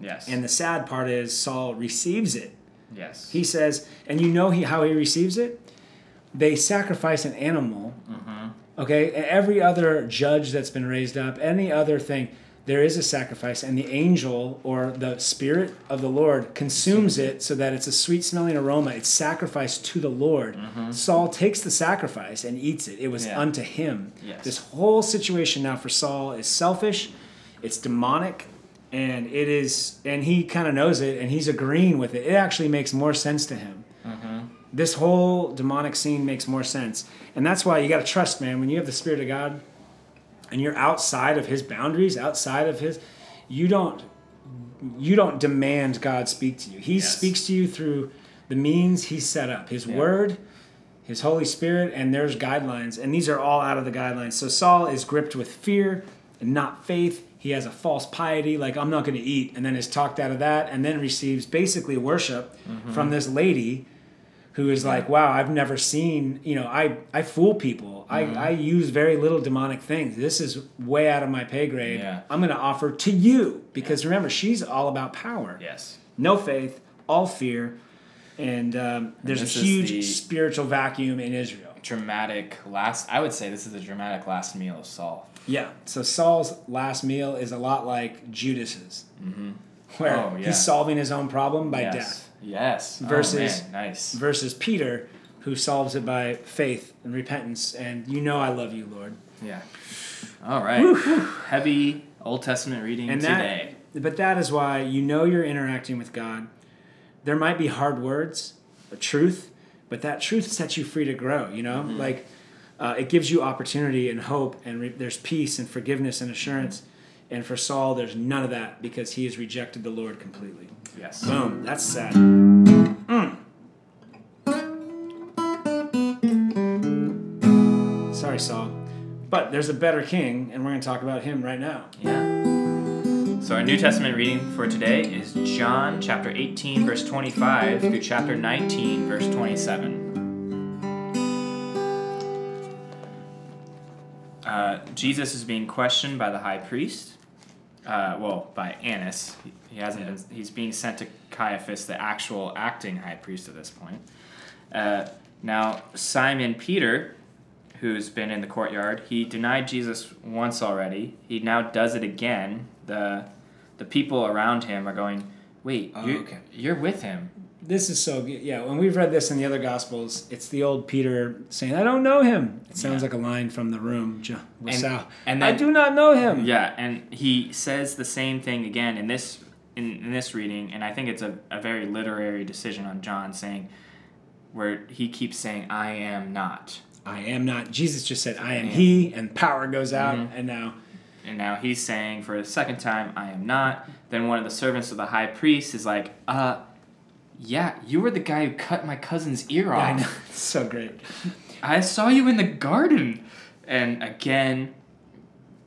Yes. 0.00 0.28
and 0.28 0.44
the 0.44 0.48
sad 0.48 0.86
part 0.86 1.08
is 1.08 1.36
Saul 1.36 1.74
receives 1.74 2.34
it. 2.36 2.54
yes. 2.94 3.30
He 3.30 3.42
says, 3.44 3.88
and 4.06 4.20
you 4.20 4.28
know 4.28 4.50
he 4.50 4.62
how 4.62 4.82
he 4.84 4.92
receives 4.92 5.36
it. 5.38 5.60
They 6.34 6.54
sacrifice 6.56 7.24
an 7.24 7.34
animal. 7.34 7.94
Mm-hmm. 8.10 8.48
Okay, 8.82 9.10
every 9.10 9.60
other 9.60 10.06
judge 10.06 10.52
that's 10.52 10.70
been 10.70 10.86
raised 10.86 11.16
up, 11.18 11.36
any 11.40 11.72
other 11.72 11.98
thing, 11.98 12.28
there 12.66 12.84
is 12.84 12.96
a 12.98 13.02
sacrifice, 13.02 13.62
and 13.64 13.76
the 13.78 13.86
angel 13.90 14.60
or 14.62 14.90
the 14.92 15.18
spirit 15.18 15.74
of 15.88 16.00
the 16.02 16.08
Lord 16.08 16.54
consumes 16.54 17.18
it 17.18 17.42
so 17.42 17.54
that 17.56 17.72
it's 17.72 17.86
a 17.86 17.92
sweet 17.92 18.22
smelling 18.24 18.56
aroma. 18.56 18.90
It's 18.90 19.08
sacrificed 19.08 19.84
to 19.86 20.00
the 20.00 20.10
Lord. 20.10 20.54
Mm-hmm. 20.54 20.92
Saul 20.92 21.28
takes 21.28 21.60
the 21.62 21.70
sacrifice 21.70 22.44
and 22.44 22.58
eats 22.58 22.86
it. 22.86 22.98
It 23.00 23.08
was 23.08 23.26
Yeah. 23.26 23.40
unto 23.40 23.62
him. 23.62 24.12
Yes. 24.24 24.44
This 24.44 24.58
whole 24.58 25.02
situation 25.02 25.62
now 25.62 25.76
for 25.76 25.88
Saul 25.88 26.32
is 26.32 26.46
selfish, 26.46 27.10
it's 27.62 27.78
demonic, 27.78 28.46
and 28.92 29.26
it 29.26 29.48
is, 29.48 29.98
and 30.04 30.24
he 30.24 30.44
kind 30.44 30.66
of 30.68 30.74
knows 30.74 31.00
it, 31.00 31.20
and 31.20 31.30
he's 31.30 31.48
agreeing 31.48 31.98
with 31.98 32.14
it. 32.14 32.26
It 32.26 32.34
actually 32.34 32.68
makes 32.68 32.92
more 32.92 33.12
sense 33.14 33.46
to 33.46 33.54
him. 33.54 33.84
Mm-hmm. 34.06 34.38
This 34.72 34.94
whole 34.94 35.52
demonic 35.54 35.96
scene 35.96 36.24
makes 36.24 36.46
more 36.48 36.62
sense, 36.64 37.08
and 37.34 37.44
that's 37.46 37.64
why 37.64 37.78
you 37.78 37.88
got 37.88 37.98
to 37.98 38.06
trust, 38.06 38.40
man. 38.40 38.60
When 38.60 38.68
you 38.68 38.76
have 38.76 38.86
the 38.86 38.92
Spirit 38.92 39.20
of 39.20 39.28
God, 39.28 39.60
and 40.50 40.60
you're 40.60 40.76
outside 40.76 41.36
of 41.38 41.46
His 41.46 41.62
boundaries, 41.62 42.16
outside 42.16 42.68
of 42.68 42.80
His, 42.80 42.98
you 43.48 43.68
don't, 43.68 44.02
you 44.98 45.14
don't 45.16 45.38
demand 45.38 46.00
God 46.00 46.28
speak 46.28 46.58
to 46.60 46.70
you. 46.70 46.78
He 46.78 46.94
Yes. 46.96 47.16
speaks 47.16 47.46
to 47.46 47.52
you 47.52 47.66
through 47.68 48.10
the 48.48 48.56
means 48.56 49.04
He 49.04 49.20
set 49.20 49.50
up, 49.50 49.68
His 49.68 49.86
Yeah. 49.86 49.96
Word, 49.96 50.38
His 51.02 51.20
Holy 51.20 51.44
Spirit, 51.44 51.92
and 51.94 52.14
there's 52.14 52.36
guidelines, 52.36 53.02
and 53.02 53.12
these 53.14 53.28
are 53.28 53.38
all 53.38 53.60
out 53.60 53.76
of 53.76 53.84
the 53.84 53.90
guidelines. 53.90 54.34
So 54.34 54.48
Saul 54.48 54.86
is 54.86 55.04
gripped 55.04 55.34
with 55.36 55.48
fear 55.48 56.04
and 56.40 56.54
not 56.54 56.84
faith. 56.86 57.26
He 57.38 57.50
has 57.50 57.66
a 57.66 57.70
false 57.70 58.04
piety, 58.06 58.58
like 58.58 58.76
I'm 58.76 58.90
not 58.90 59.04
going 59.04 59.16
to 59.16 59.22
eat, 59.22 59.52
and 59.56 59.64
then 59.64 59.76
is 59.76 59.86
talked 59.86 60.18
out 60.18 60.30
of 60.30 60.40
that, 60.40 60.68
and 60.70 60.84
then 60.84 61.00
receives 61.00 61.46
basically 61.46 61.96
worship 61.96 62.56
from 62.92 63.10
this 63.10 63.28
lady 63.28 63.86
who 64.54 64.70
is 64.70 64.84
like, 64.84 65.08
wow, 65.08 65.30
I've 65.30 65.50
never 65.50 65.76
seen, 65.76 66.40
you 66.42 66.56
know, 66.56 66.64
I, 66.66 66.96
I 67.14 67.22
fool 67.22 67.54
people. 67.54 68.06
I, 68.10 68.24
I 68.24 68.48
use 68.50 68.90
very 68.90 69.16
little 69.16 69.40
demonic 69.40 69.80
things. 69.80 70.16
This 70.16 70.40
is 70.40 70.64
way 70.80 71.08
out 71.08 71.22
of 71.22 71.28
my 71.28 71.44
pay 71.44 71.68
grade. 71.68 72.00
Yeah. 72.00 72.22
I'm 72.28 72.40
going 72.40 72.50
to 72.50 72.56
offer 72.56 72.90
to 72.90 73.10
you 73.12 73.64
because 73.72 74.04
remember, 74.04 74.28
she's 74.28 74.60
all 74.64 74.88
about 74.88 75.12
power. 75.12 75.58
yes. 75.60 75.98
No 76.20 76.36
faith, 76.36 76.80
all 77.08 77.28
fear. 77.28 77.78
And 78.36 78.74
um, 78.74 79.12
there's 79.22 79.42
a 79.42 79.44
huge 79.44 79.90
the- 79.90 80.02
spiritual 80.02 80.64
vacuum 80.64 81.20
in 81.20 81.32
Israel. 81.32 81.67
Dramatic 81.88 82.58
last. 82.66 83.08
I 83.10 83.20
would 83.20 83.32
say 83.32 83.48
this 83.48 83.66
is 83.66 83.72
the 83.72 83.80
dramatic 83.80 84.26
last 84.26 84.54
meal 84.54 84.78
of 84.78 84.84
Saul. 84.86 85.26
Yeah. 85.46 85.70
So 85.86 86.02
Saul's 86.02 86.54
last 86.68 87.02
meal 87.02 87.34
is 87.34 87.50
a 87.50 87.56
lot 87.58 87.86
like 87.86 88.30
Judas's, 88.30 89.06
mm-hmm. 89.24 89.52
where 89.96 90.16
Oh, 90.18 90.36
yeah. 90.38 90.46
he's 90.48 90.62
solving 90.62 90.98
his 90.98 91.10
own 91.10 91.28
problem 91.28 91.70
by 91.70 91.80
yes. 91.82 91.94
death. 91.94 92.30
Yes. 92.42 93.02
Oh, 93.02 93.08
versus- 93.08 93.62
Oh, 93.66 93.72
nice. 93.72 94.12
versus 94.12 94.52
Peter, 94.52 95.08
who 95.40 95.56
solves 95.56 95.94
it 95.94 96.04
by 96.04 96.34
faith 96.34 96.92
and 97.04 97.14
repentance. 97.14 97.72
And 97.74 98.06
you 98.06 98.20
know 98.20 98.38
I 98.38 98.50
love 98.50 98.74
you, 98.74 98.86
Lord. 98.86 99.14
Yeah. 99.42 99.62
All 100.44 100.62
right. 100.62 100.82
Heavy 101.48 102.04
Old 102.22 102.42
Testament 102.42 102.84
reading 102.84 103.08
And 103.08 103.22
today. 103.22 103.76
that, 103.94 104.02
but 104.02 104.16
that 104.18 104.36
is 104.36 104.52
why 104.52 104.82
you 104.82 105.00
know 105.00 105.24
you're 105.24 105.44
interacting 105.44 105.96
with 105.96 106.12
God. 106.12 106.48
There 107.24 107.36
might 107.36 107.56
be 107.56 107.68
hard 107.68 108.02
words, 108.02 108.54
a 108.92 108.96
truth, 108.96 109.50
but 109.88 110.02
that 110.02 110.20
truth 110.20 110.46
sets 110.52 110.76
you 110.76 110.84
free 110.84 111.04
to 111.04 111.14
grow. 111.14 111.48
You 111.50 111.62
know, 111.62 111.82
like 111.82 112.26
uh, 112.80 112.94
it 112.98 113.08
gives 113.08 113.30
you 113.30 113.42
opportunity 113.42 114.08
and 114.10 114.20
hope, 114.22 114.56
and 114.64 114.80
re- 114.80 114.88
there's 114.88 115.16
peace 115.16 115.58
and 115.58 115.68
forgiveness 115.68 116.20
and 116.20 116.30
assurance. 116.30 116.82
And 117.30 117.44
for 117.44 117.56
Saul, 117.56 117.94
there's 117.94 118.16
none 118.16 118.42
of 118.42 118.50
that 118.50 118.80
because 118.80 119.12
he 119.12 119.24
has 119.24 119.36
rejected 119.36 119.82
the 119.82 119.90
Lord 119.90 120.18
completely. 120.18 120.68
yes. 120.98 121.22
Boom. 121.24 121.62
That's 121.62 121.84
sad. 121.84 122.14
Mm. 122.14 123.36
Sorry, 128.14 128.38
Saul. 128.38 128.70
But 129.30 129.52
there's 129.52 129.68
a 129.68 129.74
better 129.74 130.02
king, 130.02 130.50
and 130.52 130.64
we're 130.64 130.70
going 130.70 130.80
to 130.80 130.86
talk 130.86 131.02
about 131.02 131.22
him 131.22 131.42
right 131.44 131.60
now. 131.60 131.84
Yeah. 132.00 132.57
So 133.40 133.54
our 133.54 133.62
New 133.62 133.78
Testament 133.78 134.16
reading 134.16 134.40
for 134.52 134.66
today 134.66 135.02
is 135.02 135.32
John 135.56 136.00
chapter 136.00 136.28
18 136.28 136.84
verse 136.84 137.06
25 137.06 137.80
through 137.80 138.00
chapter 138.00 138.34
19 138.34 139.08
verse 139.08 139.26
27. 139.28 140.08
Uh, 144.44 144.84
Jesus 144.94 145.36
is 145.36 145.44
being 145.44 145.66
questioned 145.68 146.18
by 146.18 146.30
the 146.30 146.40
high 146.40 146.58
priest. 146.58 147.16
Uh, 147.86 148.16
well, 148.18 148.50
by 148.54 148.72
Annas. 148.82 149.36
He, 149.70 149.78
hasn't 149.78 150.04
been. 150.04 150.18
He's 150.36 150.50
being 150.50 150.72
sent 150.72 150.98
to 150.98 151.06
Caiaphas, 151.30 151.86
the 151.86 151.98
actual 151.98 152.52
acting 152.56 152.96
high 152.96 153.14
priest 153.14 153.48
at 153.48 153.54
this 153.54 153.70
point. 153.70 154.00
Uh, 154.72 155.06
now 155.42 155.84
Simon 155.94 156.54
Peter, 156.54 157.14
who's 157.80 158.10
been 158.10 158.30
in 158.30 158.40
the 158.40 158.46
courtyard, 158.48 159.04
he 159.08 159.24
denied 159.24 159.68
Jesus 159.68 160.12
once 160.24 160.60
already. 160.60 161.16
He 161.28 161.38
now 161.38 161.62
does 161.62 161.94
it 161.94 162.02
again. 162.02 162.66
The 162.88 163.26
the 163.76 163.84
people 163.84 164.26
around 164.26 164.64
him 164.64 164.88
are 164.88 164.94
going, 164.94 165.24
"Wait, 165.62 165.92
Oh, 165.94 166.04
you're, 166.06 166.20
okay. 166.22 166.38
you're 166.52 166.74
with 166.74 167.02
him." 167.02 167.30
This 167.62 167.90
is 167.90 168.00
so 168.02 168.22
good. 168.22 168.40
Yeah, 168.42 168.64
when 168.64 168.78
we've 168.78 168.96
read 168.96 169.12
this 169.12 169.30
in 169.30 169.36
the 169.36 169.44
other 169.44 169.58
Gospels, 169.58 170.26
it's 170.30 170.48
the 170.48 170.62
old 170.62 170.86
Peter 170.88 171.36
saying, 171.50 171.74
I 171.74 171.82
don't 171.82 172.02
know 172.02 172.22
him. 172.22 172.62
It 172.70 172.76
sounds 172.78 173.02
Yeah. 173.02 173.08
like 173.08 173.12
a 173.12 173.18
line 173.18 173.50
from 173.50 173.70
the 173.70 173.78
room 173.80 174.22
Jo- 174.22 174.36
with 174.60 174.74
And- 174.74 174.80
Sal. 174.80 175.08
and 175.26 175.44
I 175.44 175.52
do 175.52 175.70
not 175.70 175.92
know 175.94 176.14
him. 176.14 176.44
Yeah, 176.46 176.72
and 176.78 177.02
he 177.10 177.52
says 177.52 177.96
the 177.96 178.06
same 178.06 178.40
thing 178.40 178.64
again 178.64 178.96
in 178.96 179.06
this 179.06 179.44
in, 179.76 179.92
in 180.04 180.12
this 180.12 180.34
reading, 180.34 180.72
and 180.72 180.82
I 180.82 180.92
think 180.92 181.08
it's 181.08 181.20
a, 181.22 181.38
a 181.50 181.60
very 181.60 181.84
literary 181.86 182.44
decision 182.44 182.84
on 182.86 183.00
John 183.02 183.32
saying 183.34 183.68
where 184.52 184.86
he 184.90 185.08
keeps 185.08 185.36
saying, 185.36 185.66
I 185.70 185.90
am 185.92 186.32
not. 186.32 186.80
I 187.06 187.20
am 187.20 187.44
not. 187.44 187.70
Jesus 187.70 188.02
just 188.02 188.22
said, 188.22 188.38
I 188.38 188.54
am 188.54 188.66
he, 188.68 189.12
and 189.12 189.34
power 189.34 189.66
goes 189.66 189.92
out. 189.92 190.16
Mhm. 190.16 190.30
And 190.34 190.46
now, 190.46 190.74
And 191.28 191.36
now 191.36 191.56
he's 191.56 191.84
saying 191.84 192.22
for 192.22 192.38
the 192.38 192.44
second 192.44 192.78
time, 192.78 193.12
I 193.14 193.30
am 193.30 193.46
not. 193.46 193.88
Then 194.10 194.28
one 194.28 194.38
of 194.38 194.44
the 194.44 194.50
servants 194.50 194.90
of 194.90 194.96
the 194.96 195.06
high 195.06 195.26
priest 195.26 195.74
is 195.74 195.84
like, 195.84 196.12
uh, 196.26 196.62
yeah, 197.38 197.78
you 197.86 198.00
were 198.00 198.10
the 198.10 198.18
guy 198.20 198.46
who 198.46 198.54
cut 198.54 198.86
my 198.86 198.96
cousin's 198.96 199.48
ear 199.50 199.72
off. 199.72 199.82
I 199.82 199.92
know. 199.92 200.08
It's 200.30 200.40
so 200.40 200.66
great. 200.66 200.92
I 201.62 201.80
saw 201.80 202.08
you 202.08 202.28
in 202.28 202.36
the 202.36 202.44
garden. 202.44 203.24
And 203.66 204.02
again, 204.02 204.74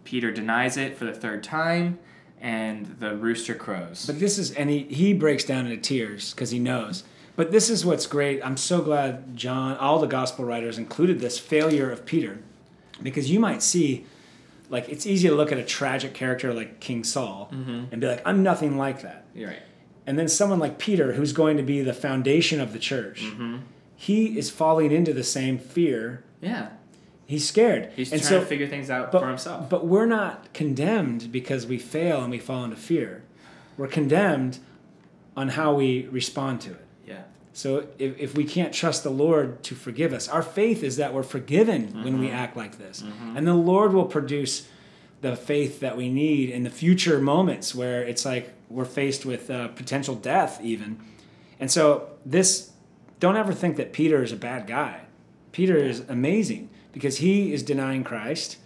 Peter 0.04 0.32
denies 0.32 0.78
it 0.78 0.98
for 0.98 1.06
the 1.06 1.14
third 1.14 1.44
time, 1.44 2.00
and 2.40 2.98
the 3.00 3.16
rooster 3.16 3.54
crows. 3.54 4.06
But 4.08 4.20
this 4.20 4.38
is, 4.40 4.52
and 4.52 4.70
he, 4.70 4.84
he 4.84 5.14
breaks 5.14 5.44
down 5.44 5.68
into 5.68 5.78
tears 5.78 6.34
because 6.34 6.50
he 6.50 6.60
knows. 6.60 7.04
But 7.36 7.52
this 7.52 7.70
is 7.70 7.86
what's 7.86 8.08
great. 8.08 8.44
I'm 8.44 8.58
so 8.58 8.82
glad 8.82 9.38
John, 9.38 9.78
all 9.78 10.00
the 10.00 10.08
gospel 10.08 10.44
writers 10.44 10.78
included 10.78 11.20
this 11.20 11.40
failure 11.40 11.92
of 11.92 12.06
Peter 12.06 12.40
because 13.02 13.30
you 13.30 13.40
might 13.40 13.62
see, 13.62 14.06
like, 14.72 14.90
it's 14.90 15.06
easy 15.06 15.28
to 15.28 15.36
look 15.36 15.52
at 15.52 15.58
a 15.60 15.64
tragic 15.64 16.14
character 16.16 16.54
like 16.54 16.80
King 16.80 17.04
Saul 17.04 17.50
and 17.52 18.02
be 18.02 18.08
like, 18.08 18.22
I'm 18.26 18.42
nothing 18.42 18.78
like 18.78 19.04
that. 19.04 19.26
You're 19.36 19.50
right. 19.50 19.62
And 20.08 20.18
then 20.18 20.28
someone 20.28 20.58
like 20.60 20.80
Peter, 20.80 21.14
who's 21.14 21.32
going 21.34 21.58
to 21.58 21.64
be 21.64 21.82
the 21.82 21.94
foundation 21.94 22.60
of 22.60 22.74
the 22.74 22.80
church, 22.80 23.22
Mm-hmm. 23.22 23.58
he 23.96 24.38
is 24.40 24.50
falling 24.50 24.92
into 24.92 25.14
the 25.14 25.24
same 25.24 25.60
fear. 25.60 26.24
Yeah. 26.42 26.70
He's 27.28 27.48
scared. 27.48 27.92
He's 27.96 28.12
and 28.12 28.20
trying 28.22 28.30
so, 28.32 28.40
to 28.40 28.46
figure 28.46 28.68
things 28.68 28.90
out 28.90 29.12
but, 29.12 29.22
for 29.22 29.28
himself. 29.28 29.70
But 29.70 29.86
we're 29.86 30.08
not 30.08 30.52
condemned 30.54 31.32
because 31.32 31.66
we 31.68 31.78
fail 31.78 32.22
and 32.24 32.32
we 32.32 32.40
fall 32.40 32.64
into 32.64 32.76
fear. 32.76 33.24
We're 33.78 33.88
condemned 33.88 34.58
on 35.38 35.50
how 35.50 35.74
we 35.74 36.08
respond 36.08 36.62
to 36.62 36.72
it. 36.72 36.86
Yeah. 37.52 37.58
So 37.58 37.88
if, 38.00 38.18
if 38.20 38.36
we 38.36 38.44
can't 38.46 38.74
trust 38.74 39.04
the 39.04 39.10
Lord 39.10 39.62
to 39.64 39.76
forgive 39.76 40.14
us, 40.14 40.28
our 40.30 40.42
faith 40.42 40.84
is 40.84 40.98
that 40.98 41.14
we're 41.14 41.24
forgiven 41.24 41.94
when 42.04 42.14
Mm-hmm. 42.14 42.20
we 42.22 42.30
act 42.32 42.56
like 42.58 42.78
this. 42.78 43.04
And 43.36 43.46
the 43.48 43.54
Lord 43.54 43.94
will 43.94 44.06
produce 44.06 44.68
the 45.22 45.36
faith 45.36 45.80
that 45.82 45.96
we 45.98 46.10
need 46.10 46.50
in 46.50 46.64
the 46.64 46.70
future 46.70 47.20
moments 47.20 47.76
where 47.76 48.02
it's 48.04 48.26
like 48.26 48.54
we're 48.70 48.86
faced 48.86 49.26
with 49.26 49.50
uh, 49.52 49.68
potential 49.70 50.16
death, 50.16 50.60
even. 50.64 51.00
And 51.60 51.70
so, 51.70 52.10
this, 52.26 52.72
don't 53.20 53.36
ever 53.38 53.54
think 53.54 53.76
that 53.78 53.94
Peter 53.94 54.24
is 54.24 54.32
a 54.32 54.36
bad 54.38 54.66
guy. 54.66 55.02
Peter 55.52 55.78
is 55.78 56.00
amazing 56.10 56.70
because 56.92 57.18
he 57.18 57.54
is 57.54 57.62
denying 57.64 58.04
Christ, 58.04 58.58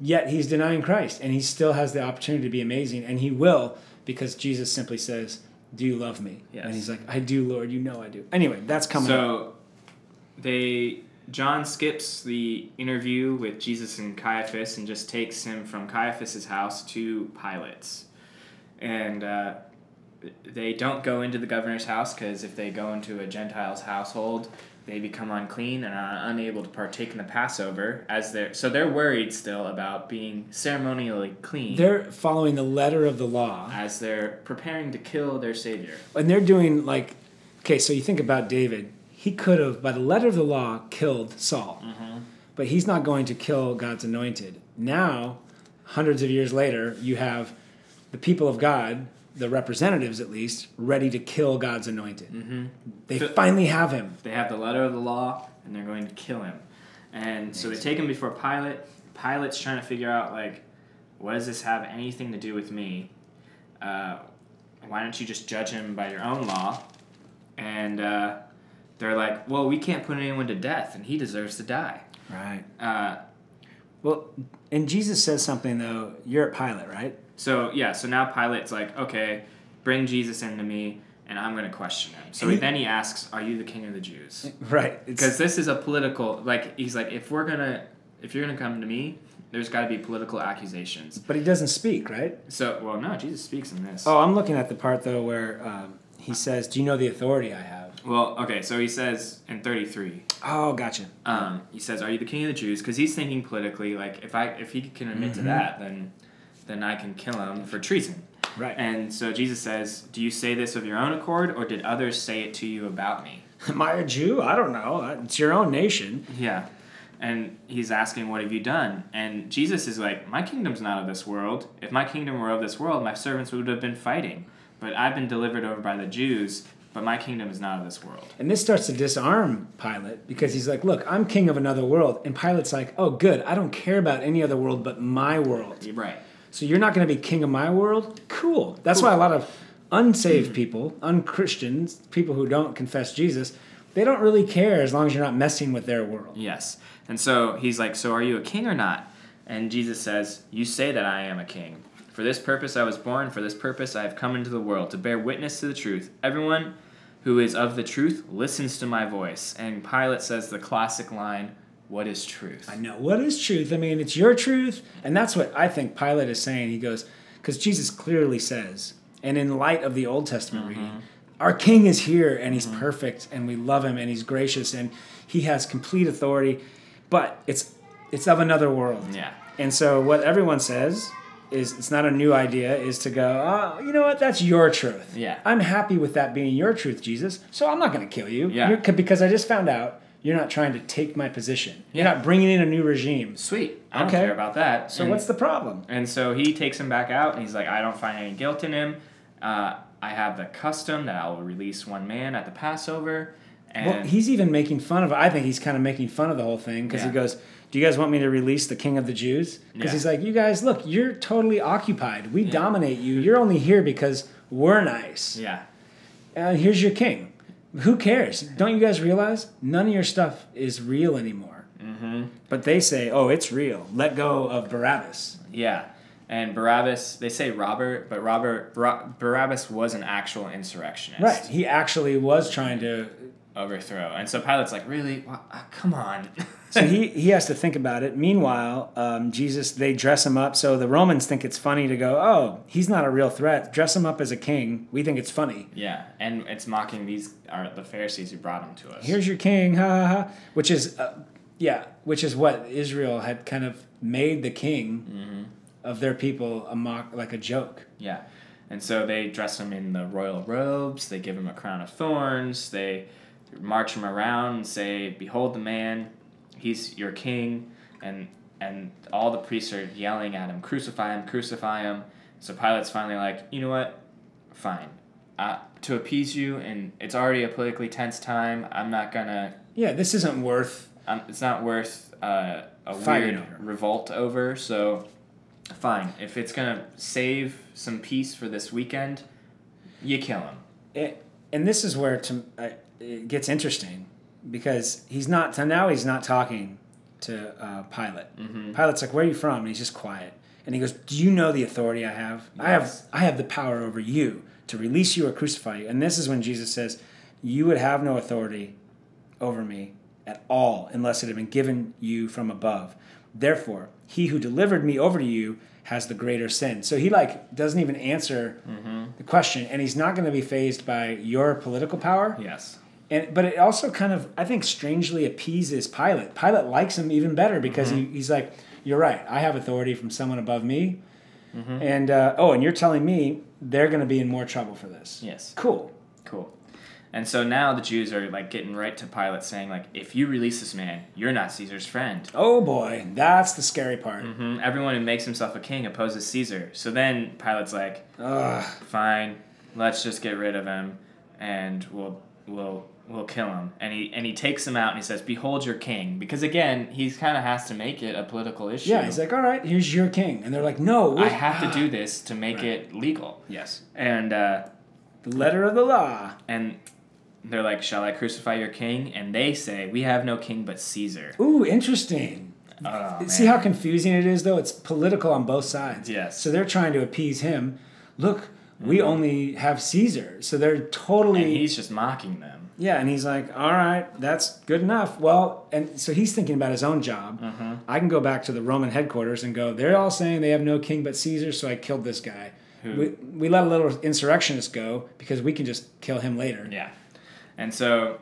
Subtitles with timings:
[0.00, 3.30] yet he's denying Christ, and he still has the opportunity to be amazing, and he
[3.30, 5.40] will because Jesus simply says,
[5.74, 6.42] Do you love me?
[6.52, 6.66] Yes.
[6.66, 8.24] And he's like, I do, Lord, you know I do.
[8.32, 9.18] Anyway, that's coming up.
[9.18, 9.54] So
[10.38, 11.00] they
[11.30, 16.84] John skips the interview with Jesus and Caiaphas and just takes him from Caiaphas's house
[16.92, 18.06] to Pilate's,
[18.80, 19.54] and uh,
[20.44, 24.48] they don't go into the governor's house because if they go into a Gentile's household,
[24.86, 28.04] they become unclean and are unable to partake in the Passover.
[28.08, 31.76] As they're so they're worried still about being ceremonially clean.
[31.76, 33.70] They're following the letter of the law.
[33.72, 35.94] as they're preparing to kill their savior.
[36.14, 37.14] and they're doing like
[37.60, 40.80] okay so you think about david he could have by the letter of the law
[40.90, 42.18] killed saul mm-hmm.
[42.56, 45.38] but he's not going to kill god's anointed now
[45.84, 47.52] hundreds of years later you have
[48.10, 52.64] the people of god the representatives at least ready to kill god's anointed Mm-hmm.
[53.06, 56.06] they So- finally have him They have the letter of the law, and they're going
[56.06, 56.58] to kill him.
[57.12, 58.78] And so they take him before Pilate.
[59.14, 60.64] Pilate's trying to figure out like,
[61.18, 63.10] what does this have anything to do with me?
[63.80, 64.18] Uh,
[64.88, 66.82] why don't you just judge him by your own law?
[67.58, 68.38] And uh,
[68.98, 72.00] they're like, well, we can't put anyone to death, and he deserves to die.
[72.30, 73.16] right Uh,
[74.02, 74.26] well
[74.72, 78.96] and jesus says something though you're at pilate right so yeah, so now Pilate's like,
[78.96, 79.42] okay,
[79.84, 82.24] bring Jesus into me, and I'm going to question him.
[82.32, 85.58] So He- then he asks, "Are you the king of the Jews?" right because this
[85.58, 87.84] is a political like he's like if we're gonna
[88.22, 89.18] if you're gonna come to me
[89.50, 93.42] there's got to be political accusations but he doesn't speak right so well no jesus
[93.44, 96.78] speaks in this oh i'm looking at the part though where um, he says do
[96.80, 101.04] you know the authority i have well okay so he says in 33 oh gotcha
[101.26, 104.24] um, he says are you the king of the jews because he's thinking politically like
[104.24, 105.44] if i if he can admit to Mhm.
[105.44, 106.12] that then
[106.66, 108.22] then i can kill him for treason
[108.56, 111.82] right and so jesus says do you say this of your own accord or did
[111.82, 114.42] others say it to you about me Am I a Jew?
[114.42, 115.20] I don't know.
[115.22, 116.26] It's your own nation.
[116.38, 116.66] Yeah.
[117.20, 119.04] And he's asking, What have you done?
[119.12, 121.68] And Jesus is like, My kingdom's not of this world.
[121.80, 124.46] If my kingdom were of this world, my servants would have been fighting.
[124.80, 128.02] But I've been delivered over by the Jews, but my kingdom is not of this
[128.02, 128.26] world.
[128.40, 132.22] And this starts to disarm Pilate because he's like, Look, I'm king of another world.
[132.24, 133.42] And Pilate's like, Oh, good.
[133.42, 135.86] I don't care about any other world but my world.
[135.94, 136.16] Right.
[136.52, 138.20] So you're not going to be king of my world?
[138.28, 138.78] Cool.
[138.84, 139.08] That's Cool.
[139.08, 139.50] why a lot of
[139.90, 143.56] unsaved people, unchristians, people who don't confess Jesus,
[143.94, 146.36] they don't really care as long as you're not messing with their world.
[146.36, 146.78] Yes.
[147.08, 149.10] And so he's like, So are you a king or not?
[149.46, 151.82] And Jesus says, You say that I am a king.
[152.12, 154.90] For this purpose I was born, for this purpose I have come into the world,
[154.90, 156.10] to bear witness to the truth.
[156.22, 156.74] Everyone
[157.24, 159.54] who is of the truth listens to my voice.
[159.58, 161.54] And Pilate says the classic line,
[161.92, 162.70] What is truth?
[162.72, 162.96] I know.
[162.96, 163.70] What is truth?
[163.70, 164.80] I mean, it's your truth.
[165.04, 166.70] And that's what I think Pilate is saying.
[166.70, 167.04] He goes,
[167.36, 171.00] because Jesus clearly says, and in light of the Old Testament reading, mm-hmm.
[171.38, 172.80] our king is here and he's mm-hmm.
[172.80, 174.90] perfect and we love him and he's gracious and
[175.26, 176.60] he has complete authority,
[177.10, 177.74] but it's
[178.10, 179.04] it's of another world.
[179.12, 179.34] Yeah.
[179.58, 181.10] And so what everyone says
[181.50, 184.18] is it's not a new idea is to go, oh, you know what?
[184.18, 185.14] That's your truth.
[185.14, 185.40] Yeah.
[185.44, 187.40] I'm happy with that being your truth, Jesus.
[187.50, 188.48] So I'm not going to kill you.
[188.48, 188.70] Yeah.
[188.70, 191.82] You're- because I just found out you're not trying to take my position.
[191.92, 193.36] You're not bringing in a new regime.
[193.36, 193.82] Sweet.
[193.92, 194.18] I don't Okay.
[194.18, 194.90] care about that.
[194.92, 195.82] So and, what's the problem?
[195.88, 198.62] And so he takes him back out, and he's like, I don't find any guilt
[198.64, 198.96] in him.
[199.40, 203.34] Uh, I have the custom that I will release one man at the Passover.
[203.70, 205.12] And Well, he's even making fun of.
[205.12, 207.08] I think he's kind of making fun of the whole thing because Yeah.
[207.08, 207.36] he goes,
[207.70, 209.92] "Do you guys want me to release the king of the Jews?" Because Yeah.
[209.92, 212.32] he's like, "You guys, look, you're totally occupied.
[212.34, 213.18] We dominate you.
[213.20, 215.36] You're only here because we're nice.
[215.40, 215.60] yeah.
[216.36, 217.31] And here's your king.
[217.80, 218.42] Who cares?
[218.42, 222.24] Don't you guys realize none of your stuff is real anymore?" Mm-hmm.
[222.48, 223.86] But they say, "Oh, it's real.
[223.94, 225.86] Let go of Barabbas." Yeah.
[226.28, 231.22] And Barabbas, they say Robert, but Robert Bar- Barabbas was an actual insurrectionist.
[231.22, 231.46] Right.
[231.46, 233.08] He actually was trying to.
[233.54, 234.14] Overthrow.
[234.16, 235.24] And so Pilate's like, really?
[235.28, 235.36] Uh,
[235.70, 236.28] come on.
[236.82, 238.16] So he, he has to think about it.
[238.16, 240.56] Meanwhile, um, Jesus, they dress him up.
[240.56, 243.74] So the Romans think it's funny to go, oh, he's not a real threat.
[243.74, 244.88] Dress him up as a king.
[244.90, 245.68] We think it's funny.
[245.74, 246.06] yeah.
[246.18, 249.04] And it's mocking these are the Pharisees who brought him to us.
[249.04, 250.28] Here's your king, ha ha ha.
[250.54, 251.18] Which is, uh,
[251.58, 255.42] yeah, which is what Israel had kind of made the king mm-hmm.
[255.84, 257.86] of their people a mock, like a joke.
[257.98, 258.22] Yeah.
[258.70, 261.90] And so they dress him in the royal robes, they give him a crown of
[261.90, 263.08] thorns, they
[263.60, 266.10] march him around and say, Behold the man,
[266.56, 267.70] he's your king
[268.02, 268.28] and
[268.60, 272.04] and all the priests are yelling at him, Crucify him, crucify him.
[272.38, 273.98] So Pilate's finally like, you know what?
[274.54, 274.88] Fine.
[275.38, 279.92] Uh, to appease you and it's already a politically tense time, I'm not gonna Yeah,
[279.92, 280.88] this isn't worth.
[281.08, 284.54] um, it's not worth uh, a weird revolt over.
[284.54, 285.08] So
[285.74, 286.12] fine.
[286.20, 289.22] If it's gonna save some peace for this weekend,
[290.04, 290.56] you kill him.
[290.94, 292.68] It, and this is where to, uh,
[293.00, 294.06] it gets interesting
[294.50, 296.78] because he's not so now he's not talking
[297.20, 298.36] to uh, Pilate.
[298.36, 298.72] Mm-hmm.
[298.72, 300.32] Pilate's like, "Where are you from?" And he's just quiet.
[300.66, 302.50] And he goes, "Do you know the authority I have?
[302.58, 306.02] I have I have the power over you to release you or crucify you." And
[306.02, 307.00] this is when Jesus says,
[307.42, 308.74] "You would have no authority
[309.40, 309.92] over me
[310.26, 312.94] at all unless it had been given you from above.
[313.34, 317.54] Therefore, he who delivered me over to you has the greater sin." So he like
[317.54, 318.60] doesn't even answer
[319.18, 322.36] the question, and he's not going to be fazed by your political power.
[322.40, 322.78] Yes.
[323.12, 326.34] And but it also kind of I think strangely appeases Pilate.
[326.34, 328.52] Pilate likes him even better because he, he's like,
[328.84, 329.22] "You're right.
[329.28, 331.00] I have authority from someone above me."
[331.54, 334.86] And uh, oh, and you're telling me they're going to be in more trouble for
[334.86, 335.20] this.
[335.22, 335.52] Yes.
[335.54, 335.92] Cool.
[336.24, 336.50] Cool.
[337.12, 340.26] And so now the Jews are like getting right to Pilate, saying like, if you
[340.26, 342.26] release this man, you're not Caesar's friend.
[342.34, 344.24] Oh boy, that's the scary part.
[344.24, 346.70] hmm Everyone who makes himself a king opposes Caesar.
[346.72, 348.64] So then Pilate's like, Ugh.
[348.88, 349.36] fine,
[349.76, 350.96] let's just get rid of him,
[351.38, 353.72] and we'll we'll we'll kill him.
[353.80, 356.88] And he and he takes him out and he says, "Behold your king," because again,
[356.92, 358.90] he kind of has to make it a political issue.
[358.90, 361.60] Yeah, he's like, "All right, here's your king," and they're like, "No, I we're- have
[361.60, 362.66] to ah." do this to make Right.
[362.66, 363.42] it legal.
[363.48, 364.64] Yes, And uh,
[365.24, 366.32] the letter of the law.
[366.48, 366.76] and
[367.44, 370.78] they're like, "Shall I crucify your king?" And they say, "We have no king but
[370.80, 372.52] Caesar." Ooh, interesting.
[372.84, 373.54] Oh, See man.
[373.56, 374.58] how confusing it is, though.
[374.58, 376.08] It's political on both sides.
[376.10, 376.40] Yes.
[376.40, 377.78] So they're trying to appease him.
[378.18, 378.48] Look,
[378.82, 381.42] we only have Caesar, so they're totally.
[381.42, 382.70] And he's just mocking them.
[382.78, 386.70] Yeah, and he's like, "All right, that's good enough." Well, and so he's thinking about
[386.72, 387.40] his own job.
[387.40, 387.74] Mm-hmm.
[387.86, 390.62] I can go back to the Roman headquarters and go, "They're all saying they have
[390.62, 392.52] no king but Caesar, so I killed this guy."
[392.82, 393.08] Who- We,
[393.38, 396.66] we let a little insurrectionist go because we can just kill him later.
[396.70, 396.90] Yeah.
[397.56, 398.18] And so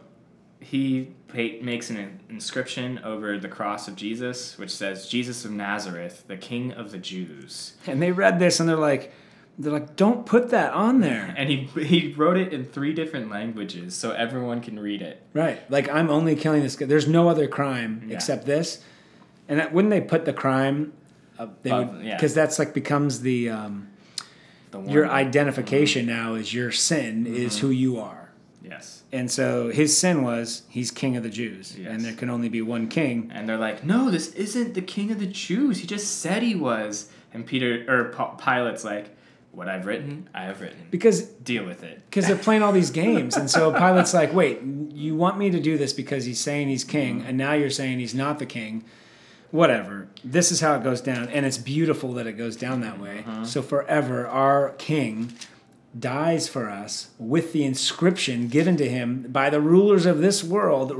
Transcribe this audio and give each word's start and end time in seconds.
he 0.61 1.13
makes 1.33 1.89
an 1.89 2.21
inscription 2.29 2.99
over 3.05 3.39
the 3.39 3.49
cross 3.49 3.89
of 3.89 3.97
Jesus, 3.97 4.59
which 4.59 4.71
says, 4.71 5.09
Jesus 5.09 5.45
of 5.45 5.53
Nazareth, 5.53 6.25
the 6.27 6.37
King 6.37 6.73
of 6.73 6.91
the 6.91 6.99
Jews. 6.99 7.75
And 7.87 8.03
they 8.03 8.13
read 8.13 8.39
this 8.39 8.61
and 8.61 8.69
they're 8.69 8.77
like, 8.77 9.13
"They're 9.63 9.73
like, 9.73 9.95
don't 9.97 10.25
put 10.27 10.51
that 10.51 10.73
on 10.73 11.01
there." 11.01 11.33
And 11.37 11.49
he, 11.49 11.65
he 11.85 12.13
wrote 12.15 12.37
it 12.37 12.53
in 12.53 12.65
three 12.65 12.93
different 12.93 13.31
languages 13.31 13.95
so 13.95 14.11
everyone 14.13 14.61
can 14.61 14.79
read 14.79 15.03
it. 15.03 15.23
Right. 15.35 15.61
Like 15.71 15.89
I'm 15.89 16.11
only 16.11 16.35
killing 16.37 16.63
this 16.63 16.77
guy. 16.77 16.87
There's 16.87 17.07
no 17.09 17.29
other 17.29 17.47
crime 17.47 18.03
Yeah. 18.07 18.15
except 18.17 18.47
this. 18.47 18.83
And 19.49 19.59
that, 19.59 19.73
wouldn't 19.73 19.91
they 19.91 20.01
put 20.01 20.25
the 20.25 20.33
crime? 20.33 20.93
Uh, 21.39 21.49
they 21.63 21.71
Above- 21.71 21.97
would 21.97 22.05
yeah. 22.07 22.17
because 22.17 22.35
that's 22.35 22.59
like 22.59 22.75
becomes 22.75 23.21
the 23.21 23.51
um, 23.51 23.89
The 24.71 24.81
your 24.83 25.09
identification 25.09 26.07
now 26.07 26.35
is 26.35 26.53
your 26.55 26.71
sin 26.71 27.27
is 27.27 27.57
Mm-hmm. 27.57 27.67
who 27.67 27.73
you 27.73 27.99
are. 28.01 28.31
Yes. 28.63 29.03
And 29.13 29.29
so 29.31 29.71
his 29.71 29.97
sin 29.97 30.23
was 30.23 30.63
he's 30.69 30.91
king 30.93 31.17
of 31.17 31.23
the 31.25 31.31
Jews, 31.31 31.77
Yes. 31.77 31.89
and 31.91 32.05
there 32.05 32.13
can 32.13 32.31
only 32.31 32.49
be 32.49 32.63
one 32.63 32.87
king. 32.89 33.31
And 33.35 33.49
they're 33.49 33.57
like, 33.59 33.83
no, 33.85 34.11
this 34.11 34.29
isn't 34.35 34.75
the 34.75 34.83
King 34.83 35.11
of 35.11 35.19
the 35.19 35.27
Jews. 35.27 35.79
He 35.79 35.87
just 35.87 36.21
said 36.21 36.43
he 36.43 36.55
was. 36.55 37.09
And 37.33 37.45
Peter, 37.47 37.85
or 37.89 38.37
Pilate's 38.39 38.85
like, 38.85 39.17
what 39.53 39.68
I've 39.68 39.86
written, 39.86 40.24
mm-hmm. 40.28 40.36
I 40.36 40.44
have 40.44 40.61
written. 40.61 40.86
Because 40.90 41.22
Deal 41.22 41.64
with 41.64 41.82
it. 41.82 42.03
because 42.07 42.26
they're 42.26 42.36
playing 42.36 42.62
all 42.62 42.72
these 42.72 42.90
games, 42.90 43.36
and 43.36 43.51
so 43.51 43.72
Pilate's 43.78 44.14
like, 44.14 44.32
wait, 44.32 44.61
you 44.62 45.14
want 45.14 45.38
me 45.38 45.51
to 45.51 45.61
do 45.61 45.76
this 45.76 45.92
because 45.92 46.24
he's 46.24 46.40
saying 46.40 46.68
he's 46.68 46.84
king, 46.84 47.18
mm-hmm. 47.18 47.28
and 47.28 47.38
now 47.38 47.53
you're 47.53 47.70
saying 47.70 47.98
he's 47.98 48.14
not 48.14 48.38
the 48.38 48.46
king. 48.46 48.84
Whatever. 49.51 50.07
This 50.22 50.53
is 50.53 50.61
how 50.61 50.76
it 50.76 50.84
goes 50.84 51.01
down, 51.01 51.28
and 51.28 51.44
it's 51.44 51.59
beautiful 51.59 52.12
that 52.14 52.26
it 52.26 52.34
goes 52.34 52.55
down 52.55 52.82
that 52.82 53.01
way. 53.01 53.24
Uh-huh. 53.26 53.44
So 53.44 53.62
forever, 53.62 54.26
our 54.28 54.70
king 54.78 55.32
dies 55.98 56.48
for 56.48 56.70
us 56.70 57.09
with 57.18 57.53
the 57.53 57.64
inscription 57.64 58.46
given 58.46 58.76
to 58.76 58.88
him 58.88 59.26
by 59.28 59.51
the 59.51 59.61
rulers 59.61 60.07
of 60.07 60.20
this 60.20 60.44
world. 60.44 60.90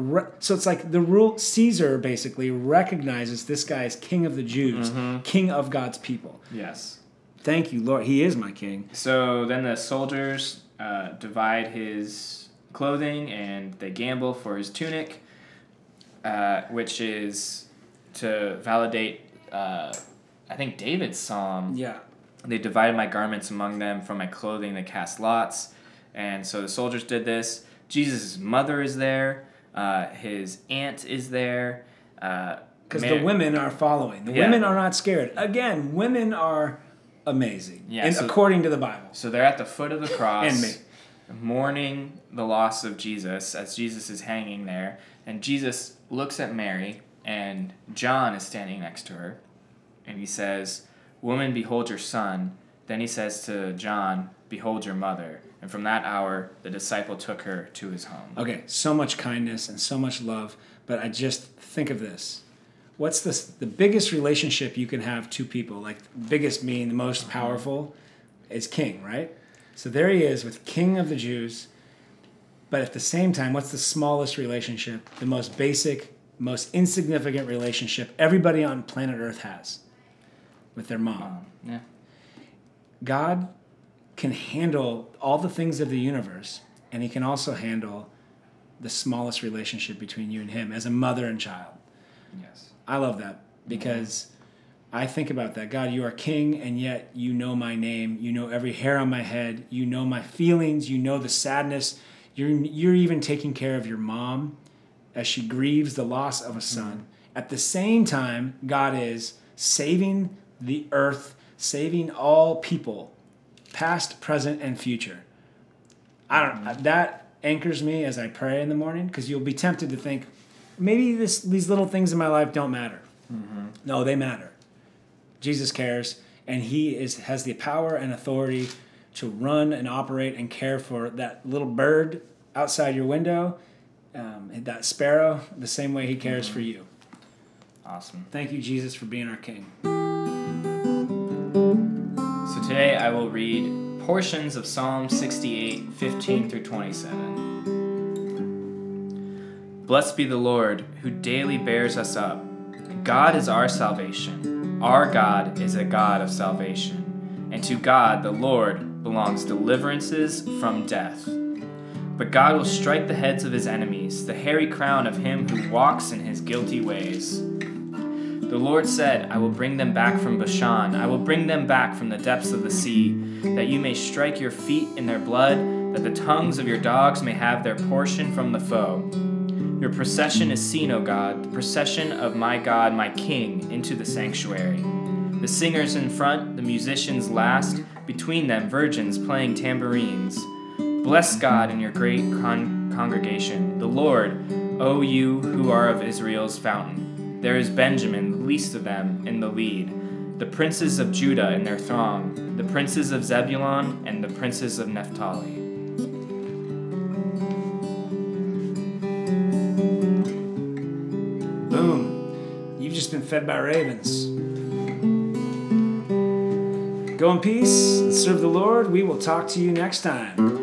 So 0.41 0.55
it's 0.55 0.67
like 0.67 0.91
the 0.91 1.01
rule 1.01 1.39
Caesar 1.39 1.97
basically 1.99 2.51
recognizes 2.51 3.45
this 3.45 3.63
guy 3.63 3.85
as 3.85 3.95
king 3.95 4.27
of 4.27 4.35
the 4.35 4.43
Jews, 4.43 4.91
mm-hmm. 4.91 5.21
king 5.21 5.51
of 5.51 5.71
God's 5.71 5.99
people. 5.99 6.41
Yes. 6.53 7.00
Thank 7.43 7.73
you, 7.73 7.83
Lord. 7.83 8.05
He 8.05 8.23
is 8.23 8.37
my 8.37 8.53
king. 8.53 8.89
So 8.93 9.45
then 9.47 9.65
the 9.65 9.77
soldiers 9.77 10.63
uh, 10.79 11.11
divide 11.13 11.69
his 11.69 12.49
clothing 12.73 13.31
and 13.31 13.75
they 13.75 13.91
gamble 13.91 14.35
for 14.35 14.57
his 14.59 14.69
tunic, 14.71 15.23
uh, 16.25 16.63
which 16.71 17.01
is 17.01 17.67
to 18.15 18.57
validate, 18.57 19.21
uh, 19.53 19.93
I 20.51 20.57
think, 20.57 20.77
David's 20.77 21.19
psalm. 21.19 21.75
Yeah. 21.77 21.99
They 22.45 22.59
divided 22.59 22.97
my 22.97 23.07
garments 23.07 23.51
among 23.51 23.79
them, 23.79 24.03
from 24.03 24.19
my 24.19 24.27
clothing 24.27 24.75
they 24.75 24.83
cast 24.83 25.21
lots. 25.21 25.73
And 26.15 26.47
so 26.47 26.61
the 26.63 26.69
soldiers 26.69 27.05
did 27.05 27.25
this. 27.25 27.65
Jesus' 27.89 28.39
mother 28.39 28.83
is 28.83 28.97
there, 28.97 29.47
uh, 29.75 30.07
his 30.09 30.59
aunt 30.69 31.05
is 31.07 31.31
there. 31.31 31.85
Because 32.17 33.03
Mar- 33.03 33.19
the 33.19 33.25
women 33.25 33.57
are 33.57 33.71
following. 33.71 34.25
The 34.25 34.33
Yeah. 34.33 34.45
women 34.47 34.65
are 34.65 34.75
not 34.75 34.95
scared. 34.95 35.33
Again, 35.37 35.95
women 35.95 36.33
are 36.35 36.81
amazing. 37.27 37.87
Yeah, 37.89 38.07
and 38.07 38.15
so- 38.15 38.25
according 38.25 38.63
to 38.65 38.69
the 38.71 38.77
Bible. 38.77 39.09
So 39.13 39.31
they're 39.31 39.45
at 39.45 39.59
the 39.59 39.65
foot 39.65 39.93
of 39.93 40.01
the 40.01 40.09
cross. 40.17 40.53
And 40.53 40.63
me. 40.63 40.75
Mourning 41.41 42.21
the 42.33 42.45
loss 42.45 42.83
of 42.85 42.97
Jesus 42.97 43.55
as 43.55 43.77
Jesus 43.77 44.11
is 44.11 44.23
hanging 44.23 44.67
there. 44.67 44.99
And 45.27 45.43
Jesus 45.43 45.97
looks 46.11 46.41
at 46.41 46.55
Mary, 46.55 47.03
and 47.25 47.73
John 47.95 48.35
is 48.35 48.43
standing 48.45 48.81
next 48.81 49.07
to 49.09 49.13
her. 49.13 49.39
And 50.07 50.19
he 50.19 50.27
says, 50.27 50.87
Woman, 51.23 51.55
behold 51.55 51.89
your 51.89 51.99
son. 51.99 52.57
Then 52.89 53.01
he 53.01 53.07
says 53.07 53.45
to 53.45 53.73
John, 53.75 54.31
Behold 54.49 54.85
your 54.85 54.97
mother. 54.97 55.41
And 55.63 55.71
from 55.71 55.85
that 55.85 56.05
hour, 56.05 56.51
the 56.63 56.71
disciple 56.71 57.17
took 57.17 57.43
her 57.43 57.69
to 57.75 57.91
his 57.91 58.05
home. 58.07 58.33
Okay, 58.37 58.65
so 58.67 58.93
much 58.95 59.17
kindness 59.19 59.69
and 59.69 59.79
so 59.79 59.99
much 59.99 60.21
love, 60.23 60.57
but 60.87 60.99
I 60.99 61.09
just 61.09 61.43
think 61.45 61.91
of 61.91 62.01
this. 62.01 62.43
What's 63.01 63.23
the 63.23 63.51
the 63.61 63.67
biggest 63.67 64.13
relationship 64.13 64.77
you 64.77 64.87
can 64.87 65.01
have 65.01 65.31
two 65.31 65.47
people? 65.47 65.81
Like 65.81 65.97
biggest 66.29 66.63
meaning 66.63 66.89
the 66.89 66.95
most 66.95 67.31
powerful 67.31 67.95
is 68.51 68.67
king, 68.67 69.03
right? 69.03 69.35
So 69.75 69.89
there 69.89 70.11
he 70.11 70.23
is 70.23 70.45
with 70.45 70.67
king 70.67 70.99
of 70.99 71.09
the 71.09 71.17
Jews. 71.17 71.69
But 72.69 72.83
at 72.83 72.93
the 72.93 73.01
same 73.01 73.33
time, 73.33 73.55
what's 73.55 73.73
the 73.73 73.79
smallest 73.79 74.37
relationship? 74.37 75.09
The 75.19 75.25
most 75.25 75.57
basic, 75.57 76.15
most 76.39 76.75
insignificant 76.75 77.49
relationship 77.49 78.11
everybody 78.19 78.63
on 78.65 78.83
planet 78.83 79.19
Earth 79.19 79.41
has 79.41 79.79
with 80.75 80.89
their 80.89 80.99
mom. 80.99 81.23
Um, 81.23 81.47
yeah. 81.65 81.81
God 83.03 83.49
can 84.17 84.33
handle 84.33 85.11
all 85.23 85.39
the 85.39 85.49
things 85.49 85.81
of 85.81 85.89
the 85.89 85.99
universe, 85.99 86.61
and 86.93 87.03
He 87.03 87.09
can 87.09 87.23
also 87.23 87.55
handle 87.55 88.11
the 88.79 88.91
smallest 88.91 89.43
relationship 89.43 89.99
between 89.99 90.31
you 90.31 90.43
and 90.43 90.51
Him 90.51 90.71
as 90.71 90.85
a 90.85 90.91
mother 90.91 91.25
and 91.25 91.41
child. 91.41 91.73
Yes. 92.39 92.71
I 92.91 92.97
love 92.97 93.19
that 93.19 93.43
because 93.69 94.33
I 94.93 95.07
think 95.07 95.31
about 95.31 95.55
that. 95.55 95.71
God, 95.71 95.93
you 95.93 96.05
are 96.05 96.11
king, 96.11 96.61
and 96.61 96.79
yet 96.81 97.09
you 97.15 97.33
know 97.33 97.55
my 97.55 97.77
name. 97.77 98.19
You 98.21 98.33
know 98.33 98.49
every 98.49 98.73
hair 98.73 98.99
on 98.99 99.09
my 99.09 99.23
head. 99.23 99.65
You 99.71 99.87
know 99.87 100.05
my 100.05 100.23
feelings. 100.23 100.91
You 100.91 100.99
know 100.99 101.17
the 101.17 101.29
sadness. 101.29 102.01
You're, 102.35 102.49
you're 102.49 102.97
even 102.97 103.21
taking 103.21 103.55
care 103.55 103.77
of 103.77 103.87
your 103.87 103.97
mom 103.97 104.57
as 105.15 105.29
she 105.29 105.47
grieves 105.47 105.95
the 105.95 106.03
loss 106.03 106.43
of 106.43 106.57
a 106.57 106.61
son. 106.61 106.93
Mm-hmm. 106.93 107.37
At 107.37 107.49
the 107.49 107.59
same 107.59 108.05
time, 108.05 108.59
God 108.67 108.99
is 108.99 109.35
saving 109.55 110.37
the 110.61 110.87
earth, 110.91 111.37
saving 111.57 112.11
all 112.11 112.57
people, 112.57 113.13
past, 113.73 114.21
present, 114.21 114.61
and 114.61 114.77
future. 114.81 115.21
I 116.29 116.43
don't. 116.43 116.65
Mm-hmm. 116.65 116.83
That 116.83 117.29
anchors 117.45 117.85
me 117.85 118.05
as 118.05 118.19
I 118.19 118.27
pray 118.27 118.61
in 118.61 118.69
the 118.69 118.75
morning 118.75 119.07
because 119.07 119.31
you'll 119.31 119.39
be 119.39 119.55
tempted 119.55 119.91
to 119.91 119.97
think 119.97 120.27
maybe 120.81 121.15
this 121.15 121.41
these 121.43 121.69
little 121.69 121.87
things 121.87 122.11
in 122.11 122.19
my 122.19 122.27
life 122.29 122.53
don't 122.53 122.71
matter. 122.71 123.03
No, 123.85 124.03
they 124.03 124.17
matter. 124.17 124.51
Jesus 125.41 125.71
cares, 125.71 126.21
and 126.47 126.63
He 126.65 126.97
is 126.97 127.19
has 127.21 127.45
the 127.45 127.55
power 127.55 127.95
and 127.95 128.13
authority 128.13 128.69
to 129.15 129.29
run 129.29 129.73
and 129.73 129.89
operate 129.89 130.35
and 130.37 130.51
care 130.51 130.79
for 130.79 131.11
that 131.11 131.41
little 131.45 131.69
bird 131.69 132.23
outside 132.55 132.95
your 132.95 133.05
window, 133.07 133.59
um, 134.15 134.51
that 134.53 134.85
sparrow, 134.85 135.41
the 135.57 135.67
same 135.67 135.95
way 135.95 136.07
He 136.07 136.17
cares 136.17 136.49
for 136.49 136.61
you. 136.61 136.87
Awesome. 137.87 138.27
Thank 138.31 138.53
you, 138.53 138.61
Jesus, 138.61 138.95
for 138.95 139.07
being 139.07 139.29
our 139.29 139.37
King. 139.37 139.67
So 142.55 142.63
today 142.69 142.97
I 142.97 143.11
will 143.11 143.31
read 143.31 144.01
portions 144.07 144.57
of 144.57 144.67
Psalm 144.67 145.09
68, 145.09 145.93
15 145.95 146.51
through 146.51 146.65
27. 146.65 147.80
Blessed 149.91 150.17
be 150.17 150.25
the 150.25 150.37
Lord, 150.37 150.85
who 151.03 151.11
daily 151.11 151.59
bears 151.59 151.97
us 151.97 152.15
up. 152.15 152.45
God 153.03 153.35
is 153.35 153.49
our 153.49 153.69
salvation. 153.69 154.81
Our 154.81 155.11
God 155.11 155.61
is 155.61 155.75
a 155.75 155.83
God 155.83 156.21
of 156.21 156.31
salvation. 156.31 157.49
And 157.51 157.65
to 157.65 157.75
God, 157.75 158.23
the 158.23 158.31
Lord, 158.31 159.03
belongs 159.03 159.45
deliverances 159.45 160.43
from 160.61 160.87
death. 160.87 161.25
But 161.27 162.31
God 162.31 162.57
will 162.57 162.65
strike 162.65 163.09
the 163.09 163.17
heads 163.17 163.43
of 163.43 163.51
his 163.51 163.67
enemies, 163.67 164.27
the 164.27 164.33
hairy 164.33 164.69
crown 164.69 165.09
of 165.09 165.17
him 165.17 165.49
who 165.49 165.69
walks 165.73 166.13
in 166.13 166.21
his 166.21 166.41
guilty 166.41 166.81
ways. 166.81 167.41
The 167.41 168.61
Lord 168.61 168.87
said, 168.87 169.29
I 169.29 169.39
will 169.39 169.51
bring 169.51 169.77
them 169.77 169.93
back 169.93 170.21
from 170.21 170.39
Bashan. 170.39 170.95
I 170.95 171.09
will 171.09 171.19
bring 171.19 171.49
them 171.49 171.67
back 171.67 171.97
from 171.97 172.11
the 172.11 172.17
depths 172.17 172.53
of 172.53 172.63
the 172.63 172.71
sea, 172.71 173.15
that 173.57 173.67
you 173.67 173.81
may 173.81 173.95
strike 173.95 174.39
your 174.39 174.53
feet 174.53 174.87
in 174.97 175.07
their 175.07 175.19
blood, 175.19 175.59
that 175.97 176.05
the 176.05 176.15
tongues 176.15 176.61
of 176.61 176.69
your 176.69 176.79
dogs 176.79 177.25
may 177.25 177.33
have 177.33 177.65
their 177.65 177.75
portion 177.75 178.33
from 178.33 178.53
the 178.53 178.61
foe. 178.61 179.30
Your 179.81 179.91
procession 179.91 180.51
is 180.51 180.61
seen, 180.61 180.91
O 180.91 181.01
God, 181.01 181.43
the 181.43 181.49
procession 181.49 182.13
of 182.13 182.37
my 182.37 182.59
God, 182.59 182.93
my 182.93 183.09
King, 183.09 183.73
into 183.73 183.95
the 183.95 184.05
sanctuary. 184.05 184.85
The 185.41 185.49
singers 185.49 185.95
in 185.95 186.11
front, 186.11 186.57
the 186.57 186.63
musicians 186.63 187.31
last, 187.31 187.83
between 188.07 188.47
them 188.47 188.69
virgins 188.69 189.17
playing 189.17 189.55
tambourines. 189.55 190.39
Bless 190.77 191.35
God 191.37 191.71
in 191.71 191.81
your 191.81 191.93
great 191.93 192.21
con- 192.21 192.93
congregation, 192.95 193.79
the 193.79 193.87
Lord, 193.87 194.53
O 194.83 195.01
you 195.01 195.41
who 195.41 195.71
are 195.71 195.89
of 195.89 196.03
Israel's 196.03 196.59
fountain. 196.59 197.41
There 197.41 197.57
is 197.57 197.71
Benjamin, 197.71 198.33
the 198.33 198.45
least 198.45 198.75
of 198.75 198.85
them, 198.85 199.27
in 199.27 199.41
the 199.41 199.49
lead, 199.49 200.39
the 200.39 200.45
princes 200.45 200.99
of 200.99 201.11
Judah 201.11 201.55
in 201.55 201.65
their 201.65 201.79
throng, 201.79 202.59
the 202.59 202.65
princes 202.65 203.13
of 203.13 203.25
Zebulun 203.25 204.03
and 204.07 204.23
the 204.23 204.29
princes 204.35 204.79
of 204.79 204.89
Naphtali. 204.89 205.60
Fed 213.31 213.47
by 213.47 213.59
ravens. 213.59 214.27
Go 217.17 217.31
in 217.31 217.39
peace 217.39 218.01
and 218.01 218.13
serve 218.13 218.41
the 218.41 218.49
Lord. 218.49 218.91
We 218.91 219.05
will 219.05 219.19
talk 219.19 219.47
to 219.51 219.61
you 219.61 219.71
next 219.71 220.03
time. 220.03 220.60